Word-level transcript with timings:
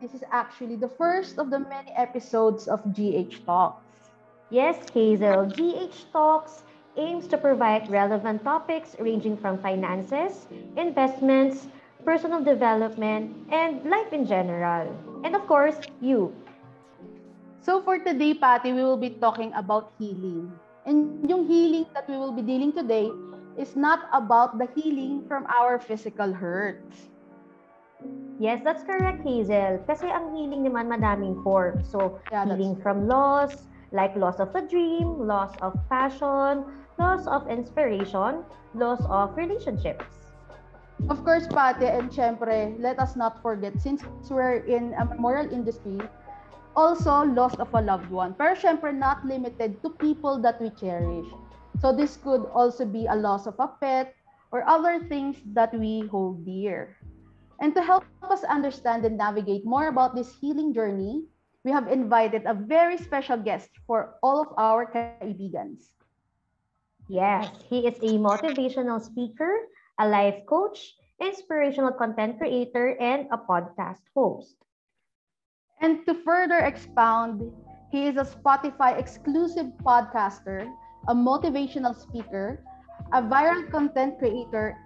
this 0.00 0.14
is 0.14 0.24
actually 0.30 0.76
the 0.76 0.88
first 0.88 1.38
of 1.38 1.50
the 1.50 1.58
many 1.58 1.90
episodes 1.96 2.68
of 2.68 2.80
GH 2.94 3.44
Talks. 3.46 4.10
Yes, 4.50 4.78
Hazel, 4.92 5.46
GH 5.46 6.12
Talks 6.12 6.62
aims 6.96 7.26
to 7.28 7.38
provide 7.38 7.90
relevant 7.90 8.44
topics 8.44 8.96
ranging 8.98 9.36
from 9.36 9.58
finances, 9.58 10.46
investments, 10.76 11.66
personal 12.04 12.42
development, 12.42 13.34
and 13.50 13.84
life 13.84 14.12
in 14.12 14.26
general. 14.26 14.88
And 15.24 15.34
of 15.34 15.46
course, 15.46 15.76
you. 16.00 16.34
So 17.60 17.80
for 17.80 17.98
today, 17.98 18.34
Patty, 18.34 18.72
we 18.72 18.84
will 18.84 19.00
be 19.00 19.10
talking 19.10 19.52
about 19.54 19.92
healing. 19.98 20.52
And 20.84 21.28
yung 21.28 21.48
healing 21.48 21.86
that 21.94 22.08
we 22.08 22.16
will 22.16 22.32
be 22.32 22.42
dealing 22.42 22.72
today 22.72 23.10
is 23.56 23.74
not 23.74 24.08
about 24.12 24.58
the 24.58 24.68
healing 24.76 25.24
from 25.26 25.46
our 25.48 25.78
physical 25.78 26.32
hurts. 26.32 27.13
Yes, 28.38 28.60
that's 28.64 28.82
correct, 28.82 29.22
Hazel. 29.22 29.78
Kasi 29.86 30.10
ang 30.10 30.34
healing 30.34 30.66
naman 30.66 30.90
madaming 30.90 31.38
forms. 31.46 31.86
So, 31.86 32.18
Yeah, 32.34 32.44
healing 32.44 32.74
from 32.82 33.06
loss, 33.06 33.70
like 33.94 34.16
loss 34.18 34.42
of 34.42 34.50
a 34.58 34.62
dream, 34.66 35.22
loss 35.22 35.54
of 35.62 35.78
passion, 35.86 36.66
loss 36.98 37.26
of 37.30 37.46
inspiration, 37.46 38.42
loss 38.74 39.00
of 39.06 39.38
relationships. 39.38 40.04
Of 41.10 41.22
course, 41.22 41.46
Pate, 41.46 41.90
and 41.90 42.10
syempre, 42.10 42.74
let 42.80 42.98
us 42.98 43.14
not 43.14 43.42
forget, 43.42 43.76
since 43.80 44.02
we're 44.30 44.64
in 44.64 44.94
a 44.98 45.04
memorial 45.04 45.50
industry, 45.52 46.00
also 46.76 47.22
loss 47.24 47.54
of 47.62 47.68
a 47.74 47.80
loved 47.82 48.10
one. 48.10 48.34
Pero 48.34 48.54
syempre, 48.54 48.90
not 48.90 49.22
limited 49.22 49.82
to 49.82 49.90
people 50.00 50.40
that 50.42 50.58
we 50.62 50.70
cherish. 50.74 51.26
So 51.78 51.94
this 51.94 52.16
could 52.16 52.46
also 52.54 52.86
be 52.86 53.06
a 53.06 53.14
loss 53.14 53.46
of 53.46 53.54
a 53.58 53.68
pet 53.78 54.14
or 54.50 54.66
other 54.66 55.02
things 55.06 55.36
that 55.54 55.74
we 55.74 56.06
hold 56.10 56.46
dear. 56.46 56.96
And 57.64 57.80
to 57.80 57.88
help 57.88 58.12
us 58.20 58.44
understand 58.44 59.06
and 59.06 59.16
navigate 59.16 59.64
more 59.64 59.88
about 59.88 60.14
this 60.14 60.36
healing 60.40 60.74
journey, 60.74 61.24
we 61.64 61.72
have 61.72 61.88
invited 61.88 62.44
a 62.44 62.54
very 62.54 62.98
special 62.98 63.38
guest 63.38 63.70
for 63.86 64.18
all 64.22 64.42
of 64.42 64.52
our 64.58 64.86
kaibigans. 64.92 65.94
Yes, 67.08 67.50
he 67.68 67.86
is 67.86 67.98
a 67.98 68.18
motivational 68.18 69.00
speaker, 69.00 69.68
a 69.98 70.06
life 70.08 70.44
coach, 70.46 70.96
inspirational 71.20 71.92
content 71.92 72.38
creator, 72.38 72.96
and 73.00 73.26
a 73.32 73.38
podcast 73.38 74.02
host. 74.14 74.56
And 75.80 76.04
to 76.06 76.14
further 76.14 76.58
expound, 76.58 77.52
he 77.90 78.06
is 78.06 78.16
a 78.16 78.24
Spotify 78.24 78.98
exclusive 78.98 79.66
podcaster, 79.84 80.72
a 81.08 81.14
motivational 81.14 81.94
speaker, 81.94 82.64
a 83.12 83.22
viral 83.22 83.70
content 83.70 84.18
creator, 84.18 84.76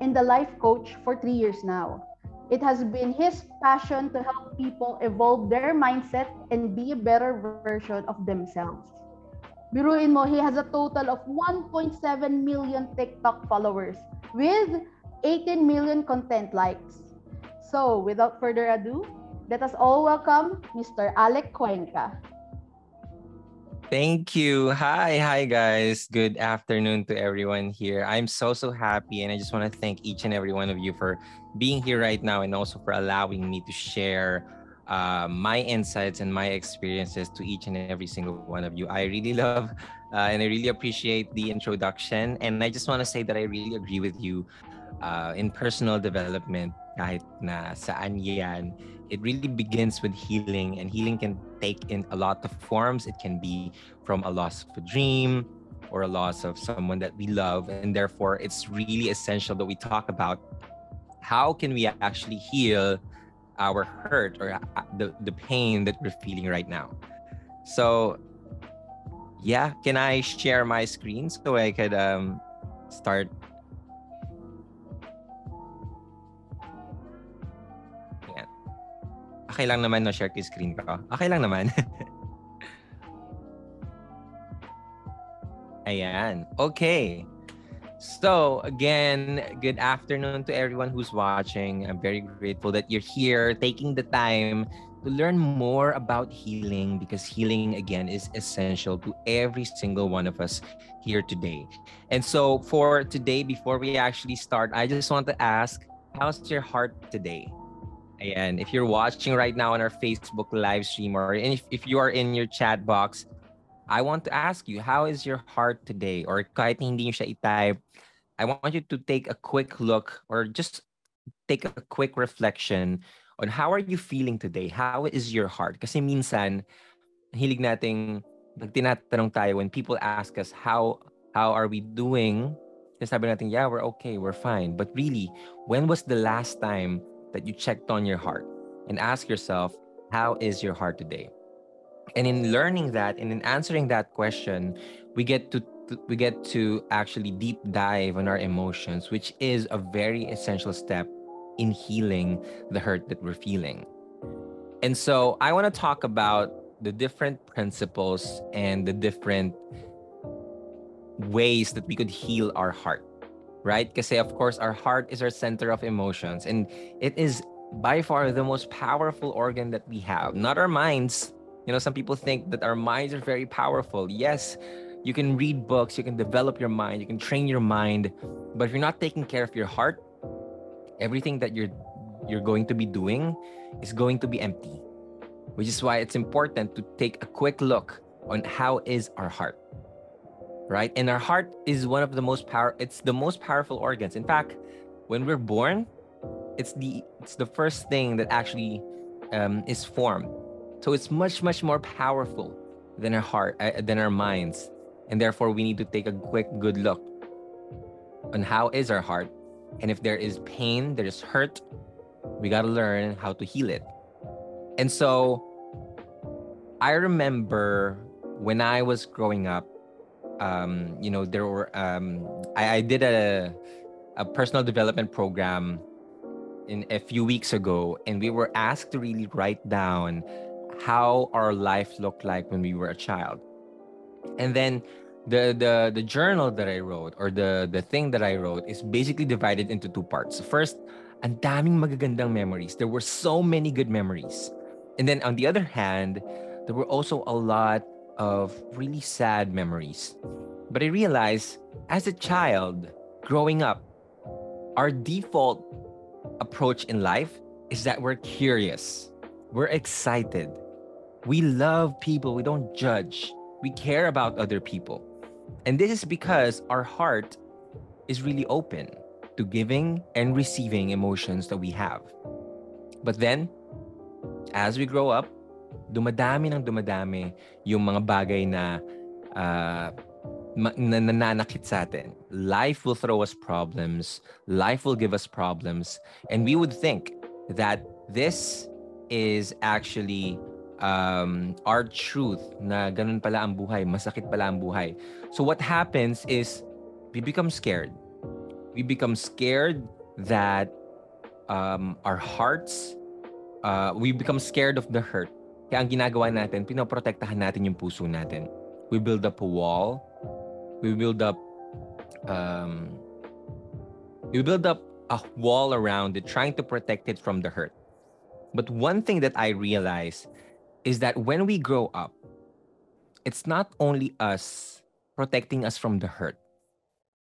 and 0.00 0.16
a 0.16 0.22
life 0.22 0.50
coach 0.58 0.96
for 1.04 1.16
three 1.16 1.34
years 1.34 1.64
now. 1.64 2.04
It 2.50 2.62
has 2.62 2.82
been 2.82 3.12
his 3.12 3.44
passion 3.62 4.08
to 4.16 4.22
help 4.22 4.56
people 4.56 4.98
evolve 5.02 5.50
their 5.50 5.74
mindset 5.74 6.32
and 6.50 6.74
be 6.74 6.92
a 6.92 6.96
better 6.96 7.36
version 7.36 8.04
of 8.08 8.24
themselves. 8.24 8.80
Biruin 9.74 10.16
mo, 10.16 10.24
he 10.24 10.40
has 10.40 10.56
a 10.56 10.64
total 10.64 11.12
of 11.12 11.20
1.7 11.28 12.00
million 12.40 12.88
TikTok 12.96 13.46
followers 13.48 13.96
with 14.32 14.80
18 15.24 15.66
million 15.66 16.02
content 16.04 16.54
likes. 16.54 17.04
So, 17.68 17.98
without 17.98 18.40
further 18.40 18.72
ado, 18.72 19.04
let 19.50 19.62
us 19.62 19.76
all 19.76 20.04
welcome 20.04 20.62
Mr. 20.72 21.12
Alec 21.16 21.52
Cuenca. 21.52 22.16
Thank 23.88 24.36
you. 24.36 24.68
Hi, 24.76 25.16
hi 25.16 25.46
guys. 25.46 26.08
Good 26.12 26.36
afternoon 26.36 27.08
to 27.08 27.16
everyone 27.16 27.72
here. 27.72 28.04
I'm 28.04 28.28
so 28.28 28.52
so 28.52 28.70
happy 28.70 29.24
and 29.24 29.32
I 29.32 29.40
just 29.40 29.48
want 29.48 29.64
to 29.64 29.72
thank 29.72 30.04
each 30.04 30.28
and 30.28 30.34
every 30.34 30.52
one 30.52 30.68
of 30.68 30.76
you 30.76 30.92
for 30.92 31.16
being 31.56 31.82
here 31.82 31.98
right 31.98 32.22
now 32.22 32.42
and 32.42 32.54
also 32.54 32.78
for 32.84 32.92
allowing 32.92 33.48
me 33.48 33.64
to 33.64 33.72
share 33.72 34.44
uh, 34.88 35.26
my 35.30 35.64
insights 35.64 36.20
and 36.20 36.28
my 36.28 36.52
experiences 36.52 37.30
to 37.30 37.42
each 37.48 37.66
and 37.66 37.78
every 37.78 38.06
single 38.06 38.36
one 38.44 38.62
of 38.62 38.76
you. 38.76 38.86
I 38.88 39.04
really 39.08 39.32
love 39.32 39.72
uh, 40.12 40.28
and 40.28 40.42
I 40.42 40.46
really 40.52 40.68
appreciate 40.68 41.32
the 41.32 41.50
introduction 41.50 42.36
and 42.42 42.62
I 42.62 42.68
just 42.68 42.88
want 42.88 43.00
to 43.00 43.08
say 43.08 43.22
that 43.22 43.38
I 43.38 43.48
really 43.48 43.74
agree 43.74 44.00
with 44.00 44.20
you 44.20 44.44
uh, 45.00 45.32
in 45.34 45.48
personal 45.50 45.98
development 45.98 46.76
kahit 47.00 47.24
na 47.40 47.72
saan 47.72 48.20
yan 48.20 48.76
it 49.10 49.20
really 49.20 49.48
begins 49.48 50.02
with 50.02 50.14
healing 50.14 50.78
and 50.78 50.90
healing 50.90 51.18
can 51.18 51.38
take 51.60 51.90
in 51.90 52.04
a 52.10 52.16
lot 52.16 52.44
of 52.44 52.52
forms. 52.52 53.06
It 53.06 53.14
can 53.20 53.40
be 53.40 53.72
from 54.04 54.22
a 54.24 54.30
loss 54.30 54.64
of 54.64 54.76
a 54.76 54.80
dream 54.80 55.46
or 55.90 56.02
a 56.02 56.08
loss 56.08 56.44
of 56.44 56.58
someone 56.58 56.98
that 56.98 57.16
we 57.16 57.26
love 57.26 57.68
and 57.68 57.96
therefore 57.96 58.36
it's 58.36 58.68
really 58.68 59.08
essential 59.08 59.56
that 59.56 59.64
we 59.64 59.74
talk 59.74 60.10
about 60.10 60.38
how 61.20 61.52
can 61.52 61.72
we 61.72 61.86
actually 61.86 62.36
heal 62.36 62.98
our 63.58 63.84
hurt 63.84 64.36
or 64.40 64.52
uh, 64.52 64.82
the, 64.98 65.14
the 65.22 65.32
pain 65.32 65.84
that 65.84 65.96
we're 66.02 66.14
feeling 66.22 66.46
right 66.46 66.68
now. 66.68 66.90
So 67.64 68.18
yeah 69.42 69.72
can 69.84 69.96
i 69.96 70.20
share 70.20 70.64
my 70.64 70.84
screen 70.84 71.30
so 71.30 71.56
i 71.56 71.70
could 71.70 71.94
um, 71.94 72.40
start 72.88 73.30
Okay 79.58 79.66
lang 79.66 79.82
naman 79.82 80.06
no 80.06 80.14
share 80.14 80.30
ko 80.30 80.38
screen 80.38 80.70
ko. 80.78 81.02
Okay 81.10 81.26
lang 81.26 81.42
naman. 81.42 81.66
Ayan. 85.90 86.46
Okay. 86.62 87.26
So, 87.98 88.62
again, 88.62 89.58
good 89.58 89.82
afternoon 89.82 90.46
to 90.46 90.54
everyone 90.54 90.94
who's 90.94 91.10
watching. 91.10 91.90
I'm 91.90 91.98
very 91.98 92.22
grateful 92.22 92.70
that 92.70 92.86
you're 92.86 93.02
here 93.02 93.50
taking 93.50 93.98
the 93.98 94.06
time 94.06 94.70
to 95.02 95.10
learn 95.10 95.34
more 95.34 95.90
about 95.98 96.30
healing 96.30 97.02
because 97.02 97.26
healing, 97.26 97.82
again, 97.82 98.06
is 98.06 98.30
essential 98.38 98.94
to 99.02 99.10
every 99.26 99.66
single 99.66 100.06
one 100.06 100.30
of 100.30 100.38
us 100.38 100.62
here 101.02 101.18
today. 101.26 101.66
And 102.14 102.22
so, 102.22 102.62
for 102.62 103.02
today, 103.02 103.42
before 103.42 103.82
we 103.82 103.98
actually 103.98 104.38
start, 104.38 104.70
I 104.70 104.86
just 104.86 105.10
want 105.10 105.26
to 105.26 105.34
ask 105.42 105.82
how's 106.14 106.46
your 106.46 106.62
heart 106.62 107.10
today? 107.10 107.50
Ayan, 108.18 108.58
if 108.58 108.74
you're 108.74 108.86
watching 108.86 109.34
right 109.34 109.54
now 109.54 109.74
on 109.74 109.80
our 109.80 109.90
Facebook 109.90 110.50
live 110.50 110.84
stream 110.84 111.14
or 111.14 111.34
if, 111.34 111.62
if 111.70 111.86
you 111.86 111.98
are 111.98 112.10
in 112.10 112.34
your 112.34 112.46
chat 112.46 112.84
box, 112.84 113.26
I 113.88 114.02
want 114.02 114.24
to 114.24 114.34
ask 114.34 114.66
you, 114.66 114.80
how 114.82 115.06
is 115.06 115.24
your 115.24 115.42
heart 115.46 115.86
today? 115.86 116.24
Or 116.26 116.42
kahit 116.42 116.82
hindi 116.82 117.06
nyo 117.06 117.14
siya 117.14 117.30
i-type, 117.30 117.78
I 118.38 118.44
want 118.44 118.74
you 118.74 118.82
to 118.90 118.98
take 118.98 119.30
a 119.30 119.38
quick 119.38 119.78
look 119.78 120.22
or 120.28 120.50
just 120.50 120.82
take 121.46 121.64
a 121.64 121.70
quick 121.94 122.18
reflection 122.18 123.06
on 123.38 123.46
how 123.46 123.72
are 123.72 123.78
you 123.78 123.96
feeling 123.96 124.38
today? 124.38 124.66
How 124.66 125.06
is 125.06 125.32
your 125.32 125.46
heart? 125.46 125.78
Kasi 125.78 126.02
minsan, 126.02 126.66
hilig 127.30 127.62
nating 127.62 128.26
pag 128.58 128.74
tinatanong 128.74 129.30
tayo 129.30 129.62
when 129.62 129.70
people 129.70 129.94
ask 130.02 130.42
us 130.42 130.50
how 130.50 130.98
how 131.38 131.54
are 131.54 131.70
we 131.70 131.78
doing, 131.78 132.50
sabi 132.98 133.30
natin, 133.30 133.46
yeah, 133.46 133.70
we're 133.70 133.86
okay, 133.94 134.18
we're 134.18 134.34
fine. 134.34 134.74
But 134.74 134.90
really, 134.98 135.30
when 135.70 135.86
was 135.86 136.02
the 136.02 136.18
last 136.18 136.58
time 136.58 136.98
that 137.32 137.46
you 137.46 137.52
checked 137.52 137.90
on 137.90 138.06
your 138.06 138.18
heart 138.18 138.46
and 138.88 138.98
ask 138.98 139.28
yourself, 139.28 139.74
how 140.10 140.36
is 140.40 140.62
your 140.62 140.74
heart 140.74 140.98
today? 140.98 141.28
And 142.16 142.26
in 142.26 142.52
learning 142.52 142.92
that 142.92 143.18
and 143.18 143.30
in 143.30 143.42
answering 143.42 143.88
that 143.88 144.12
question, 144.12 144.78
we 145.14 145.24
get 145.24 145.50
to 145.52 145.62
we 146.06 146.16
get 146.16 146.44
to 146.44 146.84
actually 146.90 147.30
deep 147.30 147.58
dive 147.70 148.18
on 148.18 148.28
our 148.28 148.38
emotions, 148.38 149.10
which 149.10 149.32
is 149.40 149.66
a 149.70 149.78
very 149.78 150.24
essential 150.26 150.72
step 150.72 151.08
in 151.58 151.70
healing 151.70 152.44
the 152.70 152.78
hurt 152.78 153.08
that 153.08 153.22
we're 153.22 153.34
feeling. 153.34 153.86
And 154.82 154.96
so 154.96 155.36
I 155.40 155.52
want 155.52 155.72
to 155.72 155.80
talk 155.80 156.04
about 156.04 156.52
the 156.82 156.92
different 156.92 157.44
principles 157.46 158.42
and 158.52 158.86
the 158.86 158.92
different 158.92 159.54
ways 161.18 161.72
that 161.72 161.86
we 161.86 161.96
could 161.96 162.10
heal 162.10 162.52
our 162.54 162.70
heart 162.70 163.04
right? 163.62 163.88
Because 163.88 164.12
of 164.12 164.34
course 164.34 164.58
our 164.58 164.72
heart 164.72 165.08
is 165.10 165.22
our 165.22 165.30
center 165.30 165.70
of 165.70 165.82
emotions 165.84 166.46
and 166.46 166.66
it 167.00 167.16
is 167.16 167.42
by 167.72 168.02
far 168.02 168.32
the 168.32 168.44
most 168.44 168.70
powerful 168.70 169.30
organ 169.30 169.70
that 169.70 169.86
we 169.88 170.00
have. 170.00 170.34
Not 170.34 170.58
our 170.58 170.68
minds. 170.68 171.32
You 171.66 171.72
know, 171.72 171.78
some 171.78 171.92
people 171.92 172.16
think 172.16 172.50
that 172.50 172.62
our 172.62 172.76
minds 172.76 173.12
are 173.12 173.20
very 173.20 173.44
powerful. 173.44 174.10
Yes, 174.10 174.56
you 175.04 175.12
can 175.12 175.36
read 175.36 175.66
books, 175.68 175.98
you 175.98 176.04
can 176.04 176.16
develop 176.16 176.58
your 176.58 176.70
mind, 176.70 177.00
you 177.00 177.06
can 177.06 177.18
train 177.18 177.46
your 177.46 177.60
mind, 177.60 178.10
but 178.54 178.64
if 178.64 178.70
you're 178.72 178.80
not 178.80 179.00
taking 179.00 179.24
care 179.24 179.44
of 179.44 179.54
your 179.54 179.66
heart, 179.66 180.02
everything 181.00 181.38
that 181.40 181.54
you're 181.54 181.70
you're 182.28 182.40
going 182.40 182.66
to 182.66 182.74
be 182.74 182.84
doing 182.84 183.36
is 183.80 183.92
going 183.92 184.18
to 184.18 184.26
be 184.26 184.40
empty. 184.40 184.80
Which 185.54 185.68
is 185.68 185.82
why 185.82 185.98
it's 185.98 186.14
important 186.14 186.76
to 186.76 186.84
take 186.98 187.22
a 187.22 187.26
quick 187.26 187.60
look 187.60 188.02
on 188.28 188.44
how 188.44 188.80
is 188.84 189.10
our 189.16 189.28
heart 189.28 189.58
right? 190.68 190.92
And 190.96 191.08
our 191.10 191.18
heart 191.18 191.52
is 191.66 191.86
one 191.86 192.02
of 192.02 192.12
the 192.12 192.22
most 192.22 192.46
power 192.46 192.76
it's 192.78 193.00
the 193.00 193.12
most 193.12 193.40
powerful 193.40 193.78
organs. 193.78 194.16
In 194.16 194.24
fact, 194.24 194.56
when 195.08 195.26
we're 195.26 195.36
born, 195.40 195.86
it's 196.56 196.72
the 196.74 197.02
it's 197.20 197.36
the 197.36 197.46
first 197.46 197.88
thing 197.88 198.16
that 198.16 198.28
actually 198.30 198.82
um, 199.32 199.64
is 199.66 199.84
formed. 199.84 200.28
So 200.80 200.92
it's 200.92 201.10
much 201.10 201.42
much 201.42 201.62
more 201.62 201.80
powerful 201.80 202.56
than 202.98 203.14
our 203.14 203.20
heart 203.20 203.56
uh, 203.60 203.80
than 203.80 203.98
our 203.98 204.10
minds. 204.10 204.70
And 205.08 205.20
therefore 205.20 205.50
we 205.50 205.62
need 205.62 205.78
to 205.78 205.84
take 205.84 206.06
a 206.06 206.12
quick 206.12 206.46
good 206.58 206.76
look 206.76 207.02
on 208.34 208.42
how 208.42 208.68
is 208.68 208.90
our 208.90 209.00
heart. 209.00 209.32
And 209.80 209.90
if 209.90 210.02
there 210.02 210.16
is 210.16 210.38
pain, 210.40 210.96
there 210.96 211.06
is 211.06 211.20
hurt, 211.20 211.60
we 212.40 212.48
got 212.48 212.62
to 212.62 212.68
learn 212.68 213.16
how 213.16 213.32
to 213.32 213.44
heal 213.44 213.70
it. 213.70 213.82
And 214.78 214.90
so 214.92 215.44
I 216.80 216.92
remember 216.92 217.98
when 218.38 218.60
I 218.60 218.82
was 218.82 219.06
growing 219.06 219.46
up, 219.46 219.66
um, 220.40 220.96
you 221.00 221.10
know, 221.10 221.24
there 221.24 221.46
were 221.46 221.70
um, 221.76 222.26
I, 222.56 222.76
I 222.76 222.80
did 222.80 223.02
a 223.02 223.54
a 224.16 224.24
personal 224.24 224.62
development 224.62 225.12
program 225.12 225.80
in 226.68 226.84
a 226.90 226.98
few 226.98 227.24
weeks 227.24 227.52
ago, 227.52 227.98
and 228.06 228.20
we 228.20 228.30
were 228.30 228.50
asked 228.54 228.92
to 228.92 228.98
really 228.98 229.26
write 229.32 229.66
down 229.68 230.22
how 230.80 231.30
our 231.32 231.52
life 231.52 231.98
looked 231.98 232.24
like 232.24 232.50
when 232.50 232.62
we 232.62 232.74
were 232.74 232.90
a 232.90 232.94
child. 232.94 233.40
And 234.38 234.54
then 234.54 234.82
the 235.26 235.54
the 235.56 235.90
the 235.94 236.02
journal 236.02 236.50
that 236.50 236.68
I 236.68 236.78
wrote 236.80 237.14
or 237.18 237.30
the 237.30 237.68
the 237.70 237.82
thing 237.82 238.10
that 238.12 238.22
I 238.22 238.36
wrote 238.36 238.64
is 238.68 238.82
basically 238.82 239.24
divided 239.24 239.70
into 239.70 239.88
two 239.88 240.02
parts. 240.02 240.40
First, 240.40 240.78
ang 241.22 241.36
daming 241.42 241.78
magagandang 241.78 242.30
memories. 242.30 242.76
There 242.76 242.88
were 242.88 243.02
so 243.02 243.42
many 243.42 243.70
good 243.70 243.90
memories. 243.90 244.50
And 244.98 245.06
then 245.06 245.22
on 245.22 245.36
the 245.36 245.46
other 245.46 245.62
hand, 245.62 246.22
there 246.66 246.74
were 246.74 246.86
also 246.86 247.22
a 247.26 247.34
lot 247.34 247.86
of 248.18 248.52
really 248.74 249.00
sad 249.00 249.54
memories. 249.54 250.16
But 250.70 250.82
I 250.82 250.86
realized 250.86 251.58
as 251.88 252.06
a 252.06 252.12
child 252.12 252.88
growing 253.22 253.62
up, 253.62 253.82
our 254.76 254.90
default 254.90 255.64
approach 256.40 256.84
in 256.84 257.02
life 257.02 257.32
is 257.70 257.84
that 257.84 258.00
we're 258.00 258.16
curious, 258.16 259.10
we're 259.52 259.66
excited, 259.66 260.50
we 261.26 261.40
love 261.40 261.98
people, 262.00 262.34
we 262.34 262.42
don't 262.42 262.76
judge, 262.76 263.32
we 263.62 263.70
care 263.72 264.06
about 264.06 264.38
other 264.38 264.60
people. 264.60 265.02
And 265.66 265.78
this 265.78 265.90
is 265.90 266.04
because 266.04 266.62
our 266.70 266.82
heart 266.82 267.36
is 268.08 268.22
really 268.22 268.46
open 268.46 268.88
to 269.36 269.44
giving 269.44 270.02
and 270.14 270.36
receiving 270.36 270.90
emotions 270.90 271.48
that 271.48 271.56
we 271.56 271.70
have. 271.70 272.02
But 273.04 273.18
then, 273.18 273.48
as 274.52 274.78
we 274.78 274.86
grow 274.86 275.08
up, 275.08 275.26
dumadami 275.92 276.52
ng 276.52 276.62
dumadami 276.62 277.32
yung 277.64 277.84
mga 277.84 278.00
bagay 278.04 278.42
na 278.44 278.78
uh, 279.36 279.90
na 280.58 280.98
nananakit 280.98 281.62
sa 281.62 281.86
atin. 281.86 282.10
Life 282.34 282.82
will 282.82 282.98
throw 282.98 283.22
us 283.22 283.30
problems. 283.30 284.20
Life 284.50 284.82
will 284.82 284.98
give 284.98 285.14
us 285.14 285.26
problems. 285.26 286.02
And 286.34 286.42
we 286.42 286.58
would 286.58 286.74
think 286.74 287.14
that 287.54 287.86
this 288.10 288.66
is 289.08 289.54
actually 289.62 290.38
um, 290.80 291.54
our 291.66 291.84
truth 291.84 292.42
na 292.60 292.90
ganun 292.90 293.22
pala 293.22 293.46
ang 293.46 293.54
buhay, 293.54 293.86
masakit 293.86 294.26
pala 294.26 294.50
ang 294.50 294.58
buhay. 294.58 294.98
So 295.30 295.46
what 295.46 295.62
happens 295.62 296.26
is 296.26 296.66
we 297.14 297.20
become 297.20 297.50
scared. 297.50 297.94
We 298.74 298.82
become 298.82 299.14
scared 299.14 299.86
that 300.26 300.74
um, 301.48 301.96
our 302.04 302.18
hearts, 302.18 302.94
uh, 303.62 303.92
we 303.94 304.12
become 304.12 304.38
scared 304.38 304.78
of 304.78 304.90
the 304.92 305.00
hurt. 305.00 305.30
Kaya 305.68 305.84
ang 305.84 305.90
ginagawa 305.92 306.32
natin, 306.32 306.64
pinoprotektahan 306.64 307.36
natin 307.36 307.68
yung 307.68 307.76
puso 307.76 308.08
natin. 308.08 308.48
We 308.88 308.96
build 308.96 309.28
up 309.28 309.44
a 309.44 309.48
wall. 309.48 310.00
We 310.80 310.96
build 310.96 311.20
up 311.20 311.36
um, 312.24 312.96
we 314.32 314.40
build 314.40 314.64
up 314.64 314.80
a 315.12 315.20
wall 315.36 315.76
around 315.76 316.16
it, 316.16 316.24
trying 316.24 316.56
to 316.56 316.64
protect 316.64 317.08
it 317.08 317.20
from 317.20 317.44
the 317.44 317.52
hurt. 317.52 317.72
But 318.56 318.72
one 318.72 319.04
thing 319.04 319.20
that 319.20 319.36
I 319.36 319.52
realize 319.52 320.24
is 320.84 321.04
that 321.04 321.16
when 321.20 321.44
we 321.44 321.60
grow 321.60 321.92
up, 321.92 322.16
it's 323.24 323.44
not 323.44 323.68
only 323.76 324.16
us 324.16 324.80
protecting 325.16 325.68
us 325.68 325.76
from 325.76 326.00
the 326.00 326.08
hurt. 326.08 326.40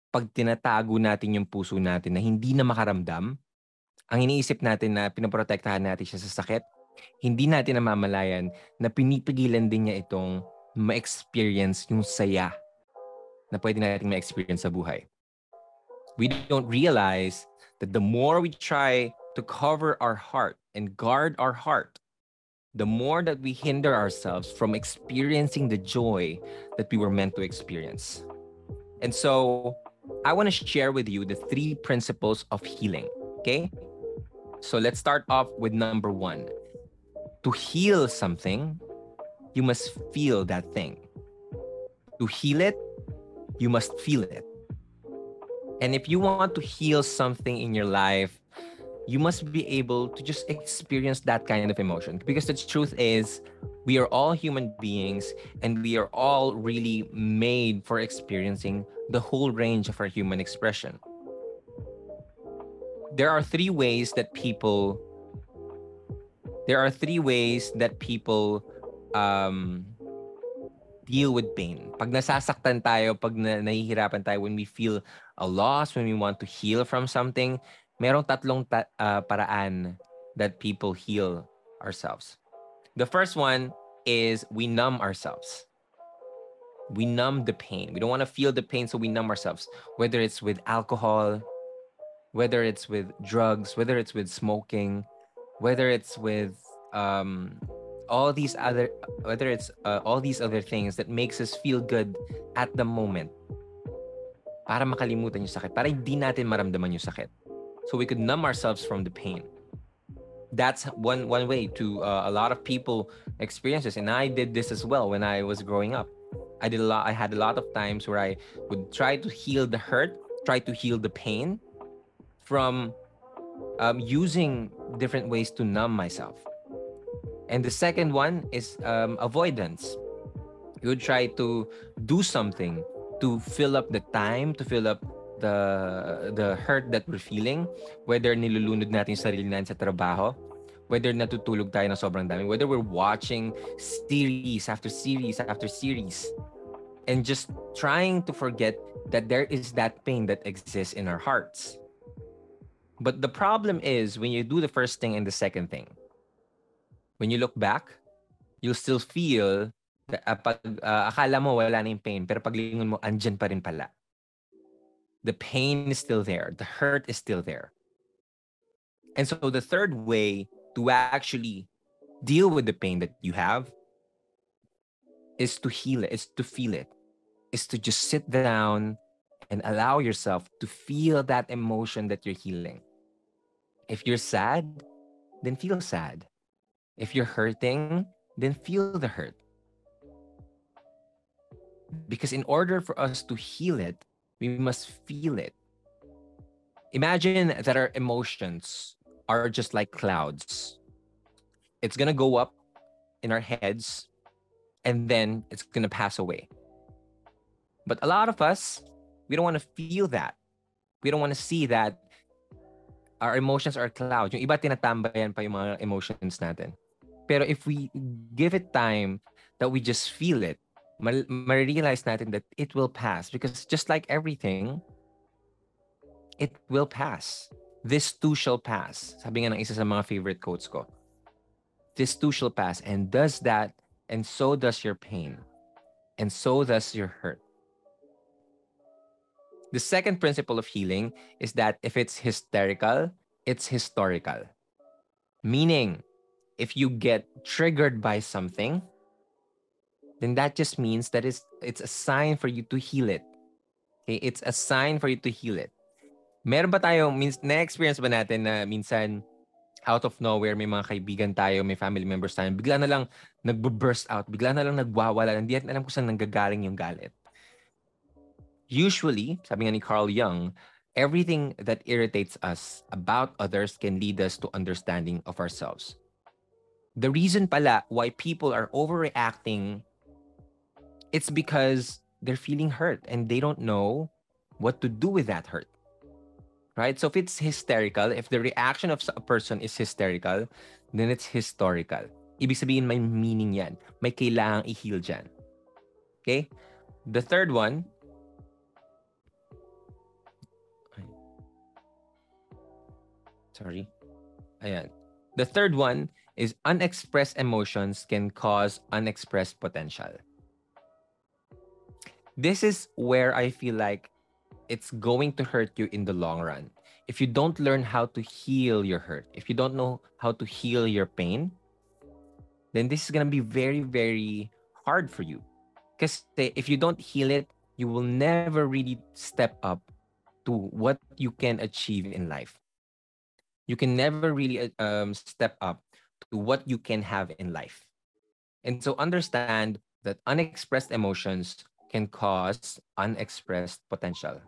Pag 0.10 0.34
tinatago 0.34 0.98
natin 0.98 1.38
yung 1.38 1.46
puso 1.46 1.78
natin 1.78 2.18
na 2.18 2.22
hindi 2.22 2.54
na 2.54 2.66
makaramdam, 2.66 3.38
ang 4.10 4.20
iniisip 4.22 4.62
natin 4.62 4.98
na 4.98 5.10
pinoprotektahan 5.10 5.82
natin 5.82 6.06
siya 6.06 6.22
sa 6.22 6.42
sakit, 6.42 6.62
hindi 7.24 7.48
natin 7.48 7.80
namamalayan 7.80 8.52
na 8.80 8.90
pinipigilan 8.92 9.72
din 9.72 9.88
niya 9.88 10.04
itong 10.04 10.44
ma-experience 10.76 11.86
yung 11.90 12.02
saya 12.02 12.52
na 13.54 13.62
pwede 13.62 13.78
natin 13.78 14.10
ma-experience 14.10 14.66
sa 14.66 14.74
buhay. 14.74 15.06
We 16.18 16.30
don't 16.50 16.66
realize 16.66 17.46
that 17.80 17.94
the 17.94 18.02
more 18.02 18.42
we 18.42 18.50
try 18.50 19.14
to 19.36 19.42
cover 19.42 19.98
our 20.02 20.16
heart 20.16 20.58
and 20.74 20.98
guard 20.98 21.36
our 21.38 21.54
heart, 21.54 21.98
the 22.74 22.86
more 22.86 23.22
that 23.22 23.40
we 23.42 23.54
hinder 23.54 23.94
ourselves 23.94 24.50
from 24.50 24.74
experiencing 24.74 25.70
the 25.70 25.78
joy 25.78 26.42
that 26.78 26.90
we 26.90 26.98
were 26.98 27.14
meant 27.14 27.36
to 27.38 27.42
experience. 27.42 28.26
And 29.02 29.14
so 29.14 29.76
I 30.26 30.34
want 30.34 30.50
to 30.50 30.54
share 30.54 30.92
with 30.92 31.08
you 31.08 31.26
the 31.26 31.36
three 31.36 31.76
principles 31.76 32.46
of 32.52 32.66
healing. 32.66 33.08
Okay. 33.40 33.70
So 34.62 34.78
let's 34.78 34.98
start 34.98 35.26
off 35.30 35.48
with 35.60 35.74
number 35.74 36.10
one 36.10 36.48
to 37.44 37.52
heal 37.52 38.08
something, 38.08 38.80
you 39.54 39.64
must 39.64 39.92
feel 40.14 40.46
that 40.46 40.74
thing. 40.74 40.98
To 42.20 42.26
heal 42.26 42.62
it, 42.62 42.78
you 43.60 43.70
must 43.70 44.00
feel 44.00 44.24
it. 44.24 44.46
And 45.82 45.94
if 45.94 46.08
you 46.08 46.20
want 46.20 46.56
to 46.56 46.62
heal 46.62 47.04
something 47.04 47.58
in 47.58 47.76
your 47.76 47.86
life, 47.86 48.40
you 49.06 49.20
must 49.20 49.52
be 49.52 49.68
able 49.68 50.08
to 50.08 50.24
just 50.24 50.50
experience 50.50 51.20
that 51.22 51.46
kind 51.46 51.70
of 51.70 51.78
emotion. 51.80 52.22
Because 52.26 52.46
the 52.46 52.54
truth 52.54 52.94
is, 52.98 53.42
we 53.86 53.98
are 53.98 54.08
all 54.08 54.32
human 54.32 54.74
beings 54.80 55.34
and 55.62 55.84
we 55.84 55.98
are 55.98 56.08
all 56.14 56.56
really 56.56 57.10
made 57.12 57.84
for 57.84 58.00
experiencing 58.00 58.86
the 59.10 59.20
whole 59.20 59.52
range 59.52 59.90
of 59.90 60.00
our 60.00 60.08
human 60.08 60.40
expression. 60.40 61.00
There 63.12 63.30
are 63.30 63.44
three 63.44 63.70
ways 63.70 64.14
that 64.14 64.34
people 64.34 65.02
there 66.68 66.80
are 66.80 66.90
three 66.90 67.20
ways 67.20 67.72
that 67.76 68.00
people 68.00 68.64
um, 69.14 69.86
deal 71.06 71.34
with 71.34 71.56
pain. 71.56 71.92
Pag 72.00 72.12
nasasaktan 72.12 72.82
tayo, 72.82 73.20
pag 73.20 73.36
na, 73.36 73.60
nahihirapan 73.60 74.24
tayo, 74.24 74.42
when 74.42 74.56
we 74.56 74.66
feel 74.66 75.04
a 75.38 75.48
loss, 75.48 75.96
when 75.96 76.06
we 76.06 76.14
want 76.14 76.40
to 76.40 76.46
heal 76.46 76.86
from 76.86 77.08
something, 77.08 77.60
merong 78.02 78.26
tatlong 78.26 78.68
ta- 78.70 78.90
uh, 79.00 79.22
paraan 79.22 79.98
that 80.36 80.60
people 80.60 80.94
heal 80.94 81.48
ourselves. 81.82 82.38
The 82.96 83.06
first 83.06 83.36
one 83.36 83.74
is 84.06 84.46
we 84.50 84.68
numb 84.68 85.02
ourselves. 85.02 85.66
We 86.92 87.06
numb 87.06 87.46
the 87.46 87.54
pain. 87.54 87.94
We 87.94 88.00
don't 88.00 88.10
want 88.10 88.22
to 88.22 88.30
feel 88.30 88.52
the 88.52 88.62
pain, 88.62 88.88
so 88.88 88.98
we 88.98 89.08
numb 89.08 89.30
ourselves. 89.30 89.68
Whether 89.98 90.22
it's 90.22 90.42
with 90.42 90.60
alcohol, 90.68 91.42
whether 92.34 92.64
it's 92.64 92.90
with 92.90 93.12
drugs, 93.24 93.78
whether 93.78 93.98
it's 93.98 94.14
with 94.14 94.30
smoking, 94.30 95.06
whether 95.64 95.88
it's 95.88 96.20
with 96.20 96.60
um, 96.92 97.56
all 98.12 98.36
these 98.36 98.52
other 98.60 98.92
whether 99.24 99.48
it's 99.48 99.72
uh, 99.88 100.04
all 100.04 100.20
these 100.20 100.44
other 100.44 100.60
things 100.60 101.00
that 101.00 101.08
makes 101.08 101.40
us 101.40 101.56
feel 101.64 101.80
good 101.80 102.20
at 102.60 102.68
the 102.76 102.84
moment. 102.84 103.32
Para 104.68 104.84
makalimutan 104.84 105.48
yung 105.48 105.56
sakit 105.56 105.72
para 105.72 105.88
hindi 105.88 106.20
natin 106.20 106.52
maramdaman 106.52 106.92
yung 106.92 107.00
sakit. 107.00 107.32
So 107.88 107.96
we 107.96 108.04
could 108.04 108.20
numb 108.20 108.44
ourselves 108.44 108.84
from 108.84 109.08
the 109.08 109.12
pain. 109.12 109.48
That's 110.52 110.84
one 111.00 111.32
one 111.32 111.48
way 111.48 111.72
to 111.80 112.04
uh, 112.04 112.28
a 112.28 112.32
lot 112.32 112.52
of 112.52 112.60
people 112.68 113.08
experience 113.40 113.88
this. 113.88 113.96
And 113.96 114.12
i 114.12 114.28
did 114.28 114.52
this 114.52 114.68
as 114.70 114.84
well 114.84 115.16
when 115.16 115.24
i 115.24 115.42
was 115.48 115.64
growing 115.64 115.96
up. 115.96 116.12
I 116.60 116.68
did 116.68 116.80
a 116.80 116.88
lot 116.88 117.08
i 117.08 117.12
had 117.12 117.36
a 117.36 117.40
lot 117.40 117.60
of 117.60 117.68
times 117.76 118.08
where 118.08 118.24
i 118.24 118.40
would 118.72 118.90
try 118.90 119.20
to 119.20 119.28
heal 119.28 119.68
the 119.68 119.78
hurt 119.78 120.16
try 120.48 120.64
to 120.64 120.72
heal 120.72 120.96
the 120.96 121.12
pain 121.12 121.60
from 122.42 122.96
um, 123.80 124.00
using 124.00 124.72
different 124.98 125.30
ways 125.30 125.52
to 125.52 125.64
numb 125.64 125.92
myself. 125.92 126.38
And 127.50 127.64
the 127.64 127.72
second 127.72 128.12
one 128.12 128.48
is 128.52 128.78
um, 128.84 129.18
avoidance. 129.20 129.98
You 130.82 130.90
would 130.90 131.02
try 131.02 131.28
to 131.38 131.70
do 132.06 132.24
something 132.24 132.84
to 133.22 133.40
fill 133.40 133.78
up 133.78 133.90
the 133.90 134.02
time, 134.12 134.54
to 134.56 134.66
fill 134.66 134.88
up 134.88 135.00
the 135.40 136.32
the 136.36 136.56
hurt 136.56 136.92
that 136.92 137.08
we're 137.08 137.22
feeling, 137.22 137.68
whether 138.06 138.36
nilulunod 138.36 138.92
natin 138.92 139.16
yung 139.16 139.24
sarili 139.24 139.48
natin 139.48 139.76
sa 139.76 139.78
trabaho, 139.78 140.32
whether 140.88 141.12
natutulog 141.12 141.72
tayo 141.72 141.92
ng 141.92 142.00
sobrang 142.00 142.28
dami, 142.28 142.48
whether 142.48 142.68
we're 142.68 142.84
watching 142.84 143.52
series 143.76 144.72
after 144.72 144.88
series 144.88 145.40
after 145.44 145.68
series, 145.68 146.32
and 147.08 147.28
just 147.28 147.52
trying 147.76 148.24
to 148.24 148.32
forget 148.32 148.80
that 149.12 149.28
there 149.28 149.46
is 149.52 149.76
that 149.76 150.00
pain 150.08 150.26
that 150.28 150.40
exists 150.48 150.96
in 150.96 151.08
our 151.12 151.20
hearts. 151.20 151.80
But 153.04 153.20
the 153.20 153.28
problem 153.28 153.84
is 153.84 154.16
when 154.16 154.32
you 154.32 154.48
do 154.48 154.64
the 154.64 154.72
first 154.72 155.04
thing 155.04 155.20
and 155.20 155.28
the 155.28 155.36
second 155.36 155.68
thing, 155.68 155.92
when 157.20 157.28
you 157.28 157.38
look 157.38 157.52
back, 157.60 157.92
you'll 158.64 158.80
still 158.80 159.00
feel 159.00 159.76
that 160.08 160.24
uh, 160.24 160.40
pag, 160.40 160.64
uh, 160.80 161.12
akala 161.12 161.44
mo 161.44 161.60
wala 161.60 161.84
na 161.84 161.92
yung 161.92 162.00
pain, 162.00 162.24
pero 162.24 162.40
paglingon 162.40 162.96
mo, 162.96 162.98
andyan 163.04 163.36
pa 163.36 163.52
rin 163.52 163.60
pala. 163.60 163.92
The 165.28 165.36
pain 165.36 165.92
is 165.92 166.00
still 166.00 166.24
there. 166.24 166.56
The 166.56 166.64
hurt 166.64 167.04
is 167.12 167.20
still 167.20 167.44
there. 167.44 167.76
And 169.20 169.28
so 169.28 169.36
the 169.52 169.60
third 169.62 169.92
way 169.92 170.48
to 170.76 170.90
actually 170.90 171.68
deal 172.24 172.48
with 172.48 172.66
the 172.66 172.74
pain 172.76 173.04
that 173.04 173.20
you 173.20 173.36
have 173.36 173.68
is 175.38 175.60
to 175.60 175.68
heal 175.68 176.08
it, 176.08 176.12
is 176.16 176.32
to 176.40 176.44
feel 176.44 176.74
it, 176.74 176.88
is 177.52 177.68
to 177.68 177.78
just 177.78 178.08
sit 178.08 178.32
down 178.32 178.96
and 179.52 179.60
allow 179.68 180.00
yourself 180.00 180.48
to 180.64 180.68
feel 180.68 181.20
that 181.24 181.52
emotion 181.52 182.08
that 182.08 182.24
you're 182.24 182.36
healing. 182.36 182.80
If 183.90 184.06
you're 184.06 184.18
sad, 184.18 184.84
then 185.42 185.56
feel 185.56 185.82
sad. 185.82 186.26
If 186.98 187.16
you're 187.16 187.26
hurting, 187.26 188.06
then 188.38 188.54
feel 188.54 188.98
the 188.98 189.08
hurt. 189.08 189.36
Because 192.08 192.34
in 192.34 192.44
order 192.48 192.82
for 192.82 193.00
us 193.00 193.24
to 193.24 193.36
heal 193.36 193.80
it, 193.80 194.04
we 194.40 194.50
must 194.50 194.90
feel 195.06 195.38
it. 195.38 195.54
Imagine 196.94 197.54
that 197.62 197.76
our 197.76 197.92
emotions 197.96 198.96
are 199.28 199.50
just 199.50 199.74
like 199.74 199.92
clouds. 199.92 200.80
It's 201.82 201.98
going 201.98 202.08
to 202.08 202.14
go 202.14 202.36
up 202.36 202.54
in 203.22 203.32
our 203.32 203.40
heads 203.40 204.08
and 204.86 205.10
then 205.10 205.44
it's 205.50 205.64
going 205.64 205.84
to 205.84 205.90
pass 205.90 206.20
away. 206.20 206.48
But 207.88 208.00
a 208.02 208.08
lot 208.08 208.30
of 208.30 208.42
us, 208.42 208.84
we 209.28 209.36
don't 209.36 209.44
want 209.44 209.60
to 209.60 209.68
feel 209.76 210.08
that. 210.10 210.36
We 211.04 211.12
don't 211.12 211.20
want 211.20 211.34
to 211.34 211.42
see 211.42 211.66
that 211.68 212.00
our 213.24 213.40
emotions 213.40 213.80
are 213.80 213.88
clouds. 213.88 214.36
Yung 214.36 214.44
iba 214.44 214.60
tinatambayan 214.60 215.32
pa 215.32 215.40
yung 215.48 215.56
mga 215.56 215.80
emotions 215.80 216.44
natin. 216.44 216.76
Pero 217.24 217.48
if 217.48 217.64
we 217.64 217.88
give 218.36 218.52
it 218.52 218.76
time 218.76 219.24
that 219.64 219.72
we 219.72 219.80
just 219.80 220.12
feel 220.12 220.44
it, 220.44 220.60
ma-realize 221.00 222.04
natin 222.04 222.36
that 222.36 222.44
it 222.60 222.76
will 222.76 222.92
pass 222.92 223.32
because 223.32 223.64
just 223.64 223.88
like 223.88 224.04
everything, 224.12 224.84
it 226.36 226.52
will 226.68 226.88
pass. 226.88 227.48
This 227.84 228.12
too 228.12 228.36
shall 228.36 228.60
pass. 228.60 229.16
Sabi 229.20 229.44
nga 229.44 229.56
ng 229.56 229.60
isa 229.60 229.76
sa 229.76 229.84
mga 229.84 230.04
favorite 230.08 230.40
quotes 230.40 230.68
ko. 230.68 230.88
This 231.96 232.16
too 232.16 232.32
shall 232.32 232.52
pass. 232.52 232.80
And 232.84 233.12
does 233.12 233.40
that, 233.44 233.76
and 234.08 234.24
so 234.24 234.56
does 234.56 234.84
your 234.84 234.96
pain. 234.96 235.40
And 236.16 236.32
so 236.32 236.64
does 236.64 236.96
your 236.96 237.12
hurt. 237.20 237.43
The 239.74 239.82
second 239.82 240.22
principle 240.22 240.62
of 240.62 240.70
healing 240.70 241.18
is 241.42 241.58
that 241.58 241.82
if 241.82 241.98
it's 241.98 242.22
hysterical, 242.22 243.10
it's 243.42 243.66
historical. 243.66 244.46
Meaning, 245.42 246.06
if 246.62 246.78
you 246.78 246.94
get 246.94 247.26
triggered 247.42 247.98
by 247.98 248.22
something, 248.22 248.86
then 250.22 250.38
that 250.38 250.54
just 250.54 250.78
means 250.78 251.10
that 251.10 251.26
it's, 251.26 251.42
it's 251.66 251.82
a 251.82 251.90
sign 251.90 252.38
for 252.38 252.48
you 252.48 252.62
to 252.70 252.78
heal 252.78 253.10
it. 253.10 253.26
Okay? 254.06 254.22
It's 254.22 254.46
a 254.46 254.54
sign 254.54 255.02
for 255.02 255.10
you 255.10 255.18
to 255.26 255.32
heal 255.34 255.58
it. 255.58 255.74
Meron 256.46 256.70
ba 256.70 256.78
tayo, 256.78 257.10
means, 257.10 257.42
na-experience 257.42 257.98
ba 257.98 258.14
natin 258.14 258.46
na 258.46 258.70
minsan 258.70 259.26
out 259.90 260.06
of 260.06 260.14
nowhere, 260.22 260.54
may 260.54 260.70
mga 260.70 260.86
kaibigan 260.86 261.34
tayo, 261.34 261.66
may 261.66 261.76
family 261.76 262.06
members 262.06 262.38
tayo, 262.38 262.54
bigla 262.54 262.78
na 262.78 262.88
lang 262.88 263.04
nagbo-burst 263.42 264.06
out, 264.14 264.30
bigla 264.30 264.54
na 264.54 264.64
lang 264.64 264.78
nagwawala, 264.78 265.34
hindi 265.34 265.58
natin 265.58 265.74
alam 265.74 265.82
kung 265.82 265.92
saan 265.92 266.08
nanggagaling 266.14 266.70
yung 266.70 266.78
galit. 266.78 267.10
Usually, 268.74 269.38
sabi 269.46 269.70
ni 269.70 269.78
Carl 269.78 270.10
Jung, 270.10 270.58
everything 270.98 271.54
that 271.62 271.86
irritates 271.86 272.42
us 272.42 272.82
about 272.90 273.38
others 273.38 273.78
can 273.78 274.02
lead 274.02 274.18
us 274.18 274.42
to 274.42 274.50
understanding 274.58 275.22
of 275.30 275.38
ourselves. 275.38 276.02
The 276.98 277.14
reason 277.14 277.46
pala 277.46 277.86
why 277.94 278.18
people 278.18 278.50
are 278.50 278.74
overreacting 278.74 279.86
it's 281.14 281.30
because 281.30 282.02
they're 282.26 282.40
feeling 282.40 282.74
hurt 282.74 283.06
and 283.06 283.30
they 283.30 283.38
don't 283.38 283.62
know 283.62 284.10
what 284.58 284.82
to 284.82 284.90
do 284.90 285.08
with 285.08 285.30
that 285.30 285.46
hurt. 285.46 285.70
Right? 286.74 286.98
So 286.98 287.06
if 287.06 287.16
it's 287.16 287.38
hysterical, 287.38 288.10
if 288.10 288.34
the 288.34 288.42
reaction 288.42 288.90
of 288.90 289.06
a 289.14 289.22
person 289.22 289.62
is 289.62 289.78
hysterical, 289.78 290.50
then 290.90 291.14
it's 291.14 291.30
historical. 291.30 292.10
Ibig 292.42 292.58
sabihin 292.58 292.90
may 292.90 292.98
meaning 292.98 293.54
yan. 293.54 293.78
May 294.02 294.10
kailangang 294.10 294.66
i-heal 294.66 294.98
dyan. 294.98 295.30
Okay? 296.26 296.50
The 297.06 297.22
third 297.22 297.54
one, 297.54 297.86
sorry. 303.54 303.88
Ayan. 304.64 304.90
The 305.38 305.46
third 305.46 305.74
one 305.74 306.10
is 306.38 306.56
unexpressed 306.66 307.38
emotions 307.38 308.06
can 308.10 308.30
cause 308.30 308.82
unexpressed 308.92 309.60
potential 309.60 310.14
this 312.38 312.64
is 312.64 312.90
where 312.96 313.36
I 313.36 313.50
feel 313.50 313.76
like 313.76 314.10
it's 314.70 314.92
going 314.92 315.34
to 315.34 315.44
hurt 315.44 315.78
you 315.78 315.90
in 315.92 316.06
the 316.06 316.14
long 316.14 316.42
run. 316.42 316.70
If 317.08 317.20
you 317.22 317.28
don't 317.28 317.60
learn 317.60 317.84
how 317.84 318.08
to 318.08 318.22
heal 318.22 318.84
your 318.84 319.00
hurt, 319.00 319.28
if 319.34 319.50
you 319.50 319.56
don't 319.56 319.76
know 319.76 320.02
how 320.18 320.32
to 320.32 320.46
heal 320.46 320.88
your 320.88 321.06
pain, 321.06 321.52
then 322.74 322.88
this 322.88 323.06
is 323.06 323.12
going 323.12 323.26
to 323.26 323.30
be 323.30 323.42
very, 323.42 323.82
very 323.82 324.50
hard 324.86 325.12
for 325.12 325.22
you. 325.22 325.44
Because 325.96 326.26
eh, 326.38 326.50
if 326.56 326.70
you 326.70 326.78
don't 326.78 327.00
heal 327.00 327.30
it, 327.30 327.52
you 327.78 327.88
will 327.88 328.02
never 328.02 328.68
really 328.68 328.98
step 329.14 329.58
up 329.62 329.82
to 330.46 330.52
what 330.74 330.98
you 331.18 331.32
can 331.32 331.60
achieve 331.60 332.06
in 332.06 332.30
life. 332.30 332.58
You 333.68 333.76
can 333.76 333.96
never 333.96 334.34
really 334.34 334.72
um, 334.80 335.14
step 335.14 335.56
up 335.64 335.82
to 336.32 336.38
what 336.38 336.64
you 336.68 336.78
can 336.78 337.02
have 337.04 337.32
in 337.40 337.54
life. 337.54 337.84
And 338.64 338.84
so 338.84 338.96
understand 339.00 339.80
that 340.04 340.20
unexpressed 340.28 340.92
emotions 340.92 341.64
can 341.92 342.08
cause 342.08 342.80
unexpressed 342.98 343.80
potential. 343.88 344.42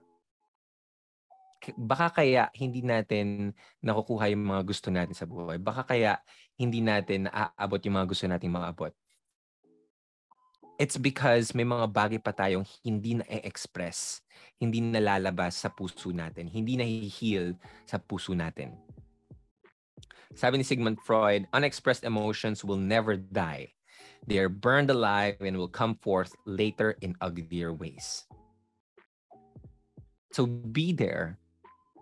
Baka 1.77 2.21
kaya 2.21 2.49
hindi 2.53 2.85
natin 2.85 3.55
nakukuha 3.81 4.29
yung 4.29 4.45
mga 4.45 4.63
gusto 4.65 4.93
natin 4.93 5.17
sa 5.17 5.25
buhay. 5.25 5.57
Baka 5.57 5.81
kaya 5.81 6.21
hindi 6.53 6.79
natin 6.79 7.25
naaabot 7.25 7.81
yung 7.81 7.97
mga 7.97 8.09
gusto 8.09 8.25
nating 8.29 8.53
maabot. 8.53 8.93
It's 10.75 10.99
because 10.99 11.55
may 11.55 11.63
mga 11.63 11.87
bagay 11.87 12.19
pa 12.19 12.35
tayong 12.35 12.67
hindi 12.83 13.15
na-express, 13.15 14.19
hindi 14.59 14.83
nalalabas 14.83 15.63
sa 15.63 15.71
puso 15.71 16.11
natin, 16.11 16.51
hindi 16.51 16.75
na-heal 16.75 17.55
sa 17.87 17.95
puso 17.95 18.35
natin. 18.35 18.75
Sabi 20.35 20.59
ni 20.59 20.67
Sigmund 20.67 20.99
Freud, 20.99 21.47
unexpressed 21.55 22.03
emotions 22.03 22.59
will 22.59 22.75
never 22.77 23.15
die. 23.15 23.71
They 24.27 24.37
are 24.43 24.51
burned 24.51 24.91
alive 24.91 25.39
and 25.39 25.55
will 25.55 25.71
come 25.71 25.95
forth 26.03 26.35
later 26.45 26.99
in 26.99 27.15
uglier 27.21 27.71
ways. 27.71 28.27
So 30.35 30.45
be 30.45 30.91
there 30.91 31.39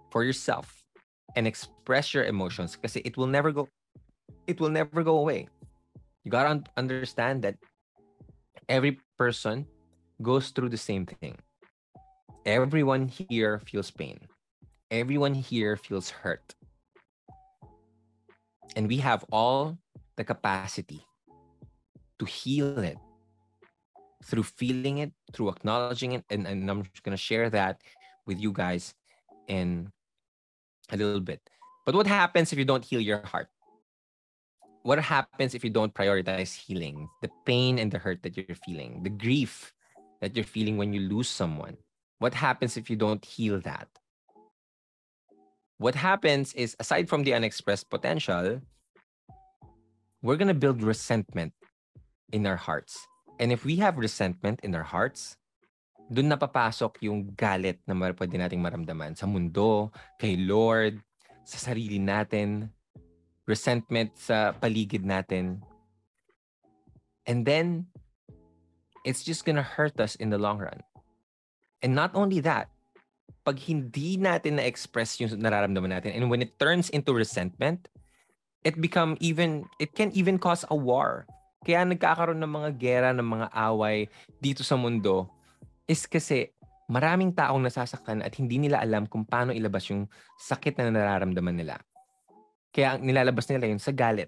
for 0.10 0.26
yourself 0.26 0.84
and 1.38 1.46
express 1.46 2.14
your 2.14 2.26
emotions 2.26 2.74
because 2.74 2.98
it 2.98 3.18
will 3.18 3.30
never 3.30 3.54
go 3.54 3.70
it 4.48 4.60
will 4.60 4.74
never 4.74 5.04
go 5.04 5.22
away. 5.22 5.48
You 6.26 6.32
got 6.32 6.50
to 6.50 6.64
understand 6.76 7.44
that 7.44 7.62
every 8.68 9.00
person 9.18 9.68
goes 10.22 10.50
through 10.50 10.70
the 10.70 10.82
same 10.82 11.06
thing. 11.06 11.38
Everyone 12.46 13.08
here 13.08 13.62
feels 13.62 13.92
pain. 13.92 14.20
Everyone 14.90 15.34
here 15.34 15.78
feels 15.78 16.10
hurt. 16.10 16.56
And 18.76 18.88
we 18.88 18.98
have 18.98 19.26
all 19.32 19.78
the 20.16 20.24
capacity 20.24 21.06
to 22.20 22.26
heal 22.26 22.80
it 22.80 22.98
through 24.24 24.44
feeling 24.44 25.00
it, 25.00 25.12
through 25.34 25.50
acknowledging 25.50 26.14
it. 26.14 26.24
And, 26.30 26.48
and 26.48 26.70
I'm 26.70 26.84
just 26.84 27.04
going 27.04 27.16
to 27.16 27.22
share 27.22 27.50
that 27.50 27.82
with 28.26 28.40
you 28.40 28.52
guys 28.52 28.94
in 29.48 29.92
a 30.92 30.98
little 30.98 31.20
bit. 31.20 31.42
But 31.86 31.96
what 31.96 32.08
happens 32.08 32.54
if 32.54 32.60
you 32.60 32.66
don't 32.66 32.84
heal 32.84 33.02
your 33.02 33.22
heart? 33.26 33.48
What 34.84 35.00
happens 35.00 35.56
if 35.56 35.64
you 35.64 35.70
don't 35.70 35.94
prioritize 35.94 36.56
healing? 36.56 37.10
The 37.22 37.30
pain 37.46 37.80
and 37.80 37.92
the 37.92 38.00
hurt 38.00 38.24
that 38.24 38.36
you're 38.36 38.56
feeling, 38.66 39.04
the 39.04 39.10
grief 39.10 39.74
that 40.22 40.36
you're 40.36 40.46
feeling 40.46 40.78
when 40.78 40.94
you 40.94 41.02
lose 41.02 41.30
someone. 41.30 41.78
What 42.20 42.34
happens 42.34 42.78
if 42.78 42.90
you 42.90 42.96
don't 42.96 43.24
heal 43.24 43.60
that? 43.62 43.88
What 45.78 45.96
happens 45.96 46.54
is, 46.54 46.76
aside 46.80 47.10
from 47.10 47.24
the 47.24 47.34
unexpressed 47.34 47.90
potential, 47.90 48.62
we're 50.22 50.38
going 50.38 50.54
to 50.54 50.58
build 50.58 50.82
resentment 50.82 51.54
in 52.32 52.46
our 52.46 52.56
hearts. 52.56 53.08
And 53.40 53.52
if 53.52 53.66
we 53.66 53.78
have 53.78 53.98
resentment 53.98 54.62
in 54.64 54.76
our 54.76 54.86
hearts, 54.86 55.36
doon 56.12 56.30
napapasok 56.30 57.02
yung 57.02 57.34
galit 57.34 57.82
na 57.90 57.98
pwede 57.98 58.38
nating 58.38 58.62
maramdaman 58.62 59.18
sa 59.18 59.26
mundo, 59.26 59.90
kay 60.22 60.38
Lord, 60.38 61.02
sa 61.44 61.58
sarili 61.58 61.98
natin, 61.98 62.70
resentment 63.50 64.14
sa 64.16 64.54
paligid 64.54 65.04
natin. 65.04 65.60
And 67.26 67.44
then, 67.44 67.88
it's 69.04 69.24
just 69.24 69.44
gonna 69.44 69.66
hurt 69.66 70.00
us 70.00 70.16
in 70.16 70.30
the 70.30 70.40
long 70.40 70.60
run. 70.60 70.80
And 71.84 71.92
not 71.96 72.16
only 72.16 72.40
that, 72.48 72.72
pag 73.44 73.60
hindi 73.60 74.16
natin 74.16 74.60
na-express 74.60 75.20
yung 75.20 75.32
nararamdaman 75.36 76.00
natin, 76.00 76.16
and 76.16 76.32
when 76.32 76.42
it 76.42 76.56
turns 76.60 76.88
into 76.92 77.12
resentment, 77.12 77.88
it 78.64 78.80
become 78.80 79.20
even, 79.20 79.68
it 79.80 79.92
can 79.96 80.12
even 80.16 80.40
cause 80.40 80.64
a 80.72 80.76
war 80.76 81.28
kaya 81.64 81.88
nagkakaroon 81.88 82.44
ng 82.44 82.54
mga 82.54 82.70
gera, 82.76 83.10
ng 83.16 83.24
mga 83.24 83.48
away 83.56 84.12
dito 84.44 84.68
sa 84.68 84.76
mundo 84.76 85.32
is 85.88 86.04
kasi 86.04 86.52
maraming 86.92 87.32
taong 87.32 87.64
nasasaktan 87.64 88.20
at 88.20 88.36
hindi 88.36 88.60
nila 88.60 88.84
alam 88.84 89.08
kung 89.08 89.24
paano 89.24 89.56
ilabas 89.56 89.88
yung 89.88 90.06
sakit 90.44 90.76
na 90.76 90.92
nararamdaman 90.92 91.56
nila. 91.56 91.80
Kaya 92.76 93.00
nilalabas 93.00 93.48
nila 93.48 93.72
yun 93.72 93.80
sa 93.80 93.96
galit. 93.96 94.28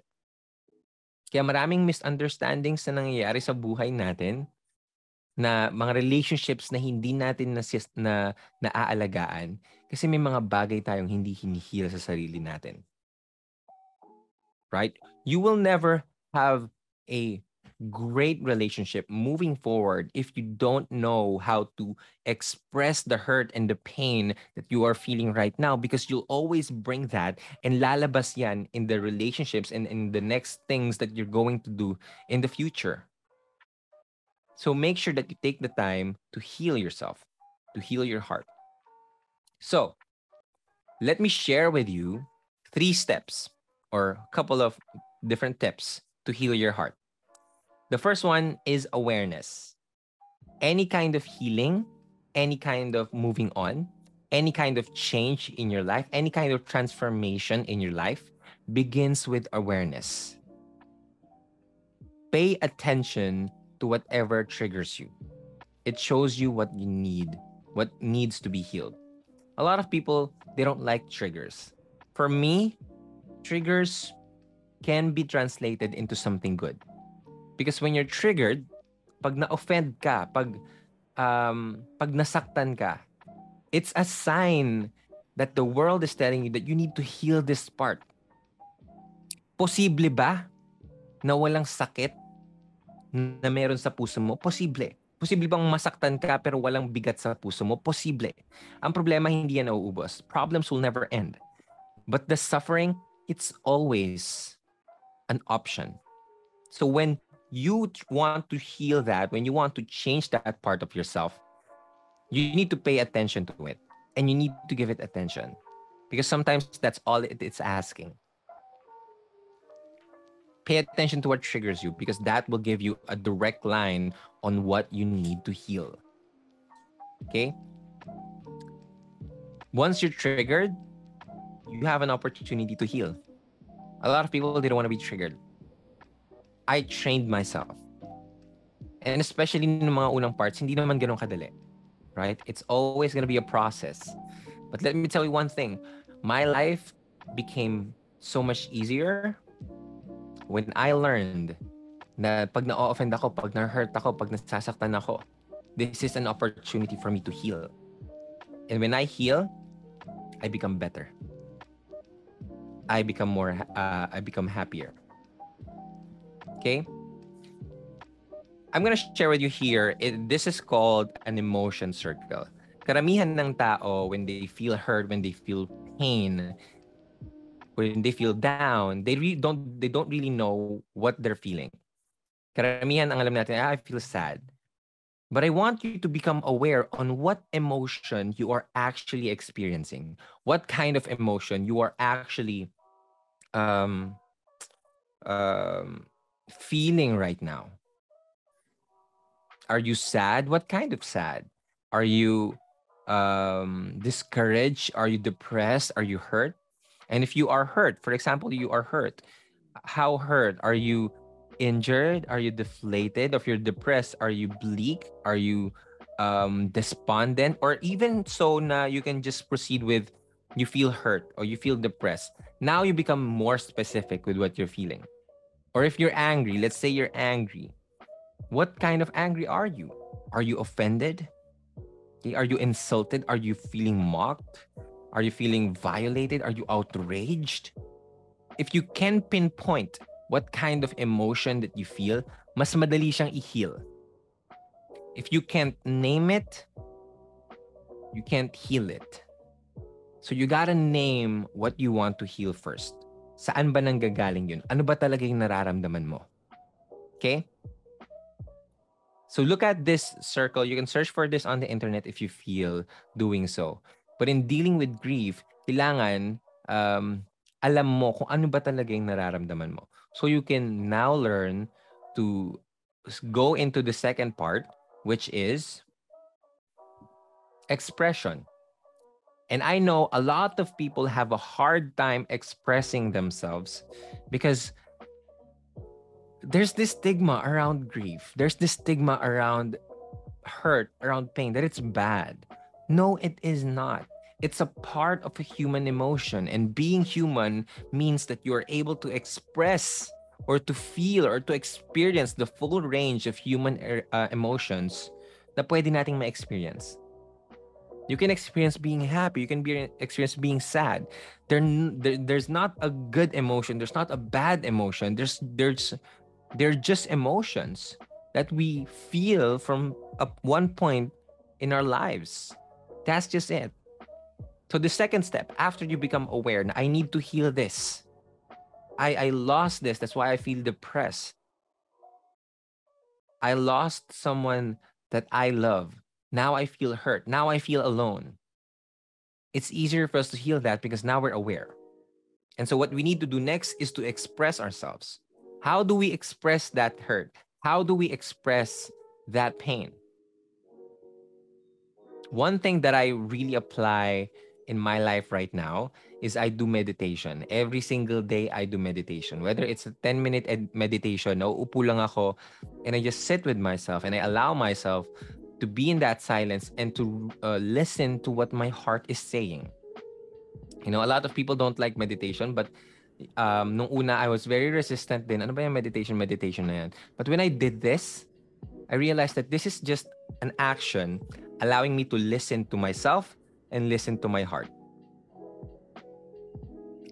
Kaya 1.28 1.44
maraming 1.44 1.84
misunderstandings 1.84 2.88
na 2.88 3.04
nangyayari 3.04 3.44
sa 3.44 3.52
buhay 3.52 3.92
natin 3.92 4.48
na 5.36 5.68
mga 5.68 6.00
relationships 6.00 6.72
na 6.72 6.80
hindi 6.80 7.12
natin 7.12 7.52
na, 7.52 7.62
na 7.94 8.14
naaalagaan 8.64 9.60
kasi 9.92 10.08
may 10.08 10.18
mga 10.18 10.40
bagay 10.48 10.80
tayong 10.80 11.12
hindi 11.12 11.36
hinihil 11.36 11.92
sa 11.92 12.00
sarili 12.00 12.40
natin. 12.40 12.82
right? 14.72 14.98
You 15.24 15.40
will 15.40 15.56
never 15.56 16.04
have 16.34 16.68
a 17.10 17.42
great 17.90 18.40
relationship 18.42 19.04
moving 19.10 19.56
forward 19.56 20.10
if 20.14 20.32
you 20.36 20.42
don't 20.42 20.90
know 20.90 21.36
how 21.36 21.68
to 21.76 21.94
express 22.24 23.02
the 23.02 23.16
hurt 23.16 23.52
and 23.54 23.68
the 23.68 23.76
pain 23.76 24.34
that 24.56 24.64
you 24.68 24.84
are 24.84 24.94
feeling 24.94 25.32
right 25.32 25.52
now 25.58 25.76
because 25.76 26.08
you'll 26.08 26.24
always 26.28 26.70
bring 26.70 27.06
that 27.08 27.38
and 27.64 27.82
lalabas 27.82 28.36
yan 28.36 28.68
in 28.72 28.86
the 28.86 29.00
relationships 29.00 29.72
and 29.72 29.86
in 29.88 30.12
the 30.12 30.20
next 30.20 30.60
things 30.68 30.96
that 30.96 31.12
you're 31.12 31.28
going 31.28 31.60
to 31.60 31.70
do 31.70 31.98
in 32.28 32.40
the 32.40 32.48
future. 32.48 33.04
So 34.56 34.72
make 34.72 34.96
sure 34.96 35.12
that 35.14 35.30
you 35.30 35.36
take 35.42 35.60
the 35.60 35.68
time 35.68 36.16
to 36.32 36.40
heal 36.40 36.76
yourself, 36.76 37.24
to 37.74 37.80
heal 37.80 38.04
your 38.04 38.20
heart. 38.20 38.46
So 39.60 39.96
let 41.00 41.20
me 41.20 41.28
share 41.28 41.70
with 41.70 41.88
you 41.88 42.24
three 42.72 42.92
steps 42.92 43.50
or 43.92 44.16
a 44.16 44.28
couple 44.32 44.62
of 44.62 44.78
different 45.26 45.60
tips 45.60 46.00
to 46.24 46.32
heal 46.32 46.54
your 46.54 46.72
heart. 46.72 46.96
The 47.90 47.98
first 47.98 48.24
one 48.24 48.58
is 48.66 48.88
awareness. 48.92 49.76
Any 50.60 50.86
kind 50.86 51.14
of 51.14 51.24
healing, 51.24 51.84
any 52.34 52.56
kind 52.56 52.96
of 52.96 53.12
moving 53.12 53.52
on, 53.54 53.88
any 54.32 54.50
kind 54.52 54.78
of 54.78 54.92
change 54.94 55.50
in 55.56 55.70
your 55.70 55.84
life, 55.84 56.06
any 56.12 56.30
kind 56.30 56.52
of 56.52 56.64
transformation 56.64 57.64
in 57.66 57.80
your 57.80 57.92
life 57.92 58.24
begins 58.72 59.28
with 59.28 59.46
awareness. 59.52 60.36
Pay 62.32 62.58
attention 62.62 63.50
to 63.80 63.86
whatever 63.86 64.44
triggers 64.44 64.98
you. 64.98 65.10
It 65.84 65.98
shows 65.98 66.38
you 66.38 66.50
what 66.50 66.74
you 66.74 66.86
need, 66.86 67.38
what 67.74 67.90
needs 68.00 68.40
to 68.40 68.48
be 68.48 68.60
healed. 68.60 68.94
A 69.58 69.64
lot 69.64 69.78
of 69.78 69.90
people, 69.90 70.32
they 70.56 70.64
don't 70.64 70.82
like 70.82 71.08
triggers. 71.08 71.72
For 72.14 72.28
me, 72.28 72.76
triggers 73.44 74.12
can 74.82 75.12
be 75.12 75.24
translated 75.24 75.94
into 75.94 76.16
something 76.16 76.56
good. 76.56 76.76
Because 77.56 77.80
when 77.80 77.94
you're 77.94 78.08
triggered, 78.08 78.66
pag 79.22 79.36
na-offend 79.36 79.96
ka, 80.02 80.26
pag 80.28 80.58
um, 81.16 81.80
pag 81.96 82.12
nasaktan 82.12 82.76
ka, 82.76 83.00
it's 83.72 83.92
a 83.96 84.04
sign 84.04 84.92
that 85.36 85.56
the 85.56 85.64
world 85.64 86.04
is 86.04 86.14
telling 86.14 86.44
you 86.44 86.50
that 86.52 86.66
you 86.68 86.74
need 86.74 86.96
to 86.96 87.02
heal 87.04 87.40
this 87.40 87.68
part. 87.68 88.00
Posible 89.56 90.12
ba 90.12 90.44
na 91.24 91.32
walang 91.32 91.64
sakit 91.64 92.12
na 93.12 93.50
meron 93.50 93.78
sa 93.78 93.90
puso 93.90 94.20
mo? 94.20 94.34
Posible. 94.38 94.96
Posible 95.16 95.48
bang 95.48 95.64
masaktan 95.64 96.20
ka 96.20 96.36
pero 96.36 96.60
walang 96.60 96.88
bigat 96.88 97.16
sa 97.16 97.32
puso 97.32 97.64
mo? 97.64 97.80
Posible. 97.80 98.36
Ang 98.84 98.92
problema, 98.92 99.32
hindi 99.32 99.58
yan 99.58 99.72
nauubos. 99.72 100.20
Problems 100.26 100.68
will 100.68 100.82
never 100.82 101.08
end. 101.08 101.40
But 102.06 102.28
the 102.28 102.36
suffering, 102.36 102.94
it's 103.26 103.50
always 103.64 104.54
an 105.32 105.40
option. 105.48 105.96
So 106.70 106.84
when 106.86 107.18
you 107.50 107.88
want 108.10 108.50
to 108.50 108.58
heal 108.58 109.02
that, 109.08 109.32
when 109.32 109.44
you 109.44 109.52
want 109.52 109.74
to 109.80 109.82
change 109.82 110.30
that 110.30 110.60
part 110.60 110.82
of 110.82 110.94
yourself, 110.94 111.38
you 112.30 112.54
need 112.54 112.70
to 112.70 112.76
pay 112.76 112.98
attention 112.98 113.46
to 113.46 113.66
it 113.66 113.78
and 114.16 114.28
you 114.28 114.36
need 114.36 114.52
to 114.68 114.74
give 114.74 114.90
it 114.90 115.00
attention 115.00 115.54
because 116.10 116.26
sometimes 116.26 116.66
that's 116.78 117.00
all 117.06 117.22
it's 117.22 117.60
asking 117.60 118.14
pay 120.66 120.78
attention 120.78 121.22
to 121.22 121.28
what 121.30 121.40
triggers 121.40 121.82
you 121.82 121.92
because 121.92 122.18
that 122.26 122.46
will 122.50 122.58
give 122.58 122.82
you 122.82 122.98
a 123.08 123.16
direct 123.16 123.64
line 123.64 124.12
on 124.42 124.64
what 124.64 124.92
you 124.92 125.06
need 125.06 125.44
to 125.46 125.52
heal. 125.52 125.96
Okay? 127.28 127.54
Once 129.72 130.02
you're 130.02 130.10
triggered, 130.10 130.74
you 131.70 131.86
have 131.86 132.02
an 132.02 132.10
opportunity 132.10 132.74
to 132.74 132.84
heal. 132.84 133.16
A 134.02 134.10
lot 134.10 134.24
of 134.24 134.32
people 134.32 134.60
they 134.60 134.68
don't 134.68 134.76
want 134.76 134.84
to 134.84 134.90
be 134.90 134.98
triggered. 134.98 135.38
I 136.68 136.82
trained 136.82 137.28
myself. 137.28 137.70
And 139.02 139.20
especially 139.20 139.64
in 139.64 139.86
mga 139.86 140.10
unang 140.10 140.36
parts, 140.36 140.58
hindi 140.58 140.74
naman 140.74 140.98
ganun 140.98 141.18
kadali. 141.18 141.54
Right? 142.16 142.40
It's 142.46 142.64
always 142.66 143.14
going 143.14 143.22
to 143.22 143.30
be 143.30 143.36
a 143.36 143.42
process. 143.42 144.02
But 144.72 144.82
let 144.82 144.96
me 144.96 145.06
tell 145.06 145.24
you 145.24 145.30
one 145.30 145.48
thing. 145.48 145.78
My 146.22 146.44
life 146.44 146.92
became 147.36 147.94
so 148.18 148.42
much 148.42 148.68
easier 148.72 149.38
when 150.48 150.72
I 150.74 150.92
learned 150.92 151.56
na 152.16 152.46
pag 152.46 152.66
na-offend 152.66 153.12
ako, 153.12 153.30
pag 153.30 153.52
na-hurt 153.54 153.92
ako, 153.92 154.12
pag 154.16 154.32
nasasaktan 154.32 154.96
ako, 154.96 155.20
this 155.76 156.02
is 156.02 156.16
an 156.16 156.26
opportunity 156.26 156.96
for 156.96 157.10
me 157.10 157.20
to 157.20 157.30
heal. 157.30 157.68
And 158.70 158.80
when 158.80 158.94
I 158.94 159.04
heal, 159.04 159.46
I 160.42 160.48
become 160.48 160.78
better. 160.78 161.12
I 162.88 163.02
become 163.02 163.28
more, 163.28 163.58
uh, 163.76 164.06
I 164.10 164.20
become 164.20 164.48
happier. 164.48 164.94
Okay? 166.58 166.86
I'm 168.72 168.82
gonna 168.84 168.96
share 168.96 169.28
with 169.28 169.40
you 169.40 169.48
here, 169.48 169.94
it, 170.00 170.28
this 170.28 170.46
is 170.46 170.60
called 170.60 171.08
an 171.26 171.38
emotion 171.38 171.92
circle. 171.92 172.46
Karamihan 172.86 173.34
ng 173.34 173.54
tao, 173.54 174.06
when 174.06 174.24
they 174.24 174.46
feel 174.46 174.76
hurt, 174.76 175.08
when 175.08 175.20
they 175.20 175.32
feel 175.32 175.66
pain, 175.98 176.54
when 177.76 178.02
they 178.02 178.10
feel 178.10 178.32
down, 178.32 179.04
they 179.04 179.14
really 179.14 179.38
don't 179.38 179.80
they 179.80 179.88
don't 179.88 180.08
really 180.08 180.32
know 180.32 180.82
what 180.96 181.20
they're 181.20 181.38
feeling. 181.38 181.70
Karamihan 182.56 183.12
ang 183.12 183.20
alam 183.20 183.36
natin, 183.36 183.60
ah, 183.60 183.72
I 183.72 183.76
feel 183.76 184.00
sad. 184.00 184.40
But 185.28 185.44
I 185.44 185.50
want 185.50 185.84
you 185.84 185.98
to 185.98 186.08
become 186.08 186.40
aware 186.46 186.88
on 186.94 187.18
what 187.18 187.42
emotion 187.52 188.32
you 188.38 188.54
are 188.54 188.70
actually 188.78 189.28
experiencing. 189.28 190.16
What 190.46 190.70
kind 190.70 190.96
of 190.96 191.04
emotion 191.10 191.66
you 191.66 191.82
are 191.82 191.98
actually 191.98 192.70
um, 193.52 194.16
um, 195.26 196.06
feeling 196.50 197.16
right 197.16 197.40
now. 197.42 197.68
Are 199.68 199.80
you 199.80 199.94
sad? 199.94 200.48
What 200.48 200.68
kind 200.68 200.92
of 200.92 201.02
sad? 201.02 201.46
Are 201.90 202.04
you 202.04 202.56
um, 203.08 203.98
discouraged? 203.98 204.92
Are 204.94 205.08
you 205.08 205.18
depressed? 205.18 205.90
Are 205.96 206.06
you 206.06 206.18
hurt? 206.18 206.54
And 207.08 207.22
if 207.22 207.36
you 207.36 207.48
are 207.48 207.64
hurt, 207.64 208.02
for 208.02 208.12
example, 208.12 208.52
you 208.52 208.70
are 208.70 208.82
hurt, 208.82 209.22
how 209.84 210.18
hurt? 210.18 210.58
Are 210.62 210.74
you 210.74 211.12
injured? 211.58 212.26
Are 212.28 212.38
you 212.38 212.50
deflated? 212.50 213.34
If 213.34 213.46
you're 213.46 213.60
depressed, 213.60 214.14
are 214.20 214.30
you 214.30 214.48
bleak? 214.48 215.10
Are 215.24 215.36
you 215.36 215.72
um, 216.18 216.68
despondent? 216.68 217.58
Or 217.62 217.78
even 217.82 218.26
so 218.26 218.58
na 218.58 218.84
you 218.84 219.02
can 219.02 219.22
just 219.22 219.48
proceed 219.48 219.82
with 219.82 220.10
you 220.56 220.66
feel 220.66 220.90
hurt 220.90 221.32
or 221.36 221.44
you 221.44 221.56
feel 221.56 221.76
depressed. 221.76 222.32
Now 222.60 222.82
you 222.82 222.94
become 222.94 223.22
more 223.22 223.58
specific 223.58 224.26
with 224.26 224.36
what 224.36 224.56
you're 224.56 224.66
feeling. 224.66 225.04
Or 225.74 225.84
if 225.84 226.00
you're 226.00 226.14
angry, 226.16 226.58
let's 226.58 226.76
say 226.76 226.88
you're 226.88 227.12
angry. 227.14 227.70
What 228.48 228.80
kind 228.80 229.02
of 229.02 229.10
angry 229.14 229.46
are 229.46 229.66
you? 229.66 229.92
Are 230.32 230.42
you 230.42 230.56
offended? 230.58 231.28
Are 232.34 232.44
you 232.44 232.56
insulted? 232.56 233.24
Are 233.28 233.36
you 233.36 233.54
feeling 233.54 234.00
mocked? 234.00 234.66
Are 235.16 235.24
you 235.24 235.32
feeling 235.32 235.72
violated? 235.72 236.42
Are 236.42 236.52
you 236.52 236.68
outraged? 236.68 237.72
If 238.60 238.74
you 238.76 238.82
can 238.82 239.22
pinpoint 239.24 239.98
what 240.28 240.52
kind 240.52 240.84
of 240.84 240.92
emotion 240.98 241.60
that 241.64 241.72
you 241.72 241.88
feel, 241.88 242.20
mas 242.52 242.76
madali 242.76 243.08
siyang 243.08 243.32
i-heal. 243.32 243.80
If 245.16 245.32
you 245.32 245.40
can't 245.40 245.72
name 245.88 246.28
it, 246.28 246.68
you 248.12 248.20
can't 248.20 248.52
heal 248.52 248.92
it. 248.92 249.24
So 250.20 250.36
you 250.36 250.44
gotta 250.44 250.76
name 250.76 251.48
what 251.56 251.80
you 251.80 251.96
want 251.96 252.20
to 252.20 252.28
heal 252.28 252.52
first. 252.52 252.92
Saan 253.40 253.72
ba 253.72 253.80
nanggagaling 253.80 254.52
yun? 254.52 254.60
Ano 254.68 254.84
ba 254.84 255.00
talaga 255.00 255.24
yung 255.24 255.40
nararamdaman 255.40 256.04
mo? 256.04 256.28
Okay? 257.16 257.48
So 259.32 259.40
look 259.40 259.64
at 259.64 259.84
this 259.84 260.12
circle. 260.20 260.64
You 260.64 260.76
can 260.76 260.86
search 260.86 261.08
for 261.08 261.24
this 261.28 261.48
on 261.48 261.60
the 261.60 261.68
internet 261.68 262.04
if 262.04 262.20
you 262.20 262.28
feel 262.28 262.84
doing 263.16 263.48
so. 263.48 263.80
But 264.18 264.28
in 264.28 264.46
dealing 264.46 264.76
with 264.76 265.00
grief, 265.00 265.44
kailangan 265.68 266.40
um, 266.68 267.24
alam 267.62 267.86
mo 267.86 268.12
kung 268.12 268.30
ano 268.30 268.46
ba 268.46 268.60
talaga 268.60 268.94
yung 268.94 269.10
nararamdaman 269.10 269.74
mo. 269.74 269.88
So 270.14 270.26
you 270.26 270.40
can 270.40 270.88
now 270.88 271.12
learn 271.12 271.68
to 272.16 272.56
go 273.30 273.54
into 273.54 273.82
the 273.82 273.92
second 273.92 274.36
part, 274.36 274.66
which 275.04 275.28
is 275.30 275.82
expression. 277.68 278.46
And 279.50 279.62
I 279.62 279.78
know 279.78 280.08
a 280.12 280.20
lot 280.20 280.58
of 280.58 280.76
people 280.78 281.06
have 281.06 281.30
a 281.30 281.36
hard 281.36 281.96
time 281.96 282.26
expressing 282.30 283.12
themselves 283.12 283.84
because 284.30 284.72
there's 286.42 286.72
this 286.72 286.90
stigma 286.90 287.42
around 287.44 287.90
grief. 287.90 288.32
There's 288.36 288.54
this 288.54 288.72
stigma 288.72 289.18
around 289.22 289.76
hurt, 290.46 290.90
around 291.02 291.34
pain, 291.34 291.52
that 291.54 291.64
it's 291.64 291.80
bad. 291.80 292.45
No, 292.88 293.16
it 293.16 293.38
is 293.42 293.64
not. 293.64 294.06
It's 294.42 294.60
a 294.60 294.66
part 294.66 295.24
of 295.24 295.32
a 295.40 295.42
human 295.42 295.86
emotion. 295.86 296.48
And 296.48 296.74
being 296.74 297.02
human 297.02 297.66
means 297.92 298.26
that 298.26 298.40
you 298.44 298.52
are 298.54 298.64
able 298.68 298.96
to 298.96 299.08
express 299.08 300.10
or 300.46 300.58
to 300.58 300.74
feel 300.74 301.26
or 301.26 301.40
to 301.40 301.52
experience 301.52 302.34
the 302.34 302.46
full 302.46 302.82
range 302.82 303.26
of 303.26 303.36
human 303.36 303.80
er, 303.82 304.06
uh, 304.12 304.28
emotions 304.30 305.10
na 305.56 305.62
pwede 305.64 305.88
nating 305.88 306.20
ma-experience. 306.20 306.98
You 308.08 308.16
can 308.16 308.30
experience 308.30 308.76
being 308.76 309.00
happy. 309.00 309.40
You 309.40 309.48
can 309.48 309.62
be 309.62 309.90
experience 309.98 310.36
being 310.36 310.60
sad. 310.60 311.08
There, 311.48 311.60
there, 311.98 312.18
there's 312.18 312.48
not 312.48 312.74
a 312.80 312.90
good 312.90 313.34
emotion. 313.34 313.78
There's 313.78 313.96
not 313.96 314.12
a 314.12 314.16
bad 314.16 314.64
emotion. 314.64 315.16
There's, 315.16 315.40
there's, 315.42 315.94
they're 316.54 316.76
just 316.76 317.10
emotions 317.10 317.96
that 318.34 318.52
we 318.52 318.86
feel 319.10 319.58
from 319.58 319.96
a, 320.20 320.28
one 320.42 320.68
point 320.68 321.10
in 321.58 321.72
our 321.72 321.82
lives. 321.82 322.54
That's 323.06 323.26
just 323.26 323.50
it. 323.50 323.70
So 324.70 324.78
the 324.78 324.88
second 324.88 325.22
step, 325.22 325.52
after 325.58 325.84
you 325.84 325.96
become 325.96 326.28
aware, 326.30 326.66
I 326.74 326.88
need 326.88 327.12
to 327.12 327.18
heal 327.18 327.52
this. 327.52 328.02
I, 328.98 329.14
I 329.14 329.30
lost 329.30 329.82
this. 329.82 329.98
That's 329.98 330.16
why 330.16 330.32
I 330.32 330.36
feel 330.36 330.62
depressed. 330.62 331.34
I 333.40 333.54
lost 333.54 334.12
someone 334.12 334.78
that 335.12 335.26
I 335.30 335.50
love. 335.50 335.94
Now 336.32 336.54
I 336.54 336.66
feel 336.66 336.94
hurt. 336.94 337.28
Now 337.28 337.48
I 337.48 337.58
feel 337.58 337.86
alone. 337.86 338.34
It's 339.54 339.72
easier 339.72 340.08
for 340.08 340.18
us 340.18 340.30
to 340.30 340.36
heal 340.36 340.58
that 340.60 340.82
because 340.82 341.04
now 341.04 341.20
we're 341.20 341.30
aware. 341.30 341.70
And 342.58 342.68
so, 342.68 342.76
what 342.76 342.92
we 342.92 343.02
need 343.02 343.20
to 343.20 343.26
do 343.26 343.38
next 343.38 343.76
is 343.78 343.92
to 343.92 344.02
express 344.02 344.60
ourselves. 344.60 345.20
How 345.60 345.82
do 345.82 345.94
we 345.94 346.10
express 346.10 346.70
that 346.70 346.98
hurt? 347.00 347.32
How 347.60 347.82
do 347.82 347.94
we 347.94 348.10
express 348.10 348.90
that 349.28 349.58
pain? 349.58 349.92
One 352.30 352.58
thing 352.58 352.80
that 352.82 352.94
I 352.94 353.08
really 353.08 353.54
apply 353.54 354.30
in 354.66 354.78
my 354.78 354.98
life 354.98 355.30
right 355.30 355.52
now 355.54 355.92
is 356.22 356.36
I 356.36 356.48
do 356.48 356.66
meditation. 356.66 357.44
Every 357.50 357.80
single 357.80 358.22
day, 358.22 358.50
I 358.50 358.64
do 358.64 358.78
meditation. 358.78 359.42
Whether 359.42 359.64
it's 359.64 359.86
a 359.86 359.92
10 360.02 360.22
minute 360.22 360.44
ed- 360.48 360.68
meditation, 360.74 361.40
nauupo 361.40 361.86
lang 361.86 362.00
ako 362.00 362.36
and 362.84 362.96
I 362.96 363.00
just 363.00 363.24
sit 363.24 363.44
with 363.44 363.58
myself 363.58 364.04
and 364.04 364.14
I 364.14 364.18
allow 364.18 364.54
myself 364.54 365.06
to 365.60 365.66
be 365.66 365.90
in 365.90 365.98
that 366.00 366.20
silence 366.20 366.72
and 366.78 366.94
to 366.96 367.30
uh, 367.42 367.58
listen 367.62 368.20
to 368.20 368.30
what 368.30 368.52
my 368.52 368.68
heart 368.68 369.06
is 369.08 369.18
saying. 369.18 369.70
You 370.84 370.90
know, 370.90 371.02
a 371.02 371.08
lot 371.08 371.24
of 371.24 371.34
people 371.34 371.54
don't 371.54 371.78
like 371.78 371.96
meditation, 371.96 372.54
but 372.54 372.68
um, 373.36 373.76
nung 373.76 373.88
una, 373.90 374.14
I 374.14 374.28
was 374.28 374.46
very 374.46 374.70
resistant 374.70 375.26
din. 375.26 375.42
Ano 375.42 375.52
ba 375.52 375.62
yung 375.62 375.72
meditation, 375.72 376.16
meditation 376.16 376.66
na 376.66 376.74
yan? 376.84 376.90
But 377.16 377.28
when 377.28 377.40
I 377.40 377.48
did 377.48 377.80
this, 377.80 378.26
I 378.90 378.96
realized 378.96 379.34
that 379.34 379.50
this 379.50 379.66
is 379.66 379.80
just 379.80 380.06
an 380.42 380.52
action 380.58 381.20
allowing 381.60 381.96
me 381.96 382.04
to 382.04 382.16
listen 382.16 382.64
to 382.66 382.76
myself 382.76 383.36
and 383.70 383.88
listen 383.88 384.18
to 384.18 384.28
my 384.28 384.42
heart. 384.42 384.68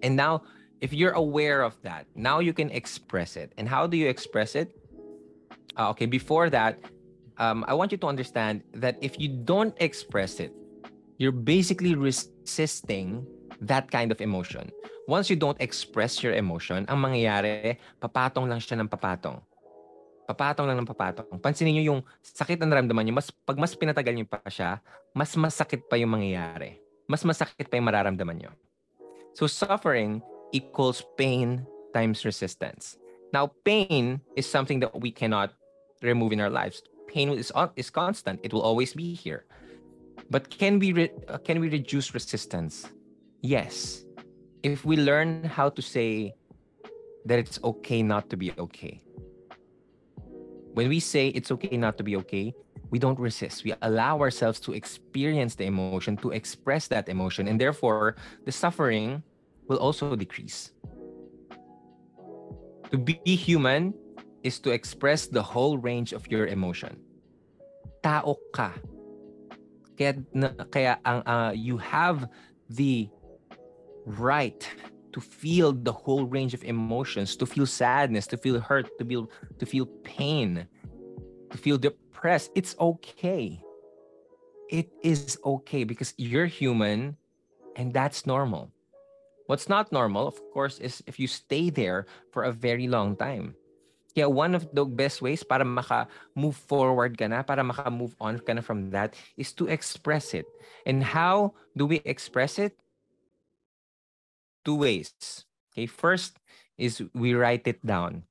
And 0.03 0.17
now, 0.17 0.43
if 0.81 0.93
you're 0.93 1.17
aware 1.17 1.63
of 1.63 1.81
that, 1.83 2.07
now 2.15 2.41
you 2.41 2.53
can 2.53 2.71
express 2.71 3.37
it. 3.37 3.53
And 3.57 3.69
how 3.69 3.87
do 3.87 3.97
you 3.97 4.09
express 4.09 4.55
it? 4.55 4.77
Uh, 5.79 5.91
okay, 5.91 6.07
before 6.07 6.51
that, 6.51 6.79
um, 7.39 7.65
I 7.67 7.75
want 7.75 7.91
you 7.91 7.99
to 7.99 8.07
understand 8.07 8.63
that 8.75 8.99
if 9.01 9.19
you 9.19 9.29
don't 9.29 9.75
express 9.81 10.41
it, 10.41 10.53
you're 11.19 11.33
basically 11.33 11.95
resisting 11.95 13.27
that 13.61 13.91
kind 13.91 14.13
of 14.13 14.21
emotion. 14.21 14.71
Once 15.09 15.31
you 15.31 15.37
don't 15.37 15.57
express 15.61 16.23
your 16.23 16.35
emotion, 16.35 16.87
ang 16.89 16.99
mangyayari, 16.99 17.77
papatong 18.01 18.49
lang 18.49 18.61
siya 18.61 18.81
ng 18.81 18.89
papatong. 18.89 19.41
Papatong 20.25 20.65
lang 20.65 20.81
ng 20.81 20.89
papatong. 20.89 21.37
Pansinin 21.37 21.77
niyo 21.77 21.95
yung 21.95 22.01
sakit 22.25 22.57
na 22.65 22.69
naramdaman 22.73 23.05
niyo, 23.05 23.15
mas, 23.15 23.29
pag 23.29 23.61
mas 23.61 23.77
pinatagal 23.77 24.13
niyo 24.17 24.27
pa 24.29 24.41
siya, 24.49 24.81
mas 25.13 25.37
masakit 25.37 25.85
pa 25.85 26.01
yung 26.01 26.17
mangyayari. 26.17 26.81
Mas 27.05 27.21
masakit 27.21 27.69
pa 27.69 27.77
yung 27.77 27.87
mararamdaman 27.87 28.37
niyo. 28.41 28.51
So 29.37 29.45
suffering 29.45 30.25
equals 30.55 31.05
pain 31.21 31.67
times 31.93 32.25
resistance. 32.25 32.97
Now, 33.35 33.51
pain 33.67 34.23
is 34.37 34.47
something 34.47 34.79
that 34.81 34.95
we 34.95 35.11
cannot 35.11 35.53
remove 36.03 36.33
in 36.33 36.41
our 36.41 36.51
lives. 36.51 36.83
Pain 37.09 37.31
is, 37.31 37.51
is 37.77 37.91
constant. 37.91 38.41
It 38.43 38.53
will 38.53 38.63
always 38.63 38.95
be 38.95 39.13
here. 39.13 39.45
But 40.31 40.49
can 40.51 40.79
we 40.79 40.93
re- 40.93 41.13
uh, 41.29 41.39
can 41.39 41.61
we 41.61 41.69
reduce 41.69 42.15
resistance? 42.15 42.87
Yes. 43.43 44.05
If 44.63 44.85
we 44.85 44.97
learn 44.97 45.45
how 45.45 45.69
to 45.69 45.83
say 45.83 46.35
that 47.27 47.39
it's 47.39 47.59
okay 47.63 48.03
not 48.03 48.31
to 48.31 48.37
be 48.37 48.53
okay. 48.57 49.03
When 50.75 50.91
we 50.91 50.99
say 50.99 51.29
it's 51.29 51.51
okay 51.53 51.77
not 51.79 51.97
to 51.99 52.05
be 52.05 52.17
okay, 52.27 52.53
we 52.91 52.99
don't 52.99 53.19
resist. 53.19 53.63
We 53.63 53.75
allow 53.83 54.19
ourselves 54.19 54.59
to 54.67 54.75
experience 54.75 55.55
the 55.55 55.67
emotion, 55.67 56.17
to 56.19 56.31
express 56.31 56.89
that 56.89 57.09
emotion, 57.09 57.47
and 57.47 57.61
therefore 57.61 58.17
the 58.45 58.51
suffering 58.51 59.23
will 59.69 59.79
also 59.79 60.17
decrease. 60.17 60.73
To 62.91 62.99
be 62.99 63.19
human 63.25 63.95
is 64.43 64.59
to 64.67 64.71
express 64.71 65.27
the 65.27 65.43
whole 65.43 65.79
range 65.79 66.13
of 66.13 66.27
your 66.31 66.47
emotion. 66.47 66.99
Tao 68.03 68.37
ka. 68.53 68.75
Kaya, 69.97 70.19
kaya 70.75 70.99
ang, 71.07 71.23
uh, 71.23 71.53
you 71.55 71.79
have 71.79 72.27
the 72.69 73.09
right 74.07 74.69
to 75.15 75.21
feel 75.23 75.71
the 75.73 75.95
whole 75.95 76.27
range 76.27 76.53
of 76.53 76.65
emotions, 76.67 77.39
to 77.39 77.47
feel 77.47 77.65
sadness, 77.65 78.27
to 78.27 78.37
feel 78.37 78.59
hurt, 78.59 78.91
to 78.99 79.07
feel 79.07 79.31
to 79.63 79.65
feel 79.65 79.87
pain, 80.03 80.67
to 81.51 81.57
feel 81.57 81.79
depressed. 81.79 82.51
It's 82.59 82.75
okay. 82.83 83.63
It 84.69 84.91
is 85.07 85.39
okay 85.47 85.87
because 85.87 86.19
you're 86.19 86.51
human 86.51 87.17
and 87.79 87.95
that's 87.95 88.27
normal. 88.27 88.75
What's 89.47 89.69
not 89.69 89.93
normal, 89.93 90.27
of 90.27 90.41
course, 90.51 90.83
is 90.83 91.05
if 91.07 91.21
you 91.21 91.29
stay 91.29 91.71
there 91.71 92.07
for 92.33 92.45
a 92.45 92.53
very 92.53 92.89
long 92.89 93.15
time. 93.15 93.55
Yeah, 94.15 94.27
one 94.27 94.55
of 94.55 94.67
the 94.73 94.87
best 94.87 95.23
ways 95.23 95.43
para 95.43 95.67
maka-move 95.67 96.57
forward 96.57 97.19
ka 97.19 97.27
para 97.43 97.63
maka-move 97.63 98.17
on 98.23 98.39
ka 98.39 98.55
from 98.63 98.91
that, 98.91 99.15
is 99.37 99.53
to 99.59 99.67
express 99.67 100.35
it. 100.35 100.47
And 100.87 101.03
how 101.03 101.55
do 101.77 101.85
we 101.85 102.01
express 102.07 102.59
it? 102.59 102.79
Two 104.65 104.77
ways. 104.77 105.13
Okay, 105.73 105.87
first 105.87 106.39
is 106.79 107.03
we 107.15 107.35
write 107.35 107.67
it 107.67 107.85
down. 107.85 108.25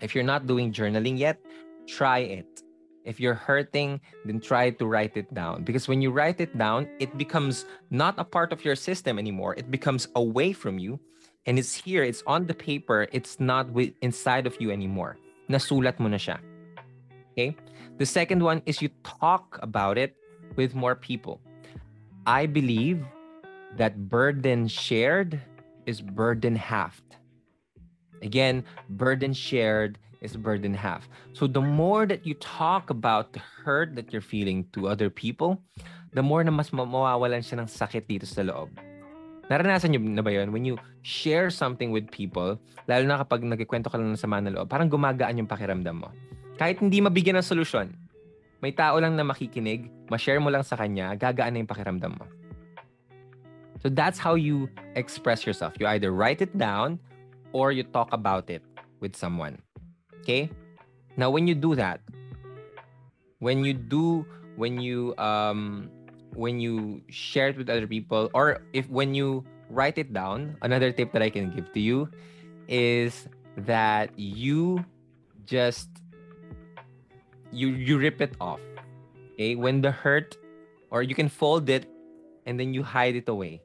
If 0.00 0.14
you're 0.14 0.26
not 0.26 0.46
doing 0.46 0.72
journaling 0.72 1.18
yet, 1.18 1.38
try 1.86 2.18
it. 2.18 2.62
If 3.04 3.20
you're 3.20 3.36
hurting, 3.36 4.00
then 4.24 4.40
try 4.40 4.70
to 4.70 4.86
write 4.86 5.16
it 5.16 5.32
down. 5.34 5.62
Because 5.62 5.88
when 5.88 6.00
you 6.00 6.10
write 6.10 6.40
it 6.40 6.56
down, 6.56 6.88
it 6.98 7.16
becomes 7.18 7.66
not 7.90 8.14
a 8.18 8.24
part 8.24 8.52
of 8.52 8.64
your 8.64 8.74
system 8.74 9.18
anymore. 9.18 9.54
It 9.54 9.70
becomes 9.70 10.08
away 10.16 10.52
from 10.52 10.78
you. 10.78 10.98
And 11.46 11.58
it's 11.58 11.74
here, 11.74 12.02
it's 12.02 12.22
on 12.26 12.46
the 12.46 12.54
paper, 12.54 13.06
it's 13.12 13.38
not 13.38 13.68
with, 13.70 13.92
inside 14.00 14.46
of 14.46 14.56
you 14.58 14.70
anymore. 14.70 15.18
Nasulat 15.50 16.00
mo 16.00 16.08
na 16.08 16.16
siya. 16.16 16.40
Okay? 17.32 17.54
The 17.98 18.06
second 18.06 18.42
one 18.42 18.62
is 18.64 18.80
you 18.80 18.88
talk 19.04 19.58
about 19.60 19.98
it 19.98 20.16
with 20.56 20.74
more 20.74 20.94
people. 20.94 21.40
I 22.24 22.46
believe 22.46 23.04
that 23.76 24.08
burden 24.08 24.66
shared 24.66 25.42
is 25.86 26.00
burden 26.00 26.56
halved. 26.56 27.16
Again, 28.24 28.64
burden 28.88 29.36
shared 29.36 30.00
is 30.24 30.34
burden 30.40 30.72
half. 30.72 31.04
So 31.36 31.44
the 31.44 31.60
more 31.60 32.08
that 32.08 32.24
you 32.24 32.32
talk 32.40 32.88
about 32.88 33.36
the 33.36 33.44
hurt 33.44 33.92
that 34.00 34.08
you're 34.08 34.24
feeling 34.24 34.64
to 34.72 34.88
other 34.88 35.12
people, 35.12 35.60
the 36.16 36.24
more 36.24 36.40
na 36.40 36.50
mas 36.50 36.72
mawawalan 36.72 37.44
siya 37.44 37.60
ng 37.60 37.68
sakit 37.68 38.08
dito 38.08 38.24
sa 38.24 38.40
loob. 38.40 38.72
Naranasan 39.52 39.92
niyo 39.92 40.00
na 40.00 40.24
ba 40.24 40.32
yun? 40.32 40.56
When 40.56 40.64
you 40.64 40.80
share 41.04 41.52
something 41.52 41.92
with 41.92 42.08
people, 42.08 42.56
lalo 42.88 43.04
na 43.04 43.20
kapag 43.20 43.44
nagkikwento 43.44 43.92
ka 43.92 44.00
lang 44.00 44.16
ng 44.16 44.20
sama 44.20 44.40
ng 44.40 44.56
loob, 44.56 44.72
parang 44.72 44.88
gumagaan 44.88 45.36
yung 45.36 45.50
pakiramdam 45.50 46.00
mo. 46.00 46.08
Kahit 46.56 46.80
hindi 46.80 47.04
mabigyan 47.04 47.36
ng 47.36 47.44
solusyon, 47.44 47.92
may 48.64 48.72
tao 48.72 48.96
lang 48.96 49.12
na 49.12 49.28
makikinig, 49.28 49.92
ma-share 50.08 50.40
mo 50.40 50.48
lang 50.48 50.64
sa 50.64 50.80
kanya, 50.80 51.12
gagaan 51.12 51.52
na 51.52 51.60
yung 51.60 51.68
pakiramdam 51.68 52.16
mo. 52.16 52.24
So 53.84 53.92
that's 53.92 54.16
how 54.18 54.32
you 54.32 54.70
express 54.96 55.44
yourself. 55.44 55.74
You 55.78 55.86
either 55.92 56.10
write 56.10 56.40
it 56.40 56.56
down 56.56 56.98
or 57.52 57.70
you 57.70 57.84
talk 57.84 58.08
about 58.16 58.48
it 58.48 58.64
with 59.00 59.14
someone. 59.14 59.60
Okay? 60.24 60.48
Now 61.18 61.28
when 61.28 61.46
you 61.46 61.54
do 61.54 61.76
that, 61.76 62.00
when 63.44 63.62
you 63.62 63.74
do 63.74 64.24
when 64.56 64.80
you 64.80 65.12
um 65.20 65.90
when 66.32 66.60
you 66.64 67.04
share 67.10 67.52
it 67.52 67.58
with 67.60 67.68
other 67.68 67.86
people 67.86 68.30
or 68.32 68.64
if 68.72 68.88
when 68.88 69.12
you 69.12 69.44
write 69.68 69.98
it 69.98 70.16
down, 70.16 70.56
another 70.62 70.90
tip 70.90 71.12
that 71.12 71.20
I 71.20 71.28
can 71.28 71.52
give 71.52 71.70
to 71.76 71.80
you 71.80 72.08
is 72.68 73.28
that 73.68 74.16
you 74.16 74.80
just 75.44 75.92
you 77.52 77.68
you 77.68 78.00
rip 78.00 78.24
it 78.24 78.32
off. 78.40 78.64
Okay? 79.36 79.60
When 79.60 79.84
the 79.84 79.92
hurt 79.92 80.40
or 80.88 81.02
you 81.04 81.14
can 81.14 81.28
fold 81.28 81.68
it 81.68 81.84
and 82.48 82.58
then 82.58 82.72
you 82.72 82.82
hide 82.82 83.14
it 83.14 83.28
away. 83.28 83.60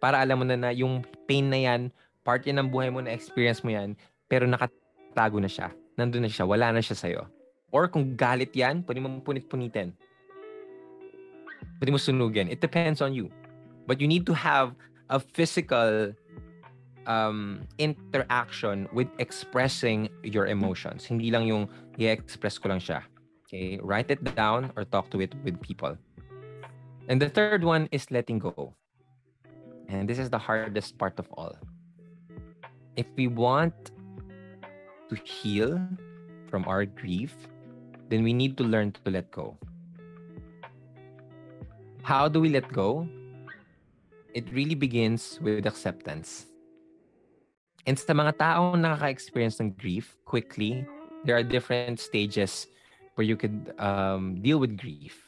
Para 0.00 0.18
alam 0.18 0.40
mo 0.40 0.44
na 0.48 0.56
na 0.56 0.72
yung 0.72 1.04
pain 1.28 1.46
na 1.46 1.60
yan, 1.60 1.92
part 2.24 2.42
yan 2.48 2.58
ng 2.58 2.68
buhay 2.72 2.88
mo 2.88 3.04
na 3.04 3.12
experience 3.12 3.60
mo 3.60 3.70
yan, 3.70 3.94
pero 4.26 4.48
nakatago 4.48 5.38
na 5.38 5.46
siya. 5.46 5.68
Nandun 6.00 6.24
na 6.24 6.32
siya, 6.32 6.48
wala 6.48 6.72
na 6.72 6.80
siya 6.80 6.96
sa'yo. 6.96 7.22
Or 7.70 7.86
kung 7.86 8.16
galit 8.16 8.56
yan, 8.56 8.82
pwede 8.82 8.98
mo 8.98 9.12
punit-punitin. 9.20 9.92
Pwede 11.78 11.90
mo 11.92 12.00
sunugin. 12.00 12.50
It 12.50 12.64
depends 12.64 13.04
on 13.04 13.12
you. 13.14 13.30
But 13.86 14.00
you 14.00 14.08
need 14.08 14.26
to 14.26 14.34
have 14.34 14.74
a 15.12 15.20
physical 15.20 16.16
um, 17.06 17.66
interaction 17.78 18.88
with 18.92 19.08
expressing 19.18 20.08
your 20.22 20.46
emotions. 20.46 21.04
Hindi 21.04 21.30
lang 21.30 21.46
yung 21.46 21.68
i-express 21.98 22.58
ko 22.58 22.72
lang 22.72 22.80
siya. 22.80 23.04
Okay? 23.46 23.78
Write 23.82 24.10
it 24.10 24.22
down 24.34 24.72
or 24.76 24.84
talk 24.84 25.10
to 25.10 25.20
it 25.20 25.34
with 25.44 25.60
people. 25.60 25.96
And 27.08 27.20
the 27.20 27.28
third 27.28 27.64
one 27.64 27.88
is 27.90 28.06
letting 28.10 28.38
go. 28.38 28.74
And 29.90 30.06
this 30.06 30.22
is 30.22 30.30
the 30.30 30.38
hardest 30.38 30.96
part 30.98 31.18
of 31.18 31.26
all. 31.34 31.58
If 32.94 33.06
we 33.18 33.26
want 33.26 33.74
to 35.10 35.14
heal 35.18 35.82
from 36.46 36.62
our 36.70 36.86
grief, 36.86 37.34
then 38.08 38.22
we 38.22 38.32
need 38.32 38.56
to 38.58 38.64
learn 38.64 38.94
to 39.02 39.10
let 39.10 39.30
go. 39.34 39.58
How 42.02 42.30
do 42.30 42.40
we 42.40 42.48
let 42.50 42.70
go? 42.70 43.06
It 44.32 44.46
really 44.54 44.78
begins 44.78 45.42
with 45.42 45.66
acceptance. 45.66 46.46
And 47.86 47.98
sa 47.98 48.14
mga 48.14 48.38
taong 48.38 48.78
nakaka-experience 48.78 49.58
ng 49.58 49.74
grief 49.74 50.14
quickly, 50.22 50.86
there 51.26 51.34
are 51.34 51.42
different 51.42 51.98
stages 51.98 52.70
where 53.18 53.26
you 53.26 53.34
could 53.34 53.74
um, 53.82 54.38
deal 54.38 54.62
with 54.62 54.78
grief. 54.78 55.18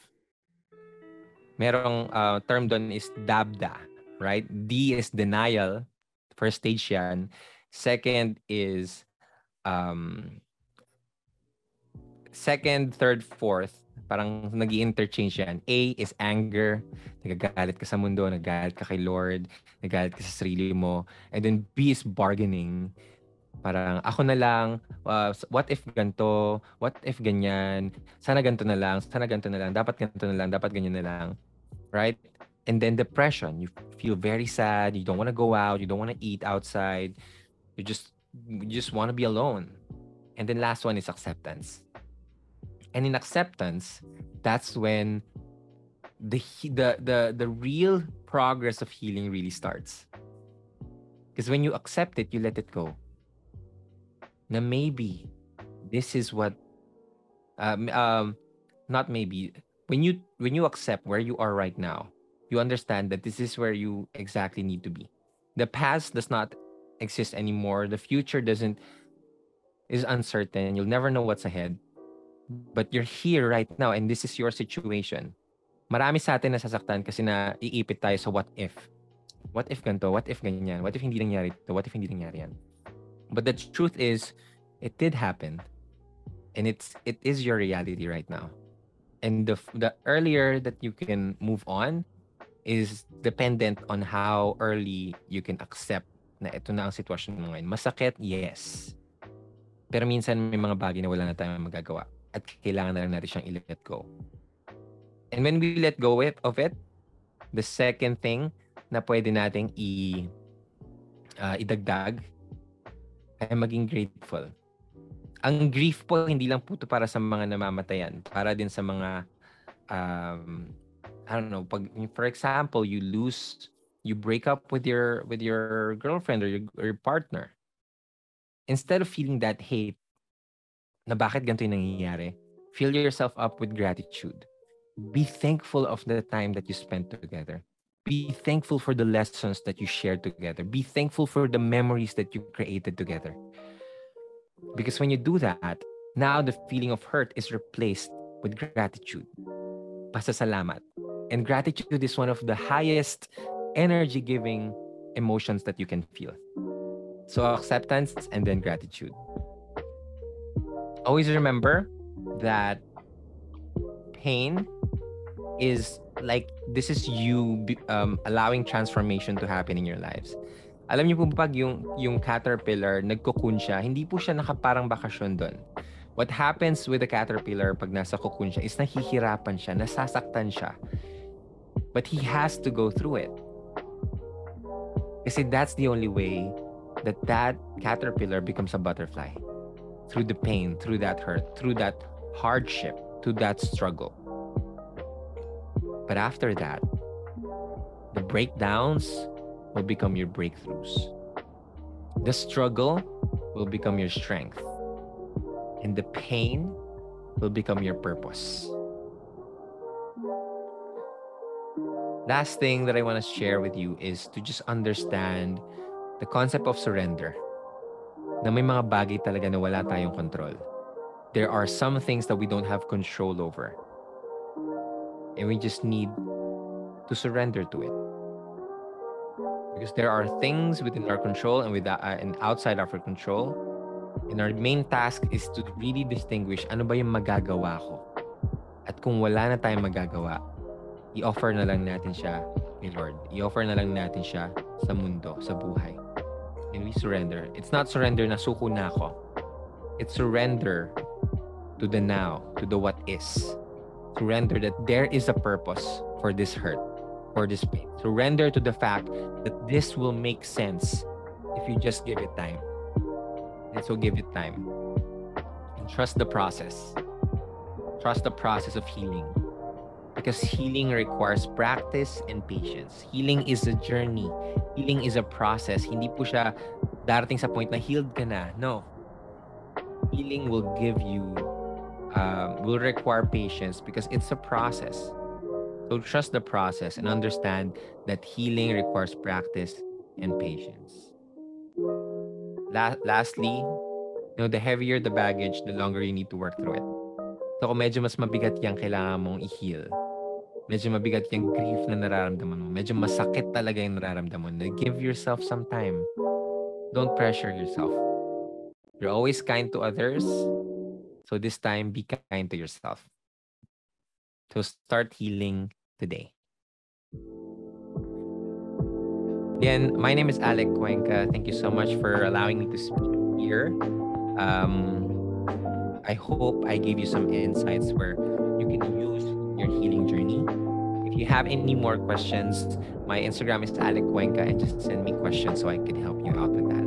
Merong 1.59 2.07
uh, 2.15 2.39
term 2.47 2.71
doon 2.71 2.95
is 2.95 3.11
DABDA, 3.27 3.75
right? 4.19 4.45
D 4.67 4.93
is 4.93 5.09
denial. 5.09 5.85
First 6.35 6.65
stage 6.65 6.91
yan. 6.91 7.29
Second 7.73 8.39
is 8.49 9.05
um, 9.65 10.41
second, 12.33 12.93
third, 12.93 13.23
fourth, 13.23 13.83
parang 14.09 14.49
nag 14.51 14.73
interchange 14.73 15.39
yan. 15.39 15.61
A 15.69 15.93
is 15.95 16.11
anger, 16.19 16.83
nagagalit 17.23 17.77
ka 17.77 17.85
sa 17.85 17.95
mundo, 17.95 18.25
nagagalit 18.27 18.75
ka 18.75 18.83
kay 18.83 18.99
Lord, 18.99 19.47
nagagalit 19.79 20.17
ka 20.17 20.21
sa 20.25 20.43
sarili 20.43 20.73
mo. 20.73 21.05
And 21.31 21.45
then 21.45 21.55
B 21.77 21.93
is 21.93 22.03
bargaining. 22.03 22.91
Parang 23.61 24.03
ako 24.03 24.27
na 24.27 24.35
lang, 24.35 24.81
uh, 25.07 25.31
what 25.47 25.69
if 25.71 25.85
ganto, 25.95 26.59
what 26.83 26.97
if 27.05 27.21
ganyan, 27.23 27.95
sana 28.19 28.43
ganto 28.43 28.67
na 28.67 28.75
lang, 28.75 28.99
sana 28.99 29.23
ganto 29.29 29.47
na 29.47 29.61
lang, 29.61 29.71
dapat 29.71 29.95
ganto 29.95 30.25
na 30.27 30.35
lang, 30.35 30.51
dapat 30.51 30.73
ganyan 30.73 30.99
na 30.99 31.05
lang. 31.05 31.27
Right? 31.93 32.17
And 32.67 32.79
then 32.79 32.95
depression, 32.95 33.59
you 33.59 33.67
feel 33.99 34.15
very 34.15 34.45
sad, 34.45 34.95
you 34.95 35.03
don't 35.03 35.17
want 35.17 35.27
to 35.27 35.35
go 35.35 35.53
out, 35.53 35.79
you 35.79 35.85
don't 35.85 35.99
want 35.99 36.11
to 36.11 36.19
eat 36.23 36.43
outside, 36.43 37.15
you 37.75 37.83
just 37.83 38.11
you 38.47 38.65
just 38.65 38.93
want 38.93 39.09
to 39.09 39.13
be 39.13 39.25
alone. 39.25 39.71
And 40.37 40.47
then 40.47 40.59
last 40.59 40.85
one 40.85 40.97
is 40.97 41.09
acceptance. 41.09 41.83
And 42.93 43.05
in 43.05 43.15
acceptance 43.15 44.01
that's 44.43 44.75
when 44.75 45.21
the 46.19 46.41
the 46.63 46.95
the 47.03 47.35
the 47.35 47.47
real 47.47 48.03
progress 48.25 48.81
of 48.81 48.89
healing 48.89 49.31
really 49.31 49.51
starts. 49.51 50.05
Because 51.31 51.49
when 51.49 51.63
you 51.63 51.73
accept 51.73 52.19
it 52.19 52.31
you 52.31 52.39
let 52.39 52.57
it 52.57 52.71
go. 52.71 52.95
Now 54.47 54.61
maybe 54.61 55.27
this 55.91 56.15
is 56.15 56.31
what 56.31 56.55
um, 57.59 57.89
um 57.89 58.37
not 58.87 59.09
maybe. 59.09 59.51
When 59.87 60.01
you 60.01 60.21
when 60.37 60.55
you 60.55 60.63
accept 60.63 61.05
where 61.05 61.19
you 61.19 61.35
are 61.37 61.53
right 61.53 61.75
now 61.77 62.07
you 62.49 62.59
understand 62.59 63.09
that 63.09 63.23
this 63.23 63.39
is 63.39 63.57
where 63.57 63.73
you 63.73 64.07
exactly 64.13 64.63
need 64.63 64.83
to 64.83 64.89
be 64.89 65.09
the 65.55 65.67
past 65.67 66.13
does 66.13 66.29
not 66.29 66.55
exist 66.99 67.33
anymore 67.33 67.87
the 67.87 67.97
future 67.97 68.41
doesn't 68.41 68.77
is 69.89 70.05
uncertain 70.07 70.75
you'll 70.75 70.85
never 70.85 71.09
know 71.09 71.21
what's 71.21 71.45
ahead 71.45 71.77
But 72.49 72.91
you're 72.91 73.07
here 73.07 73.49
right 73.49 73.69
now 73.79 73.91
and 73.91 74.09
this 74.09 74.25
is 74.25 74.37
your 74.37 74.51
situation. 74.51 75.33
Marami 75.87 76.19
sa 76.19 76.35
atin 76.35 76.53
nasasaktan 76.53 77.05
kasi 77.05 77.23
na 77.23 77.55
iipit 77.61 78.01
tayo 78.01 78.17
sa 78.19 78.29
what 78.29 78.49
if. 78.57 78.73
What 79.53 79.69
if 79.69 79.83
ganito? 79.83 80.11
What 80.11 80.27
if 80.27 80.41
ganyan? 80.41 80.81
What 80.81 80.95
if 80.95 81.03
hindi 81.03 81.21
nangyari 81.21 81.53
ito? 81.53 81.71
What 81.71 81.85
if 81.85 81.93
hindi 81.93 82.09
nangyari 82.09 82.43
yan? 82.43 82.53
But 83.31 83.45
the 83.45 83.53
truth 83.53 83.95
is, 83.97 84.33
it 84.81 84.97
did 84.97 85.13
happen. 85.13 85.61
And 86.57 86.65
it's 86.67 86.97
it 87.05 87.17
is 87.21 87.45
your 87.45 87.57
reality 87.57 88.09
right 88.09 88.27
now. 88.29 88.49
And 89.21 89.45
the 89.47 89.57
the 89.77 89.93
earlier 90.05 90.59
that 90.61 90.77
you 90.81 90.91
can 90.91 91.37
move 91.39 91.63
on 91.65 92.05
is 92.63 93.03
dependent 93.23 93.79
on 93.91 93.99
how 93.99 94.55
early 94.59 95.15
you 95.27 95.43
can 95.43 95.59
accept 95.59 96.07
na 96.39 96.51
ito 96.51 96.71
na 96.75 96.87
ang 96.87 96.93
sitwasyon 96.95 97.39
mo 97.39 97.55
ngayon. 97.55 97.67
Masakit, 97.67 98.15
yes. 98.19 98.91
Pero 99.87 100.07
minsan 100.09 100.39
may 100.39 100.59
mga 100.59 100.75
bagay 100.75 100.99
na 101.03 101.11
wala 101.11 101.29
na 101.29 101.35
tayong 101.37 101.69
magagawa 101.69 102.07
at 102.33 102.41
kailangan 102.65 102.97
na 102.97 103.01
lang 103.05 103.13
natin 103.13 103.29
siyang 103.29 103.47
i-let 103.53 103.81
go. 103.85 104.03
And 105.31 105.45
when 105.45 105.61
we 105.61 105.77
let 105.77 106.01
go 106.01 106.17
of 106.19 106.57
it, 106.57 106.73
the 107.53 107.61
second 107.61 108.19
thing 108.19 108.49
na 108.89 109.01
pwede 109.01 109.29
nating 109.29 109.73
i 109.77 110.25
uh, 111.37 111.55
idagdag 111.57 112.21
ay 113.41 113.53
maging 113.53 113.85
grateful. 113.89 114.45
Ang 115.43 115.69
grief 115.69 116.05
po 116.07 116.25
hindi 116.25 116.47
lang 116.47 116.63
po 116.63 116.77
para 116.87 117.05
sa 117.09 117.19
mga 117.19 117.53
namamatayan, 117.53 118.23
para 118.25 118.55
din 118.55 118.69
sa 118.69 118.81
mga 118.85 119.27
um, 119.91 120.69
I 121.27 121.39
don't 121.39 121.51
know, 121.51 121.63
pag 121.63 121.89
for 122.13 122.25
example, 122.25 122.83
you 122.83 122.99
lose 122.99 123.69
you 124.03 124.15
break 124.15 124.47
up 124.47 124.71
with 124.71 124.85
your 124.85 125.23
with 125.25 125.41
your 125.41 125.95
girlfriend 125.95 126.43
or 126.43 126.47
your, 126.47 126.67
or 126.77 126.85
your 126.85 126.99
partner. 126.99 127.55
Instead 128.67 129.01
of 129.01 129.07
feeling 129.07 129.39
that 129.39 129.59
hate, 129.59 129.95
na 131.07 131.15
bakit 131.15 131.43
ganito 131.43 131.67
yung 131.67 131.75
nangyayari, 131.75 132.35
fill 132.75 132.95
yourself 132.95 133.31
up 133.35 133.59
with 133.59 133.75
gratitude. 133.75 134.45
Be 135.11 135.23
thankful 135.23 135.87
of 135.87 136.03
the 136.05 136.21
time 136.21 136.53
that 136.53 136.67
you 136.69 136.75
spent 136.75 137.09
together. 137.09 137.63
Be 138.05 138.31
thankful 138.31 138.79
for 138.79 138.93
the 138.93 139.07
lessons 139.07 139.63
that 139.65 139.79
you 139.79 139.87
shared 139.87 140.23
together. 140.23 140.63
Be 140.63 140.83
thankful 140.83 141.25
for 141.25 141.47
the 141.47 141.59
memories 141.59 142.13
that 142.15 142.35
you 142.35 142.43
created 142.53 142.97
together. 142.97 143.35
Because 144.75 144.99
when 144.99 145.09
you 145.09 145.17
do 145.17 145.39
that, 145.39 145.81
now 146.15 146.41
the 146.41 146.55
feeling 146.69 146.91
of 146.91 147.03
hurt 147.03 147.33
is 147.35 147.51
replaced 147.51 148.11
with 148.43 148.55
gratitude. 148.55 149.27
Pasasalamat. 150.11 150.83
And 151.31 151.45
gratitude 151.45 152.03
is 152.03 152.17
one 152.17 152.29
of 152.29 152.39
the 152.45 152.55
highest 152.55 153.29
energy 153.75 154.21
giving 154.21 154.73
emotions 155.15 155.63
that 155.63 155.79
you 155.79 155.85
can 155.85 156.03
feel. 156.13 156.33
So 157.27 157.45
acceptance 157.45 158.13
and 158.31 158.45
then 158.45 158.59
gratitude 158.59 159.13
always 161.05 161.29
remember 161.29 161.89
that 162.39 162.79
pain 164.13 164.67
is 165.59 165.99
like 166.21 166.49
this 166.71 166.89
is 166.89 167.07
you 167.07 167.65
um, 167.89 168.19
allowing 168.25 168.63
transformation 168.63 169.35
to 169.37 169.47
happen 169.47 169.77
in 169.77 169.85
your 169.85 169.99
lives. 169.99 170.35
Alam 170.91 171.07
niyo 171.07 171.23
po 171.23 171.27
pag 171.31 171.55
yung 171.55 171.83
yung 171.99 172.19
caterpillar 172.19 173.03
nagcocoon 173.03 173.59
siya, 173.59 173.79
hindi 173.79 174.03
po 174.03 174.19
siya 174.19 174.35
nakaparang 174.35 174.87
bakasyon 174.87 175.39
doon. 175.39 175.55
What 176.13 176.29
happens 176.29 176.85
with 176.85 177.01
the 177.01 177.09
caterpillar 177.09 177.73
pag 177.73 177.89
nasa 177.89 178.21
cocoon 178.21 178.53
siya 178.53 178.61
is 178.61 178.77
nahihirapan 178.77 179.57
siya, 179.57 179.73
nasasaktan 179.73 180.53
siya. 180.53 180.77
But 181.93 182.07
he 182.07 182.17
has 182.25 182.57
to 182.59 182.71
go 182.71 182.89
through 182.89 183.15
it. 183.17 183.31
Kasi 185.23 185.43
that's 185.43 185.75
the 185.75 185.87
only 185.87 186.09
way 186.09 186.51
that 187.03 187.15
that 187.25 187.55
caterpillar 187.81 188.41
becomes 188.41 188.73
a 188.73 188.77
butterfly 188.77 189.29
through 190.09 190.25
the 190.25 190.35
pain, 190.35 190.75
through 190.77 190.97
that 190.99 191.19
hurt, 191.19 191.57
through 191.57 191.75
that 191.75 192.03
hardship, 192.35 192.99
through 193.23 193.33
that 193.33 193.61
struggle. 193.61 194.11
But 196.07 196.17
after 196.17 196.53
that, 196.55 196.81
the 198.13 198.21
breakdowns 198.21 199.09
will 199.73 199.83
become 199.83 200.15
your 200.15 200.27
breakthroughs. 200.27 200.91
The 202.23 202.33
struggle 202.33 203.01
will 203.55 203.65
become 203.65 203.97
your 203.97 204.09
strength. 204.09 204.61
And 205.83 205.95
the 205.95 206.03
pain 206.03 206.73
will 207.37 207.49
become 207.49 207.81
your 207.81 207.95
purpose. 207.95 208.69
Last 212.27 212.59
thing 212.59 212.85
that 212.85 212.95
I 212.95 213.01
want 213.01 213.21
to 213.21 213.25
share 213.25 213.59
with 213.59 213.75
you 213.75 213.97
is 213.99 214.27
to 214.31 214.39
just 214.39 214.61
understand 214.67 215.59
the 216.19 216.25
concept 216.25 216.67
of 216.67 216.79
surrender. 216.79 217.35
na 218.43 218.51
may 218.51 218.61
mga 218.61 218.83
bagay 218.91 219.19
talaga 219.23 219.47
na 219.47 219.57
wala 219.57 219.79
tayong 219.87 220.11
control. 220.11 220.53
There 221.31 221.49
are 221.49 221.65
some 221.65 221.97
things 222.03 222.27
that 222.27 222.35
we 222.35 222.45
don't 222.45 222.67
have 222.67 222.91
control 222.91 223.39
over. 223.39 223.73
And 225.39 225.47
we 225.49 225.57
just 225.57 225.81
need 225.81 226.11
to 227.09 227.13
surrender 227.15 227.63
to 227.63 227.77
it. 227.81 227.95
Because 229.73 229.95
there 229.97 230.11
are 230.11 230.29
things 230.37 230.83
within 230.83 231.09
our 231.09 231.17
control 231.17 231.65
and 231.65 231.73
with 231.73 231.89
uh, 231.89 231.97
and 232.03 232.37
outside 232.43 232.77
of 232.77 232.93
our 232.93 233.01
control. 233.01 233.57
And 234.29 234.37
our 234.37 234.53
main 234.53 234.85
task 234.85 235.25
is 235.33 235.49
to 235.57 235.65
really 235.73 236.05
distinguish 236.05 236.69
ano 236.69 236.85
ba 236.85 236.93
yung 236.93 237.09
magagawa 237.09 237.81
ko. 237.81 237.97
At 238.85 239.01
kung 239.01 239.17
wala 239.17 239.49
na 239.49 239.57
tayong 239.57 239.89
magagawa, 239.89 240.37
i-offer 241.15 241.53
na 241.53 241.63
lang 241.63 241.85
natin 241.85 242.13
siya 242.13 242.41
kay 242.81 242.91
Lord. 242.93 243.15
I-offer 243.33 243.63
na 243.63 243.77
lang 243.77 243.93
natin 243.93 244.21
siya 244.25 244.49
sa 244.83 244.91
mundo, 244.93 245.37
sa 245.39 245.53
buhay 245.53 245.95
and 246.73 246.83
we 246.83 246.91
surrender. 246.91 247.47
It's 247.53 247.71
not 247.71 247.89
surrender 247.89 248.27
na 248.27 248.35
suko 248.35 248.69
na 248.69 248.89
ako. 248.89 249.13
It's 249.99 250.13
surrender 250.13 250.91
to 251.79 251.87
the 251.87 252.01
now, 252.01 252.41
to 252.57 252.65
the 252.65 252.77
what 252.77 252.97
is. 253.07 253.55
Surrender 254.17 254.59
that 254.59 254.73
there 254.85 255.05
is 255.05 255.29
a 255.29 255.33
purpose 255.33 255.85
for 256.21 256.33
this 256.33 256.53
hurt, 256.53 256.81
for 257.33 257.47
this 257.47 257.63
pain. 257.63 257.87
Surrender 258.01 258.49
to 258.49 258.59
the 258.59 258.73
fact 258.73 259.07
that 259.45 259.53
this 259.69 259.95
will 259.95 260.11
make 260.11 260.43
sense 260.43 261.05
if 261.57 261.69
you 261.69 261.77
just 261.77 262.05
give 262.05 262.17
it 262.17 262.29
time. 262.35 262.57
And 263.73 263.85
so 263.85 263.95
give 263.95 264.17
it 264.17 264.25
time. 264.33 264.65
And 265.77 265.89
trust 265.89 266.17
the 266.17 266.25
process. 266.25 266.93
Trust 268.01 268.23
the 268.23 268.31
process 268.31 268.75
of 268.75 268.85
healing. 268.85 269.25
Because 270.23 270.39
healing 270.39 270.89
requires 270.89 271.45
practice 271.45 272.23
and 272.29 272.47
patience. 272.47 273.03
Healing 273.11 273.43
is 273.43 273.67
a 273.67 273.75
journey. 273.75 274.31
Healing 274.79 275.03
is 275.03 275.19
a 275.19 275.23
process. 275.23 275.83
Hindi 275.83 276.07
po 276.07 276.23
siya 276.23 276.55
darating 277.03 277.35
sa 277.35 277.51
point 277.51 277.67
na 277.67 277.75
healed 277.75 278.15
ka 278.15 278.23
na. 278.23 278.55
No. 278.55 278.87
Healing 280.15 280.47
will 280.47 280.63
give 280.79 280.95
you, 281.03 281.27
um, 282.15 282.63
will 282.63 282.79
require 282.79 283.27
patience 283.27 283.83
because 283.83 284.07
it's 284.15 284.31
a 284.31 284.39
process. 284.39 284.95
So 285.91 285.99
trust 285.99 286.31
the 286.31 286.39
process 286.39 286.95
and 286.95 287.03
understand 287.03 287.75
that 288.07 288.23
healing 288.23 288.71
requires 288.71 289.11
practice 289.19 289.75
and 290.23 290.39
patience. 290.39 291.11
La- 292.71 292.95
lastly, 293.03 293.59
you 293.59 294.39
know, 294.39 294.47
the 294.47 294.59
heavier 294.59 295.03
the 295.03 295.11
baggage, 295.11 295.59
the 295.67 295.75
longer 295.75 295.99
you 295.99 296.15
need 296.15 296.31
to 296.31 296.39
work 296.39 296.55
through 296.55 296.79
it. 296.79 296.87
So 297.59 297.67
kung 297.67 297.83
medyo 297.83 297.99
mas 297.99 298.15
mabigat 298.15 298.63
yung 298.63 298.79
kailangan 298.79 299.19
mong 299.19 299.39
i-heal, 299.43 299.83
medyo 300.71 300.87
mabigat 300.95 301.27
yung 301.31 301.51
grief 301.51 301.81
na 301.91 301.99
nararamdaman 301.99 302.59
mo, 302.59 302.67
medyo 302.71 302.95
masakit 302.95 303.51
talaga 303.51 303.83
yung 303.83 303.99
nararamdaman 303.99 304.55
mo, 304.55 304.63
give 304.79 304.99
yourself 305.01 305.43
some 305.43 305.67
time. 305.67 305.99
Don't 306.95 307.11
pressure 307.17 307.51
yourself. 307.51 307.91
You're 309.01 309.11
always 309.11 309.41
kind 309.41 309.67
to 309.73 309.81
others. 309.81 310.23
So 311.25 311.41
this 311.41 311.57
time, 311.57 311.91
be 311.91 312.05
kind 312.05 312.47
to 312.51 312.55
yourself. 312.55 313.03
So 314.53 314.61
start 314.61 315.17
healing 315.17 315.73
today. 315.99 316.31
Again, 319.57 319.97
my 319.97 320.13
name 320.13 320.29
is 320.29 320.39
Alec 320.39 320.69
Cuenca. 320.75 321.25
Thank 321.31 321.47
you 321.47 321.53
so 321.53 321.71
much 321.71 321.95
for 321.97 322.23
allowing 322.23 322.59
me 322.59 322.67
to 322.69 322.77
speak 322.77 323.11
here. 323.39 323.73
Um, 324.37 325.03
I 326.05 326.13
hope 326.13 326.65
I 326.67 326.77
gave 326.77 326.99
you 326.99 327.07
some 327.07 327.33
insights 327.33 327.91
where 327.91 328.13
you 328.59 328.67
can 328.67 328.99
use 328.99 329.42
your 329.63 329.81
healing 329.81 330.07
journey. 330.07 331.09
If 331.09 331.17
you 331.17 331.25
have 331.25 331.47
any 331.47 331.75
more 331.75 331.97
questions, 331.97 332.77
my 333.07 333.19
Instagram 333.19 333.63
is 333.63 333.77
Alec 333.77 334.03
Cuenca 334.03 334.41
and 334.41 334.59
just 334.59 334.81
send 334.81 335.03
me 335.03 335.11
questions 335.13 335.61
so 335.61 335.69
I 335.69 335.77
can 335.77 336.01
help 336.01 336.19
you 336.25 336.31
out 336.39 336.49
with 336.49 336.69
that. 336.69 336.83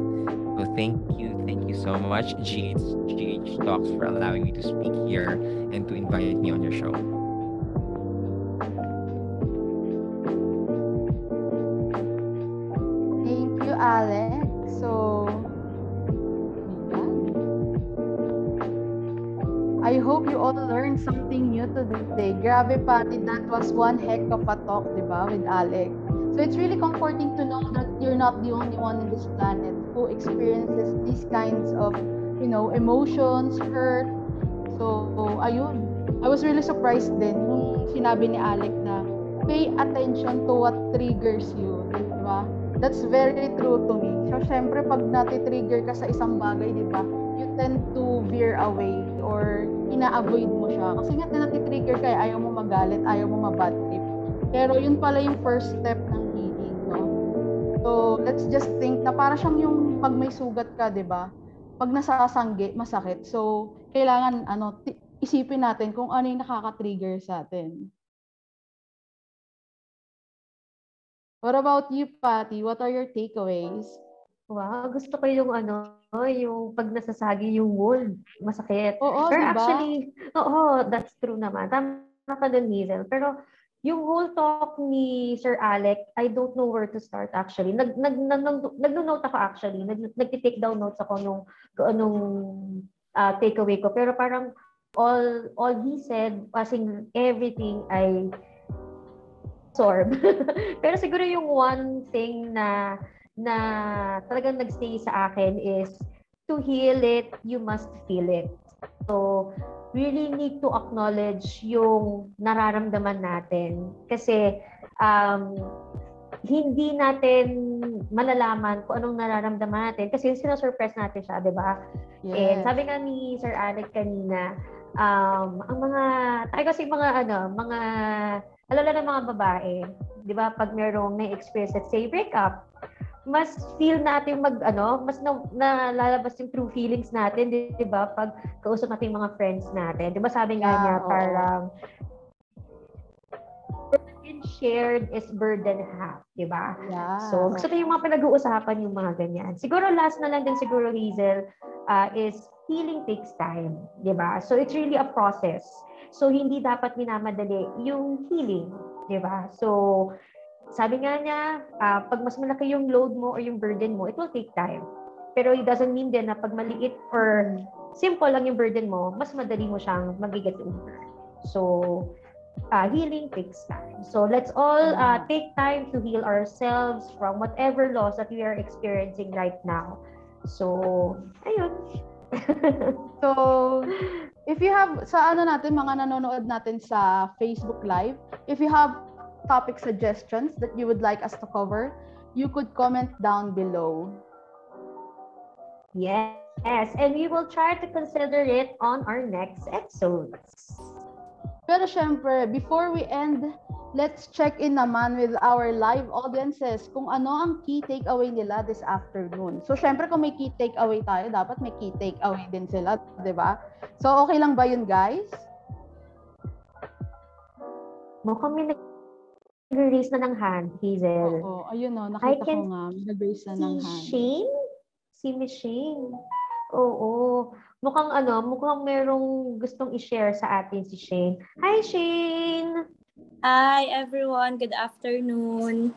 So 0.58 0.74
thank 0.74 1.00
you, 1.18 1.42
thank 1.46 1.68
you 1.68 1.74
so 1.74 1.98
much, 1.98 2.34
GH, 2.38 2.80
GH 3.08 3.64
Talks, 3.64 3.88
for 3.90 4.04
allowing 4.04 4.44
me 4.44 4.52
to 4.52 4.62
speak 4.62 4.92
here 5.06 5.30
and 5.30 5.86
to 5.88 5.94
invite 5.94 6.36
me 6.36 6.50
on 6.50 6.62
your 6.62 6.72
show. 6.72 7.15
Grabe, 22.56 22.80
Patty, 22.88 23.18
that 23.28 23.44
was 23.52 23.68
one 23.68 24.00
heck 24.00 24.32
of 24.32 24.48
a 24.48 24.56
talk, 24.64 24.88
di 24.96 25.04
ba, 25.04 25.28
with 25.28 25.44
Alex. 25.44 25.92
So 26.32 26.40
it's 26.40 26.56
really 26.56 26.80
comforting 26.80 27.36
to 27.36 27.44
know 27.44 27.60
that 27.76 27.84
you're 28.00 28.16
not 28.16 28.40
the 28.40 28.48
only 28.48 28.80
one 28.80 28.96
in 28.96 29.12
this 29.12 29.28
planet 29.36 29.76
who 29.92 30.08
experiences 30.08 30.96
these 31.04 31.28
kinds 31.28 31.76
of, 31.76 31.92
you 32.40 32.48
know, 32.48 32.72
emotions, 32.72 33.60
hurt. 33.60 34.08
So, 34.80 35.12
ayun. 35.44 35.84
I 36.24 36.32
was 36.32 36.48
really 36.48 36.64
surprised 36.64 37.12
din 37.20 37.36
nung 37.36 37.92
sinabi 37.92 38.32
ni 38.32 38.40
Alec 38.40 38.72
na 38.72 39.04
pay 39.44 39.68
attention 39.76 40.48
to 40.48 40.52
what 40.56 40.72
triggers 40.96 41.52
you, 41.60 41.84
di 41.92 42.08
ba? 42.24 42.48
That's 42.80 43.04
very 43.04 43.52
true 43.60 43.84
to 43.84 44.00
me. 44.00 44.32
So, 44.32 44.40
syempre, 44.48 44.80
pag 44.80 45.04
nati-trigger 45.04 45.84
ka 45.84 45.92
sa 45.92 46.08
isang 46.08 46.40
bagay, 46.40 46.72
di 46.72 46.88
ba, 46.88 47.04
you 47.36 47.52
tend 47.60 47.84
to 47.92 48.24
veer 48.32 48.56
away 48.56 49.04
or 49.20 49.68
ina-avoid 49.90 50.50
mo 50.50 50.66
siya. 50.70 50.94
Kasi 50.98 51.12
nga, 51.18 51.26
nati-trigger 51.28 51.96
ka, 52.00 52.08
eh, 52.08 52.18
ayaw 52.30 52.38
mo 52.42 52.50
magalit, 52.54 53.02
ayaw 53.04 53.26
mo 53.28 53.50
mabad 53.50 53.72
trip. 53.88 54.04
Pero 54.50 54.78
yun 54.78 54.96
pala 54.96 55.18
yung 55.20 55.38
first 55.42 55.74
step 55.78 55.98
ng 55.98 56.24
healing, 56.34 56.78
no? 56.88 57.00
So, 57.82 57.90
let's 58.22 58.46
just 58.50 58.70
think 58.82 59.02
na 59.02 59.14
para 59.14 59.38
siyang 59.38 59.58
yung 59.62 59.78
pag 60.02 60.14
may 60.14 60.30
sugat 60.30 60.74
ka, 60.74 60.90
di 60.90 61.06
ba? 61.06 61.30
Pag 61.76 61.90
nasasanggi, 61.92 62.72
masakit. 62.74 63.26
So, 63.28 63.72
kailangan, 63.92 64.48
ano, 64.48 64.80
ti- 64.82 64.98
isipin 65.22 65.62
natin 65.62 65.92
kung 65.92 66.10
ano 66.10 66.26
yung 66.26 66.42
nakaka-trigger 66.42 67.20
sa 67.22 67.44
atin. 67.46 67.90
What 71.44 71.54
about 71.54 71.92
you, 71.94 72.10
Patty? 72.18 72.64
What 72.66 72.82
are 72.82 72.90
your 72.90 73.06
takeaways? 73.14 73.86
Wow, 74.46 74.94
gusto 74.94 75.18
ko 75.18 75.26
yung 75.26 75.50
ano, 75.50 75.98
yung 76.30 76.70
pag 76.78 76.94
nasasagi 76.94 77.58
yung 77.58 77.74
wound, 77.74 78.22
masakit. 78.38 78.94
Oo, 79.02 79.26
Pero 79.26 79.42
di 79.42 79.46
ba? 79.50 79.50
actually, 79.50 79.94
oo, 80.38 80.62
that's 80.86 81.12
true 81.18 81.34
naman. 81.34 81.66
Tama 81.66 82.06
ka 82.30 82.46
dun, 82.46 82.70
Hazel. 82.70 83.02
Pero 83.10 83.42
yung 83.82 84.06
whole 84.06 84.30
talk 84.38 84.78
ni 84.78 85.34
Sir 85.42 85.58
Alec, 85.58 85.98
I 86.14 86.30
don't 86.30 86.54
know 86.54 86.70
where 86.70 86.86
to 86.86 87.02
start 87.02 87.34
actually. 87.34 87.74
Nag, 87.74 87.98
nag, 87.98 88.14
nag, 88.14 88.42
nag, 88.42 88.58
nag-note 88.78 89.26
ako 89.26 89.36
actually. 89.38 89.82
Nag, 89.82 90.14
nag-take 90.14 90.62
down 90.62 90.78
notes 90.78 91.02
ako 91.02 91.18
nung, 91.18 91.42
anong 91.82 92.18
uh, 93.18 93.34
takeaway 93.42 93.82
ko. 93.82 93.90
Pero 93.90 94.14
parang 94.14 94.54
all 94.94 95.50
all 95.58 95.74
he 95.82 95.98
said, 95.98 96.46
passing 96.54 97.10
everything 97.18 97.82
I 97.90 98.30
absorb. 99.76 100.16
Pero 100.82 100.94
siguro 100.96 101.20
yung 101.20 101.46
one 101.46 102.08
thing 102.08 102.56
na 102.56 102.96
na 103.36 103.56
talagang 104.26 104.56
nagstay 104.56 104.96
sa 105.00 105.30
akin 105.30 105.60
is 105.60 105.92
to 106.48 106.58
heal 106.64 106.98
it, 107.04 107.32
you 107.44 107.60
must 107.60 107.92
feel 108.08 108.26
it. 108.32 108.48
So, 109.06 109.52
really 109.92 110.32
need 110.32 110.60
to 110.64 110.72
acknowledge 110.72 111.60
yung 111.64 112.32
nararamdaman 112.40 113.20
natin. 113.20 113.92
Kasi, 114.08 114.60
um, 115.00 115.56
hindi 116.46 116.94
natin 116.94 117.46
malalaman 118.14 118.86
kung 118.86 119.02
anong 119.02 119.16
nararamdaman 119.18 119.92
natin 119.92 120.12
kasi 120.12 120.36
sinasurpress 120.38 120.94
natin 120.94 121.22
siya, 121.26 121.42
di 121.42 121.50
ba? 121.50 121.80
And 122.26 122.62
sabi 122.62 122.86
nga 122.86 122.98
ni 123.02 123.34
Sir 123.42 123.54
Alec 123.54 123.90
kanina, 123.90 124.54
um, 124.94 125.62
ang 125.66 125.78
mga, 125.80 126.02
tayo 126.54 126.64
kasi 126.70 126.86
mga 126.86 127.08
ano, 127.26 127.38
mga, 127.50 127.78
alala 128.70 128.90
ng 128.94 129.06
mga 129.06 129.22
babae, 129.34 129.76
di 130.26 130.34
ba, 130.34 130.54
pag 130.54 130.74
merong 130.74 131.18
na-experience, 131.18 131.74
let's 131.74 131.90
say, 131.90 132.10
breakup, 132.10 132.66
mas 133.26 133.58
feel 133.74 133.98
natin 133.98 134.38
mag 134.38 134.62
ano, 134.62 135.02
mas 135.02 135.18
na, 135.18 135.42
nalalabas 135.50 136.38
yung 136.38 136.48
true 136.54 136.70
feelings 136.70 137.10
natin, 137.10 137.50
di, 137.50 137.74
ba? 137.82 138.14
Pag 138.14 138.30
kausap 138.62 138.94
natin 138.94 139.10
yung 139.10 139.18
mga 139.18 139.34
friends 139.34 139.66
natin. 139.74 140.14
Di 140.14 140.22
ba 140.22 140.30
sabi 140.30 140.62
nga 140.62 140.70
Yeah, 140.70 140.80
niya, 140.86 140.96
oo. 141.02 141.10
parang 141.10 141.62
burden 143.90 144.38
shared 144.46 145.10
is 145.10 145.26
burden 145.34 145.82
half, 145.98 146.22
di 146.38 146.46
ba? 146.46 146.78
Yeah. 146.86 147.18
So, 147.34 147.50
gusto 147.50 147.66
ko 147.66 147.74
yung 147.74 147.90
mga 147.90 148.14
pinag-uusapan 148.14 148.86
yung 148.86 148.94
mga 148.94 149.18
ganyan. 149.18 149.52
Siguro 149.58 149.90
last 149.90 150.22
na 150.22 150.30
lang 150.30 150.46
din 150.46 150.54
siguro, 150.62 150.94
Hazel, 150.94 151.50
uh, 151.90 152.08
is 152.14 152.46
healing 152.70 153.02
takes 153.10 153.34
time, 153.42 153.74
di 154.06 154.14
ba? 154.14 154.38
So, 154.38 154.54
it's 154.54 154.74
really 154.74 154.98
a 154.98 155.10
process. 155.10 155.66
So, 156.14 156.30
hindi 156.30 156.62
dapat 156.62 156.94
minamadali 156.94 157.66
yung 157.82 158.30
healing, 158.30 158.70
di 159.10 159.18
ba? 159.18 159.50
So, 159.50 160.14
sabi 160.76 161.00
nga 161.00 161.16
niya, 161.24 161.64
uh, 161.80 162.04
pag 162.04 162.20
mas 162.20 162.36
malaki 162.36 162.68
yung 162.68 162.92
load 162.92 163.16
mo 163.16 163.32
or 163.32 163.40
yung 163.40 163.56
burden 163.56 163.96
mo, 163.96 164.12
it 164.12 164.16
will 164.20 164.28
take 164.28 164.52
time. 164.52 164.84
Pero 165.32 165.56
it 165.56 165.64
doesn't 165.64 165.96
mean 165.96 166.12
din 166.12 166.28
na 166.28 166.36
pag 166.36 166.52
maliit 166.52 166.92
or 167.16 167.56
simple 167.96 168.28
lang 168.28 168.44
yung 168.44 168.60
burden 168.60 168.92
mo, 168.92 169.08
mas 169.16 169.32
madali 169.32 169.64
mo 169.64 169.80
siyang 169.80 170.20
magiget 170.20 170.52
over. 170.60 171.00
So, 171.48 172.12
uh, 172.76 172.92
healing 172.92 173.32
takes 173.32 173.64
time. 173.72 174.04
So, 174.04 174.28
let's 174.28 174.52
all 174.52 174.92
uh, 175.00 175.24
take 175.24 175.56
time 175.56 175.88
to 175.96 176.00
heal 176.04 176.20
ourselves 176.28 177.08
from 177.16 177.40
whatever 177.40 177.96
loss 177.96 178.20
that 178.20 178.28
we 178.28 178.44
are 178.44 178.60
experiencing 178.60 179.32
right 179.32 179.56
now. 179.64 179.96
So, 180.44 181.16
ayun. 181.48 181.72
So, 183.24 183.80
if 184.44 184.60
you 184.60 184.68
have, 184.68 185.08
sa 185.08 185.32
ano 185.32 185.48
natin, 185.48 185.72
mga 185.72 186.04
nanonood 186.04 186.44
natin 186.44 186.76
sa 186.76 187.32
Facebook 187.40 187.80
Live, 187.80 188.20
if 188.44 188.60
you 188.60 188.68
have 188.68 189.05
topic 189.46 189.78
suggestions 189.78 190.54
that 190.58 190.76
you 190.76 190.86
would 190.86 191.00
like 191.00 191.22
us 191.22 191.32
to 191.38 191.46
cover, 191.46 191.94
you 192.34 192.48
could 192.48 192.74
comment 192.74 193.10
down 193.22 193.54
below. 193.54 194.12
yes. 196.64 196.92
And 196.98 197.14
we 197.14 197.28
will 197.28 197.46
try 197.46 197.74
to 197.74 197.86
consider 197.88 198.42
it 198.42 198.76
on 198.80 199.02
our 199.08 199.24
next 199.24 199.68
episodes. 199.72 200.76
Pero 201.66 201.88
syempre, 201.88 202.46
before 202.46 202.94
we 202.94 203.02
end, 203.10 203.42
let's 203.96 204.28
check 204.28 204.60
in 204.60 204.76
naman 204.76 205.18
with 205.18 205.34
our 205.42 205.72
live 205.72 206.06
audiences 206.12 206.86
kung 206.92 207.10
ano 207.10 207.32
ang 207.32 207.52
key 207.66 207.82
takeaway 207.82 208.30
nila 208.30 208.62
this 208.62 208.84
afternoon. 208.86 209.64
So 209.66 209.74
syempre, 209.74 210.06
kung 210.06 210.22
may 210.22 210.36
key 210.36 210.54
takeaway 210.60 211.02
tayo, 211.02 211.32
dapat 211.32 211.58
may 211.58 211.74
key 211.80 211.90
takeaway 211.98 212.46
din 212.54 212.70
sila, 212.70 213.00
di 213.24 213.34
ba? 213.34 213.58
So 213.98 214.12
okay 214.28 214.38
lang 214.38 214.54
ba 214.54 214.68
yun, 214.68 214.86
guys? 214.86 215.26
Mukhang 218.22 218.54
may 218.54 218.70
nag-raise 219.70 220.10
na 220.14 220.22
ng 220.22 220.34
hand, 220.38 220.68
Hazel. 220.78 221.42
Oo, 221.42 221.66
ayun 221.74 221.98
o, 221.98 222.06
I 222.06 222.12
nakita 222.14 222.42
ko 222.42 222.46
can 222.46 222.60
nga, 222.70 222.82
nag-raise 223.10 223.44
na 223.50 223.54
ng 223.58 223.74
Si 223.76 223.82
hand. 223.82 224.04
Shane? 224.06 224.52
Si 225.16 225.26
Miss 225.34 225.54
Shane. 225.58 226.14
Oo. 226.74 227.10
Mukhang 227.82 228.10
ano, 228.14 228.42
mukhang 228.46 228.82
merong 228.86 229.58
gustong 229.58 229.94
i-share 229.94 230.34
sa 230.34 230.62
atin 230.62 230.86
si 230.86 230.96
Shane. 230.98 231.36
Hi, 231.60 231.82
Shane! 231.82 232.88
Hi 233.46 233.86
everyone, 233.94 234.58
good 234.58 234.74
afternoon. 234.74 235.94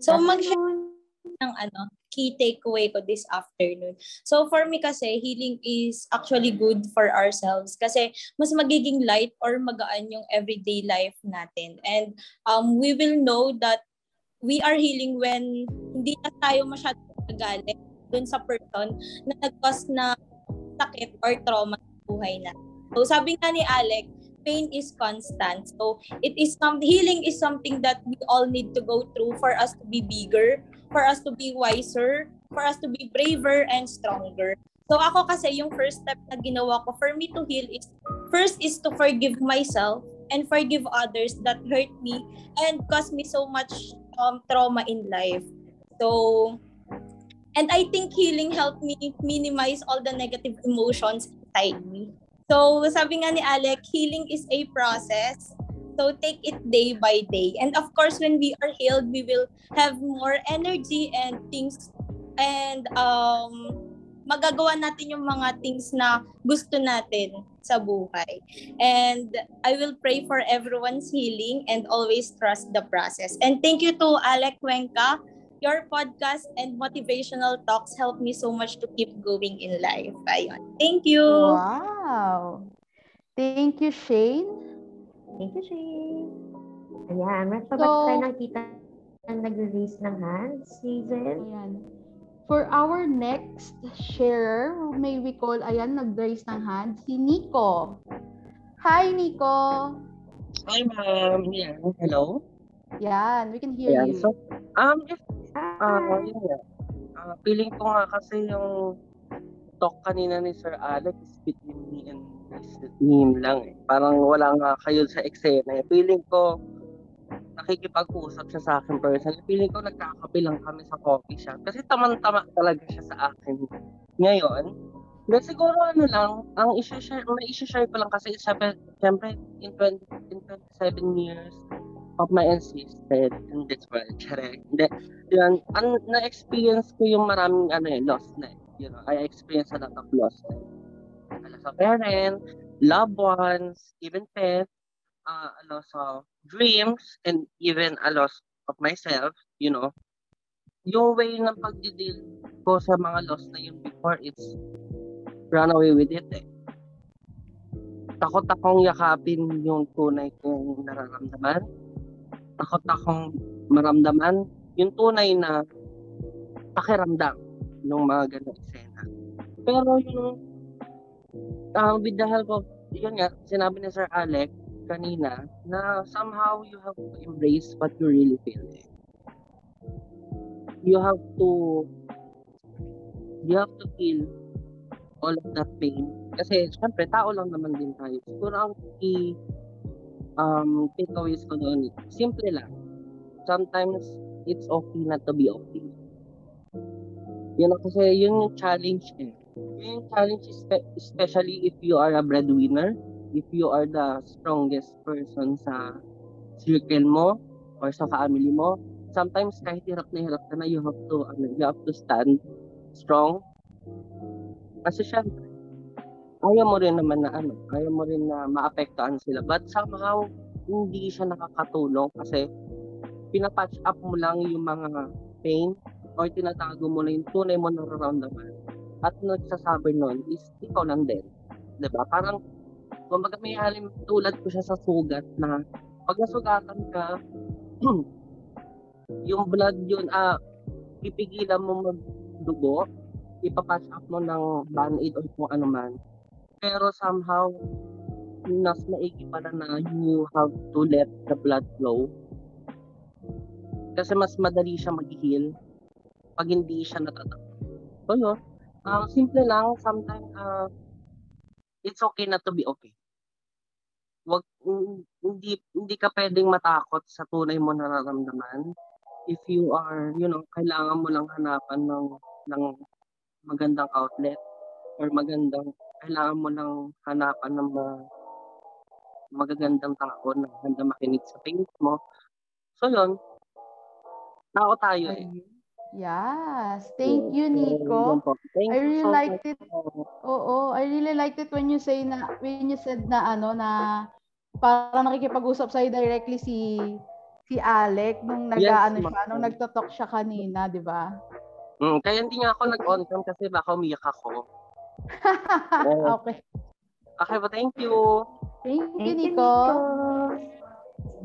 So 0.00 0.16
mag-share 0.16 0.88
ng 1.28 1.52
ano, 1.60 1.80
key 2.10 2.36
takeaway 2.36 2.92
ko 2.92 3.00
this 3.00 3.24
afternoon. 3.32 3.96
So 4.26 4.50
for 4.50 4.66
me 4.66 4.82
kasi, 4.82 5.18
healing 5.22 5.58
is 5.62 6.06
actually 6.12 6.50
good 6.50 6.86
for 6.92 7.10
ourselves 7.10 7.78
kasi 7.78 8.12
mas 8.36 8.52
magiging 8.52 9.06
light 9.06 9.32
or 9.40 9.58
magaan 9.62 10.10
yung 10.10 10.26
everyday 10.34 10.82
life 10.84 11.16
natin. 11.22 11.78
And 11.86 12.18
um, 12.46 12.78
we 12.78 12.94
will 12.94 13.16
know 13.16 13.56
that 13.62 13.86
we 14.42 14.60
are 14.60 14.76
healing 14.76 15.20
when 15.20 15.68
hindi 15.94 16.16
na 16.24 16.30
tayo 16.40 16.64
masyadong 16.64 17.24
nagalit 17.28 17.78
dun 18.10 18.26
sa 18.26 18.42
person 18.42 18.98
na 19.28 19.34
nag-cause 19.38 19.86
na 19.86 20.18
sakit 20.80 21.14
or 21.22 21.36
trauma 21.46 21.76
sa 21.78 22.00
buhay 22.08 22.42
na. 22.42 22.52
So 22.96 23.06
sabi 23.06 23.38
nga 23.38 23.54
ni 23.54 23.62
Alec, 23.68 24.10
pain 24.42 24.72
is 24.72 24.96
constant. 24.98 25.68
So 25.76 26.00
it 26.24 26.34
is 26.34 26.56
some 26.58 26.80
healing 26.80 27.24
is 27.24 27.38
something 27.38 27.84
that 27.84 28.00
we 28.08 28.16
all 28.26 28.48
need 28.48 28.74
to 28.74 28.82
go 28.82 29.06
through 29.14 29.38
for 29.38 29.54
us 29.54 29.76
to 29.78 29.84
be 29.86 30.00
bigger, 30.02 30.64
for 30.90 31.06
us 31.06 31.22
to 31.22 31.32
be 31.32 31.54
wiser, 31.56 32.28
for 32.50 32.62
us 32.66 32.76
to 32.82 32.88
be 32.88 33.10
braver 33.14 33.66
and 33.70 33.88
stronger. 33.88 34.54
So 34.90 34.98
ako 34.98 35.30
kasi 35.30 35.54
yung 35.54 35.70
first 35.70 36.02
step 36.02 36.18
na 36.26 36.36
ginawa 36.42 36.82
ko 36.82 36.98
for 36.98 37.14
me 37.14 37.30
to 37.30 37.46
heal 37.46 37.66
is 37.70 37.86
first 38.34 38.58
is 38.58 38.82
to 38.82 38.90
forgive 38.98 39.38
myself 39.38 40.02
and 40.34 40.50
forgive 40.50 40.82
others 40.90 41.38
that 41.46 41.62
hurt 41.70 41.90
me 42.02 42.18
and 42.66 42.82
caused 42.90 43.14
me 43.14 43.22
so 43.22 43.46
much 43.46 43.70
um, 44.18 44.42
trauma 44.50 44.82
in 44.90 45.06
life. 45.06 45.46
So 46.02 46.58
and 47.54 47.70
I 47.70 47.86
think 47.94 48.14
healing 48.14 48.50
helped 48.50 48.82
me 48.82 49.14
minimize 49.22 49.82
all 49.86 50.02
the 50.02 50.12
negative 50.12 50.58
emotions 50.66 51.30
inside 51.30 51.86
me. 51.86 52.10
So, 52.50 52.82
sabi 52.90 53.22
nga 53.22 53.30
ni 53.30 53.42
Alec, 53.42 53.78
healing 53.86 54.26
is 54.26 54.42
a 54.50 54.66
process. 54.74 55.54
So, 56.00 56.16
take 56.16 56.40
it 56.48 56.56
day 56.72 56.96
by 56.96 57.28
day. 57.28 57.60
And 57.60 57.76
of 57.76 57.92
course, 57.92 58.16
when 58.24 58.40
we 58.40 58.56
are 58.64 58.72
healed, 58.80 59.12
we 59.12 59.20
will 59.20 59.44
have 59.76 60.00
more 60.00 60.40
energy 60.48 61.12
and 61.12 61.36
things 61.52 61.92
and 62.40 62.88
um, 62.96 63.68
magagawa 64.24 64.80
natin 64.80 65.12
yung 65.12 65.28
mga 65.28 65.60
things 65.60 65.92
na 65.92 66.24
gusto 66.40 66.80
natin 66.80 67.44
sa 67.60 67.76
buhay. 67.76 68.40
And 68.80 69.28
I 69.60 69.76
will 69.76 69.92
pray 70.00 70.24
for 70.24 70.40
everyone's 70.48 71.12
healing 71.12 71.68
and 71.68 71.84
always 71.92 72.32
trust 72.40 72.72
the 72.72 72.88
process. 72.88 73.36
And 73.44 73.60
thank 73.60 73.84
you 73.84 73.92
to 74.00 74.16
Alec 74.24 74.56
Cuenca 74.64 75.20
your 75.60 75.84
podcast 75.92 76.48
and 76.56 76.80
motivational 76.80 77.60
talks 77.68 77.92
help 78.00 78.16
me 78.16 78.32
so 78.32 78.48
much 78.48 78.80
to 78.80 78.88
keep 78.96 79.12
going 79.20 79.60
in 79.60 79.76
life. 79.84 80.16
Ayun. 80.24 80.56
Thank 80.80 81.04
you. 81.04 81.20
Wow. 81.20 82.64
Thank 83.36 83.84
you, 83.84 83.92
Shane. 83.92 84.69
Thank 85.40 85.56
you, 85.56 85.64
Shane. 85.64 86.28
Ayan, 87.08 87.48
meron 87.48 87.64
pa 87.64 87.80
ba 87.80 87.84
So- 87.88 88.04
tayo 88.12 88.20
nakita 88.28 88.60
na 89.24 89.32
nag-release 89.48 89.96
ng 90.04 90.16
hands, 90.20 90.68
Hazel? 90.84 91.40
Ayan. 91.48 91.80
For 92.44 92.68
our 92.68 93.08
next 93.08 93.72
sharer, 93.96 94.76
who 94.76 95.00
may 95.00 95.16
we 95.16 95.32
call, 95.32 95.56
ayan, 95.64 95.96
nag-raise 95.96 96.44
ng 96.44 96.60
hand, 96.60 97.00
si 97.08 97.16
Nico. 97.16 97.96
Hi, 98.84 99.08
Nico. 99.16 99.96
Hi, 100.68 100.84
ma'am. 100.84 101.48
Yeah. 101.48 101.80
Hello. 101.96 102.44
Yan, 103.00 103.48
we 103.48 103.64
can 103.64 103.72
hear 103.72 103.96
Yeah. 103.96 104.12
you. 104.12 104.20
So, 104.20 104.36
um, 104.76 105.08
if, 105.08 105.16
ah, 105.56 105.80
Hi. 105.80 106.20
yun 106.20 106.36
nga. 106.36 106.58
Ah, 107.16 107.32
feeling 107.48 107.72
ko 107.80 107.88
nga 107.88 108.04
kasi 108.12 108.44
yung 108.44 109.00
talk 109.80 110.04
kanina 110.04 110.36
ni 110.44 110.52
Sir 110.52 110.76
Alex 110.76 111.16
is 111.24 111.40
between 111.48 111.80
me 111.88 112.12
and 112.12 112.20
him 113.00 113.38
lang 113.40 113.64
eh. 113.64 113.74
Parang 113.88 114.18
wala 114.20 114.54
nga 114.56 114.70
kayo 114.84 115.04
sa 115.08 115.24
eksena 115.24 115.80
eh. 115.80 115.84
Feeling 115.88 116.22
ko, 116.28 116.60
nakikipag-usap 117.60 118.46
siya 118.48 118.62
sa 118.62 118.72
akin 118.80 118.98
personally. 118.98 119.44
Feeling 119.44 119.70
ko 119.70 119.84
nagkakape 119.84 120.38
lang 120.40 120.58
kami 120.64 120.82
sa 120.88 120.96
coffee 121.00 121.38
shop. 121.38 121.60
Kasi 121.64 121.84
tamang-tama 121.86 122.48
talaga 122.56 122.82
siya 122.88 123.04
sa 123.04 123.16
akin. 123.32 123.68
Ngayon, 124.20 124.76
Then 125.30 125.46
siguro 125.46 125.78
ano 125.78 126.10
lang, 126.10 126.42
ang 126.58 126.74
isi-share, 126.74 127.22
may 127.22 127.46
isi-share 127.54 127.86
ko 127.86 128.02
lang 128.02 128.10
kasi 128.10 128.34
syempre, 128.34 128.74
syempre 128.98 129.38
in, 129.62 129.70
20, 129.78 130.02
in 130.34 130.42
27 130.42 130.98
years 131.14 131.54
of 132.18 132.34
my 132.34 132.42
ancestors 132.42 133.30
in 133.54 133.62
this 133.70 133.86
world, 133.94 134.10
charek. 134.18 134.58
Hindi, 134.74 134.90
yun, 135.30 135.62
an, 135.78 136.02
na-experience 136.10 136.90
ko 136.98 137.06
yung 137.06 137.30
maraming 137.30 137.70
ano 137.70 137.86
eh, 137.86 138.02
loss 138.02 138.26
na 138.42 138.50
eh. 138.50 138.58
You 138.82 138.90
know, 138.90 139.06
I 139.06 139.22
experienced 139.22 139.70
a 139.70 139.78
lot 139.78 139.94
of 139.94 140.10
loss 140.10 140.34
na 140.50 140.58
eh. 140.58 140.79
A 141.44 141.48
loss 141.48 141.64
of 141.64 141.76
parents, 141.78 142.44
loved 142.80 143.16
ones, 143.16 143.94
even 144.00 144.24
pets, 144.34 144.70
uh, 145.28 145.50
a 145.50 145.62
loss 145.68 145.88
of 145.94 146.24
dreams, 146.48 147.18
and 147.24 147.46
even 147.60 147.96
a 148.04 148.10
loss 148.10 148.40
of 148.68 148.76
myself, 148.80 149.34
you 149.58 149.70
know. 149.70 149.92
Yung 150.88 151.16
way 151.16 151.36
ng 151.36 151.60
pagdi-deal 151.60 152.20
ko 152.64 152.80
sa 152.80 152.96
mga 152.96 153.28
loss 153.28 153.44
na 153.52 153.60
yun 153.60 153.76
before, 153.84 154.16
it's 154.24 154.56
run 155.50 155.74
away 155.74 155.92
with 155.92 156.08
it 156.08 156.26
eh. 156.32 156.46
Takot 158.20 158.44
akong 158.52 158.84
yakapin 158.84 159.64
yung 159.64 159.88
tunay 159.96 160.28
kong 160.44 160.84
nararamdaman. 160.84 161.64
Takot 162.60 162.84
akong 162.84 163.32
maramdaman 163.72 164.44
yung 164.76 164.92
tunay 164.92 165.32
na 165.32 165.64
pakiramdam 166.76 167.36
ng 167.80 168.02
mga 168.04 168.24
ganong 168.36 168.56
eksena. 168.60 169.02
Pero 169.64 169.96
yung 170.04 170.49
uh, 171.74 171.96
with 171.98 172.16
the 172.16 172.26
help 172.26 172.50
of, 172.50 172.64
yun 172.90 173.18
nga, 173.18 173.30
sinabi 173.46 173.82
ni 173.82 173.90
Sir 173.90 174.06
Alec 174.10 174.50
kanina, 174.90 175.46
na 175.66 176.02
somehow 176.02 176.66
you 176.66 176.82
have 176.82 176.98
to 176.98 177.14
embrace 177.22 177.78
what 177.78 177.94
you 178.02 178.10
really 178.10 178.38
feel. 178.42 178.62
You 180.82 180.98
have 180.98 181.20
to 181.38 181.48
you 183.44 183.54
have 183.56 183.72
to 183.80 183.86
feel 183.96 184.24
all 185.20 185.36
of 185.36 185.48
that 185.54 185.68
pain. 185.80 186.08
Kasi, 186.36 186.72
syempre, 186.72 187.04
tao 187.12 187.30
lang 187.32 187.52
naman 187.52 187.76
din 187.76 187.92
tayo. 188.00 188.16
Siguro 188.24 188.54
ang 188.56 188.72
key 189.00 189.36
um, 190.40 190.88
takeaways 190.96 191.44
ko 191.48 191.60
doon, 191.60 191.92
simple 192.08 192.48
lang. 192.48 192.72
Sometimes, 193.44 194.04
it's 194.48 194.68
okay 194.68 195.02
not 195.04 195.20
to 195.28 195.32
be 195.36 195.52
okay. 195.52 195.84
Yun 197.60 197.76
ang 197.76 197.82
kasi, 197.84 198.16
yun 198.16 198.40
yung 198.40 198.56
challenge 198.56 199.12
eh. 199.20 199.32
Yung 199.58 200.04
challenge, 200.12 200.46
espe- 200.46 200.86
especially 200.94 201.66
if 201.66 201.74
you 201.80 201.98
are 201.98 202.14
a 202.14 202.22
breadwinner, 202.22 202.94
if 203.34 203.46
you 203.50 203.70
are 203.70 203.86
the 203.86 204.22
strongest 204.26 204.94
person 205.02 205.58
sa 205.58 205.96
circle 206.60 207.06
mo, 207.06 207.26
or 207.80 207.90
sa 207.90 208.04
family 208.12 208.52
mo, 208.52 208.76
sometimes 209.16 209.56
kahit 209.64 209.80
hirap 209.88 210.06
na 210.12 210.20
hirap 210.20 210.42
ka 210.52 210.54
na, 210.54 210.68
you 210.68 210.84
have 210.84 211.00
to, 211.08 211.24
ano, 211.32 211.44
you 211.56 211.64
have 211.64 211.80
to 211.88 211.92
stand 211.96 212.36
strong 212.92 213.40
kasi 214.80 215.04
syempre, 215.04 215.44
ayaw 216.40 216.64
mo 216.64 216.76
rin 216.80 216.96
naman 216.96 217.20
na 217.20 217.30
ano, 217.36 217.52
ayaw 217.76 217.92
mo 217.92 218.02
rin 218.08 218.24
na 218.24 218.48
maapektuhan 218.48 219.20
sila. 219.20 219.44
But 219.44 219.68
somehow, 219.68 220.24
hindi 220.64 221.12
siya 221.12 221.28
nakakatulong 221.28 222.08
kasi 222.16 222.48
pinapatch 223.34 223.76
up 223.84 223.98
mo 224.00 224.16
lang 224.16 224.40
yung 224.48 224.64
mga 224.64 225.12
pain 225.44 225.76
or 226.16 226.26
tinatago 226.32 226.88
mo 226.88 227.04
na 227.04 227.12
yung 227.12 227.26
tunay 227.28 227.60
mo 227.60 227.68
nararamdaman. 227.68 228.52
At 229.00 229.16
nagsasabi 229.24 229.96
nun 229.96 230.20
is 230.28 230.44
ikaw 230.60 230.84
lang 230.84 231.08
din. 231.08 231.24
'Di 231.80 231.88
ba 231.88 232.04
Parang, 232.08 232.44
kumbaga 233.08 233.40
may 233.40 233.56
halim 233.56 233.88
tulad 234.04 234.36
ko 234.44 234.46
siya 234.52 234.64
sa 234.64 234.76
sugat 234.84 235.24
na 235.40 235.64
pag 236.04 236.16
nasugatan 236.20 236.80
ka, 236.90 237.06
yung 239.30 239.44
blood 239.46 239.78
yun, 239.86 240.10
ah, 240.10 240.36
pipigilan 241.00 241.62
mo 241.62 241.86
magdugo, 241.86 242.84
ipapatch 243.46 243.86
up 243.94 244.04
mo 244.10 244.18
ng 244.20 244.74
band-aid 244.74 245.16
or 245.16 245.24
kung 245.38 245.50
ano 245.54 245.66
man. 245.70 245.92
Pero 246.60 246.92
somehow, 246.92 247.48
mas 248.44 248.82
maigi 248.90 249.24
pala 249.30 249.54
na 249.54 249.80
you 250.02 250.26
have 250.34 250.52
to 250.74 250.80
let 250.88 251.08
the 251.30 251.36
blood 251.38 251.64
flow. 251.78 252.10
Kasi 253.94 254.12
mas 254.18 254.34
madali 254.36 254.74
siya 254.74 254.96
mag-heal 254.96 255.54
pag 256.36 256.48
hindi 256.48 256.82
siya 256.82 257.04
natatakot. 257.04 257.42
So 258.08 258.18
yun, 258.18 258.38
ah, 258.84 259.04
simple 259.10 259.42
lang, 259.44 259.76
sometimes 259.80 260.28
ah, 260.36 260.68
it's 261.84 262.02
okay 262.02 262.26
not 262.26 262.44
to 262.44 262.52
be 262.52 262.64
okay. 262.66 262.92
Wag, 264.28 264.44
mm, 264.64 265.00
hindi, 265.24 265.56
hindi 265.72 265.94
ka 265.96 266.12
pwedeng 266.12 266.52
matakot 266.52 267.02
sa 267.08 267.24
tunay 267.28 267.56
mo 267.56 267.72
nararamdaman. 267.72 268.76
If 269.28 269.40
you 269.48 269.72
are, 269.72 270.12
you 270.16 270.28
know, 270.28 270.44
kailangan 270.52 271.00
mo 271.00 271.08
lang 271.08 271.26
hanapan 271.36 271.80
ng, 271.88 272.06
ng 272.50 272.62
magandang 273.48 273.88
outlet 273.96 274.36
or 275.00 275.08
magandang 275.08 275.72
kailangan 276.00 276.38
mo 276.40 276.48
lang 276.48 276.72
hanapan 277.04 277.52
ng 277.56 277.68
mga 277.76 277.94
magagandang 279.30 279.94
tao 279.94 280.28
na 280.34 280.48
handa 280.64 280.82
makinig 280.82 281.22
sa 281.28 281.38
pain 281.44 281.62
mo. 281.78 282.00
So 282.80 282.88
yun, 282.88 283.20
tao 284.56 284.72
tayo 284.80 285.12
eh. 285.14 285.28
Yes. 285.90 286.86
Thank 286.94 287.34
you, 287.34 287.50
Nico. 287.50 288.22
Thank 288.54 288.70
I 288.70 288.76
you 288.78 288.82
really 288.86 289.02
so 289.02 289.10
liked 289.10 289.42
much 289.42 289.50
it. 289.54 289.58
Oo, 290.22 290.70
I 290.70 290.86
really 290.86 291.14
liked 291.18 291.38
it 291.42 291.50
when 291.50 291.66
you 291.66 291.82
say 291.82 292.06
na 292.06 292.38
when 292.38 292.70
you 292.70 292.78
said 292.78 293.10
na 293.10 293.34
ano 293.34 293.50
na 293.50 294.06
parang 294.62 295.10
nakikipag-usap 295.10 295.70
sa'yo 295.74 295.90
directly 295.90 296.38
si 296.38 296.78
si 297.50 297.58
Alec 297.58 298.22
nung 298.22 298.46
nag 298.46 298.62
Yes, 298.62 298.94
siya, 298.94 299.20
nung 299.26 299.42
nagtotalk 299.42 299.90
siya 299.90 300.06
kanina, 300.06 300.70
di 300.70 300.78
ba? 300.78 301.10
Mm, 301.82 301.98
kaya 302.04 302.22
hindi 302.22 302.38
nga 302.38 302.54
ako 302.54 302.62
nag-on 302.70 303.02
cam 303.10 303.22
kasi 303.26 303.50
baka 303.50 303.74
umiyak 303.74 304.04
ako. 304.04 304.46
okay. 306.20 306.36
Okay 307.18 307.38
ba? 307.40 307.48
Thank 307.50 307.74
you. 307.80 308.22
Thank 308.62 308.84
you, 308.84 308.98
Thank 309.00 309.08
you, 309.08 309.14
Nico. 309.16 309.48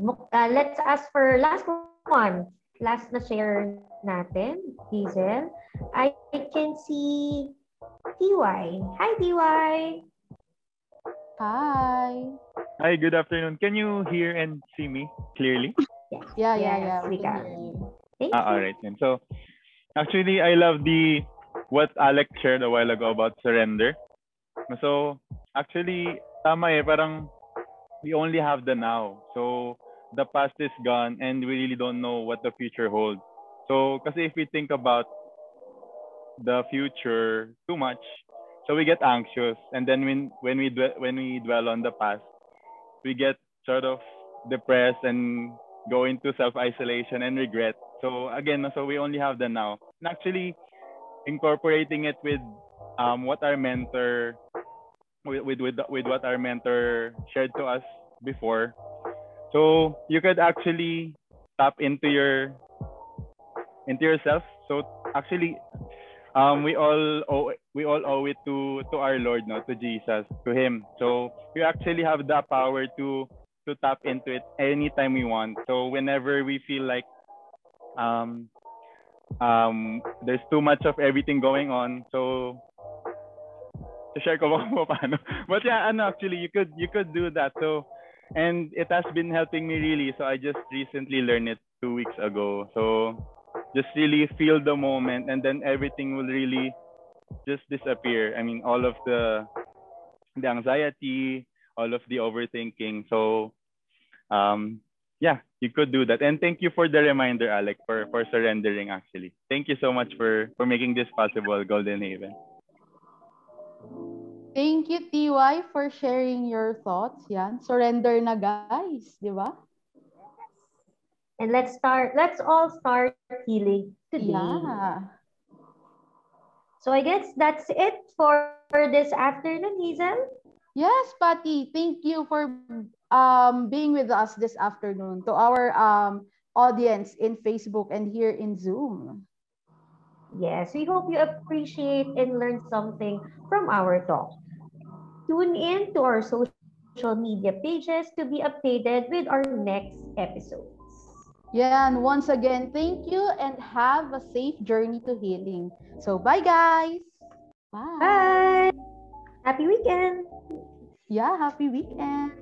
Nico. 0.00 0.16
Uh, 0.32 0.48
let's 0.50 0.80
ask 0.82 1.06
for 1.12 1.38
last 1.38 1.64
one. 2.08 2.50
Last 2.80 3.08
na 3.12 3.20
share 3.20 3.80
natin, 4.04 4.60
Hazel. 4.92 5.48
I 5.94 6.12
can 6.52 6.76
see 6.84 7.52
TY. 8.20 8.80
Hi, 9.00 9.10
TY. 9.20 9.76
Hi. 11.40 12.12
Hi, 12.80 12.92
good 12.96 13.14
afternoon. 13.14 13.56
Can 13.56 13.76
you 13.76 14.04
hear 14.10 14.36
and 14.36 14.60
see 14.76 14.88
me 14.88 15.08
clearly? 15.36 15.72
Yeah, 16.36 16.56
yeah, 16.56 16.76
Yes, 16.76 16.80
yeah. 16.84 17.00
we 17.04 17.16
We 17.16 17.22
can 17.22 17.32
can. 17.32 17.44
hear 17.46 17.60
you. 17.60 17.74
Thank 18.18 18.32
Ah, 18.32 18.52
all 18.52 18.58
you. 18.60 18.64
right 18.68 18.78
then. 18.82 18.96
So, 19.00 19.20
actually, 19.96 20.40
I 20.40 20.54
love 20.56 20.84
the 20.84 21.20
what 21.68 21.90
Alex 22.00 22.30
shared 22.40 22.62
a 22.62 22.70
while 22.70 22.90
ago 22.90 23.10
about 23.10 23.36
surrender. 23.42 23.96
So, 24.80 25.20
actually, 25.56 26.20
tama 26.44 26.72
eh, 26.72 26.82
parang 26.82 27.28
we 28.02 28.14
only 28.14 28.38
have 28.38 28.64
the 28.64 28.74
now. 28.74 29.20
So, 29.34 29.76
the 30.14 30.24
past 30.24 30.54
is 30.60 30.72
gone 30.84 31.18
and 31.20 31.44
we 31.44 31.66
really 31.66 31.76
don't 31.76 32.00
know 32.00 32.24
what 32.24 32.42
the 32.42 32.52
future 32.56 32.88
holds. 32.88 33.20
So, 33.68 33.98
kasi 34.04 34.26
if 34.26 34.32
we 34.36 34.46
think 34.46 34.70
about 34.70 35.06
the 36.44 36.62
future 36.70 37.50
too 37.68 37.76
much, 37.76 38.00
so 38.66 38.74
we 38.74 38.84
get 38.84 39.02
anxious 39.02 39.56
and 39.72 39.86
then 39.86 40.04
when 40.04 40.30
when 40.42 40.58
we 40.58 40.70
dwe- 40.70 40.98
when 40.98 41.16
we 41.16 41.40
dwell 41.40 41.68
on 41.68 41.82
the 41.82 41.92
past, 41.98 42.22
we 43.04 43.14
get 43.14 43.36
sort 43.64 43.84
of 43.84 43.98
depressed 44.50 45.02
and 45.02 45.52
go 45.90 46.04
into 46.04 46.32
self-isolation 46.36 47.22
and 47.22 47.38
regret. 47.38 47.74
So 48.00 48.28
again, 48.30 48.66
so 48.74 48.84
we 48.84 48.98
only 48.98 49.18
have 49.18 49.38
the 49.38 49.48
now. 49.48 49.78
And 50.02 50.10
actually, 50.10 50.54
incorporating 51.26 52.04
it 52.04 52.16
with 52.22 52.40
um, 52.98 53.24
what 53.24 53.42
our 53.42 53.56
mentor, 53.56 54.36
with, 55.24 55.42
with 55.42 55.60
with 55.60 55.76
with 55.88 56.06
what 56.06 56.24
our 56.24 56.38
mentor 56.38 57.14
shared 57.32 57.50
to 57.56 57.64
us 57.64 57.82
before. 58.24 58.74
So 59.52 59.96
you 60.08 60.20
could 60.20 60.38
actually 60.38 61.14
tap 61.60 61.74
into 61.78 62.08
your 62.08 62.54
into 63.86 64.04
yourself. 64.04 64.42
So 64.68 64.82
actually, 65.14 65.56
um, 66.34 66.62
we 66.62 66.76
all 66.76 67.22
owe 67.28 67.52
we 67.74 67.84
all 67.84 68.02
owe 68.04 68.26
it 68.26 68.36
to 68.44 68.82
to 68.92 68.96
our 68.98 69.18
Lord, 69.18 69.46
no, 69.46 69.62
to 69.62 69.74
Jesus, 69.74 70.26
to 70.44 70.50
Him. 70.52 70.84
So 70.98 71.32
we 71.54 71.62
actually 71.62 72.04
have 72.04 72.26
the 72.26 72.42
power 72.50 72.86
to 72.98 73.28
to 73.66 73.74
tap 73.82 73.98
into 74.04 74.36
it 74.36 74.42
anytime 74.58 75.14
we 75.14 75.24
want. 75.24 75.56
So 75.66 75.88
whenever 75.88 76.44
we 76.44 76.60
feel 76.66 76.84
like 76.84 77.04
um 77.98 78.48
um 79.40 80.02
there's 80.24 80.44
too 80.50 80.60
much 80.60 80.84
of 80.84 80.98
everything 80.98 81.40
going 81.40 81.70
on, 81.70 82.04
so 82.12 82.60
share 84.24 84.38
ko 84.38 84.48
kung 84.56 84.86
paano. 84.86 85.18
But 85.48 85.64
yeah, 85.64 85.88
ano, 85.88 86.08
actually 86.08 86.36
you 86.36 86.48
could 86.48 86.72
you 86.76 86.88
could 86.88 87.12
do 87.12 87.30
that. 87.32 87.52
So 87.60 87.86
and 88.34 88.70
it 88.74 88.88
has 88.90 89.04
been 89.14 89.30
helping 89.30 89.66
me 89.66 89.76
really. 89.76 90.14
So 90.18 90.24
I 90.24 90.36
just 90.36 90.58
recently 90.72 91.22
learned 91.22 91.48
it 91.48 91.58
two 91.80 91.94
weeks 91.94 92.16
ago. 92.20 92.68
So 92.74 93.16
just 93.74 93.88
really 93.96 94.28
feel 94.38 94.62
the 94.62 94.76
moment 94.76 95.30
and 95.30 95.42
then 95.42 95.62
everything 95.64 96.16
will 96.16 96.28
really 96.28 96.72
just 97.48 97.62
disappear. 97.70 98.36
I 98.36 98.42
mean 98.42 98.62
all 98.64 98.84
of 98.84 98.94
the 99.04 99.46
the 100.36 100.48
anxiety, 100.48 101.46
all 101.76 101.92
of 101.92 102.02
the 102.08 102.22
overthinking. 102.22 103.08
So 103.08 103.52
um 104.30 104.80
yeah, 105.20 105.40
you 105.60 105.70
could 105.70 105.92
do 105.92 106.04
that. 106.06 106.20
And 106.20 106.40
thank 106.40 106.60
you 106.60 106.70
for 106.74 106.88
the 106.88 107.00
reminder, 107.00 107.48
Alec, 107.48 107.78
for 107.86 108.06
for 108.12 108.24
surrendering 108.30 108.90
actually. 108.90 109.32
Thank 109.48 109.68
you 109.68 109.76
so 109.80 109.92
much 109.92 110.12
for 110.16 110.52
for 110.56 110.66
making 110.66 110.94
this 110.94 111.08
possible, 111.16 111.64
Golden 111.64 112.02
Haven. 112.02 112.36
Thank 114.56 114.88
you, 114.88 115.04
TY, 115.12 115.68
for 115.68 115.92
sharing 115.92 116.48
your 116.48 116.80
thoughts. 116.80 117.28
Yan. 117.28 117.60
Surrender 117.60 118.16
na, 118.24 118.32
guys. 118.32 119.20
Di 119.20 119.28
ba? 119.28 119.52
And 121.38 121.52
let's 121.52 121.74
start, 121.76 122.12
let's 122.16 122.40
all 122.40 122.70
start 122.70 123.16
healing 123.46 123.94
today. 124.10 124.32
Yeah. 124.32 125.00
So 126.80 126.92
I 126.92 127.02
guess 127.02 127.32
that's 127.36 127.66
it 127.70 127.94
for 128.16 128.46
this 128.92 129.12
afternoon, 129.12 129.80
Hazel. 129.80 130.16
Yes, 130.74 131.14
Patty. 131.20 131.70
Thank 131.72 132.04
you 132.04 132.26
for 132.28 132.52
um, 133.10 133.68
being 133.70 133.92
with 133.92 134.10
us 134.10 134.34
this 134.34 134.56
afternoon 134.56 135.22
to 135.24 135.32
our 135.32 135.72
um, 135.76 136.26
audience 136.54 137.14
in 137.18 137.36
Facebook 137.36 137.88
and 137.90 138.08
here 138.12 138.30
in 138.30 138.56
Zoom. 138.58 139.26
Yes, 140.38 140.74
we 140.74 140.84
hope 140.84 141.08
you 141.10 141.18
appreciate 141.18 142.06
and 142.16 142.38
learn 142.38 142.62
something 142.68 143.20
from 143.48 143.68
our 143.70 144.04
talk. 144.06 144.32
Tune 145.28 145.56
in 145.56 145.92
to 145.94 146.02
our 146.02 146.22
social 146.22 147.16
media 147.16 147.52
pages 147.64 148.10
to 148.18 148.24
be 148.24 148.42
updated 148.42 149.08
with 149.10 149.28
our 149.28 149.42
next 149.42 150.00
episodes. 150.16 150.75
Yeah, 151.52 151.88
and 151.88 152.02
once 152.02 152.28
again, 152.28 152.70
thank 152.72 153.10
you 153.10 153.30
and 153.40 153.58
have 153.62 154.12
a 154.12 154.20
safe 154.32 154.60
journey 154.62 155.00
to 155.06 155.16
healing. 155.18 155.70
So, 156.00 156.18
bye, 156.18 156.40
guys. 156.40 157.00
Bye. 157.72 157.96
Bye! 158.00 158.70
Happy 159.44 159.66
weekend! 159.66 160.26
Yeah, 161.08 161.38
happy 161.38 161.68
weekend. 161.68 162.32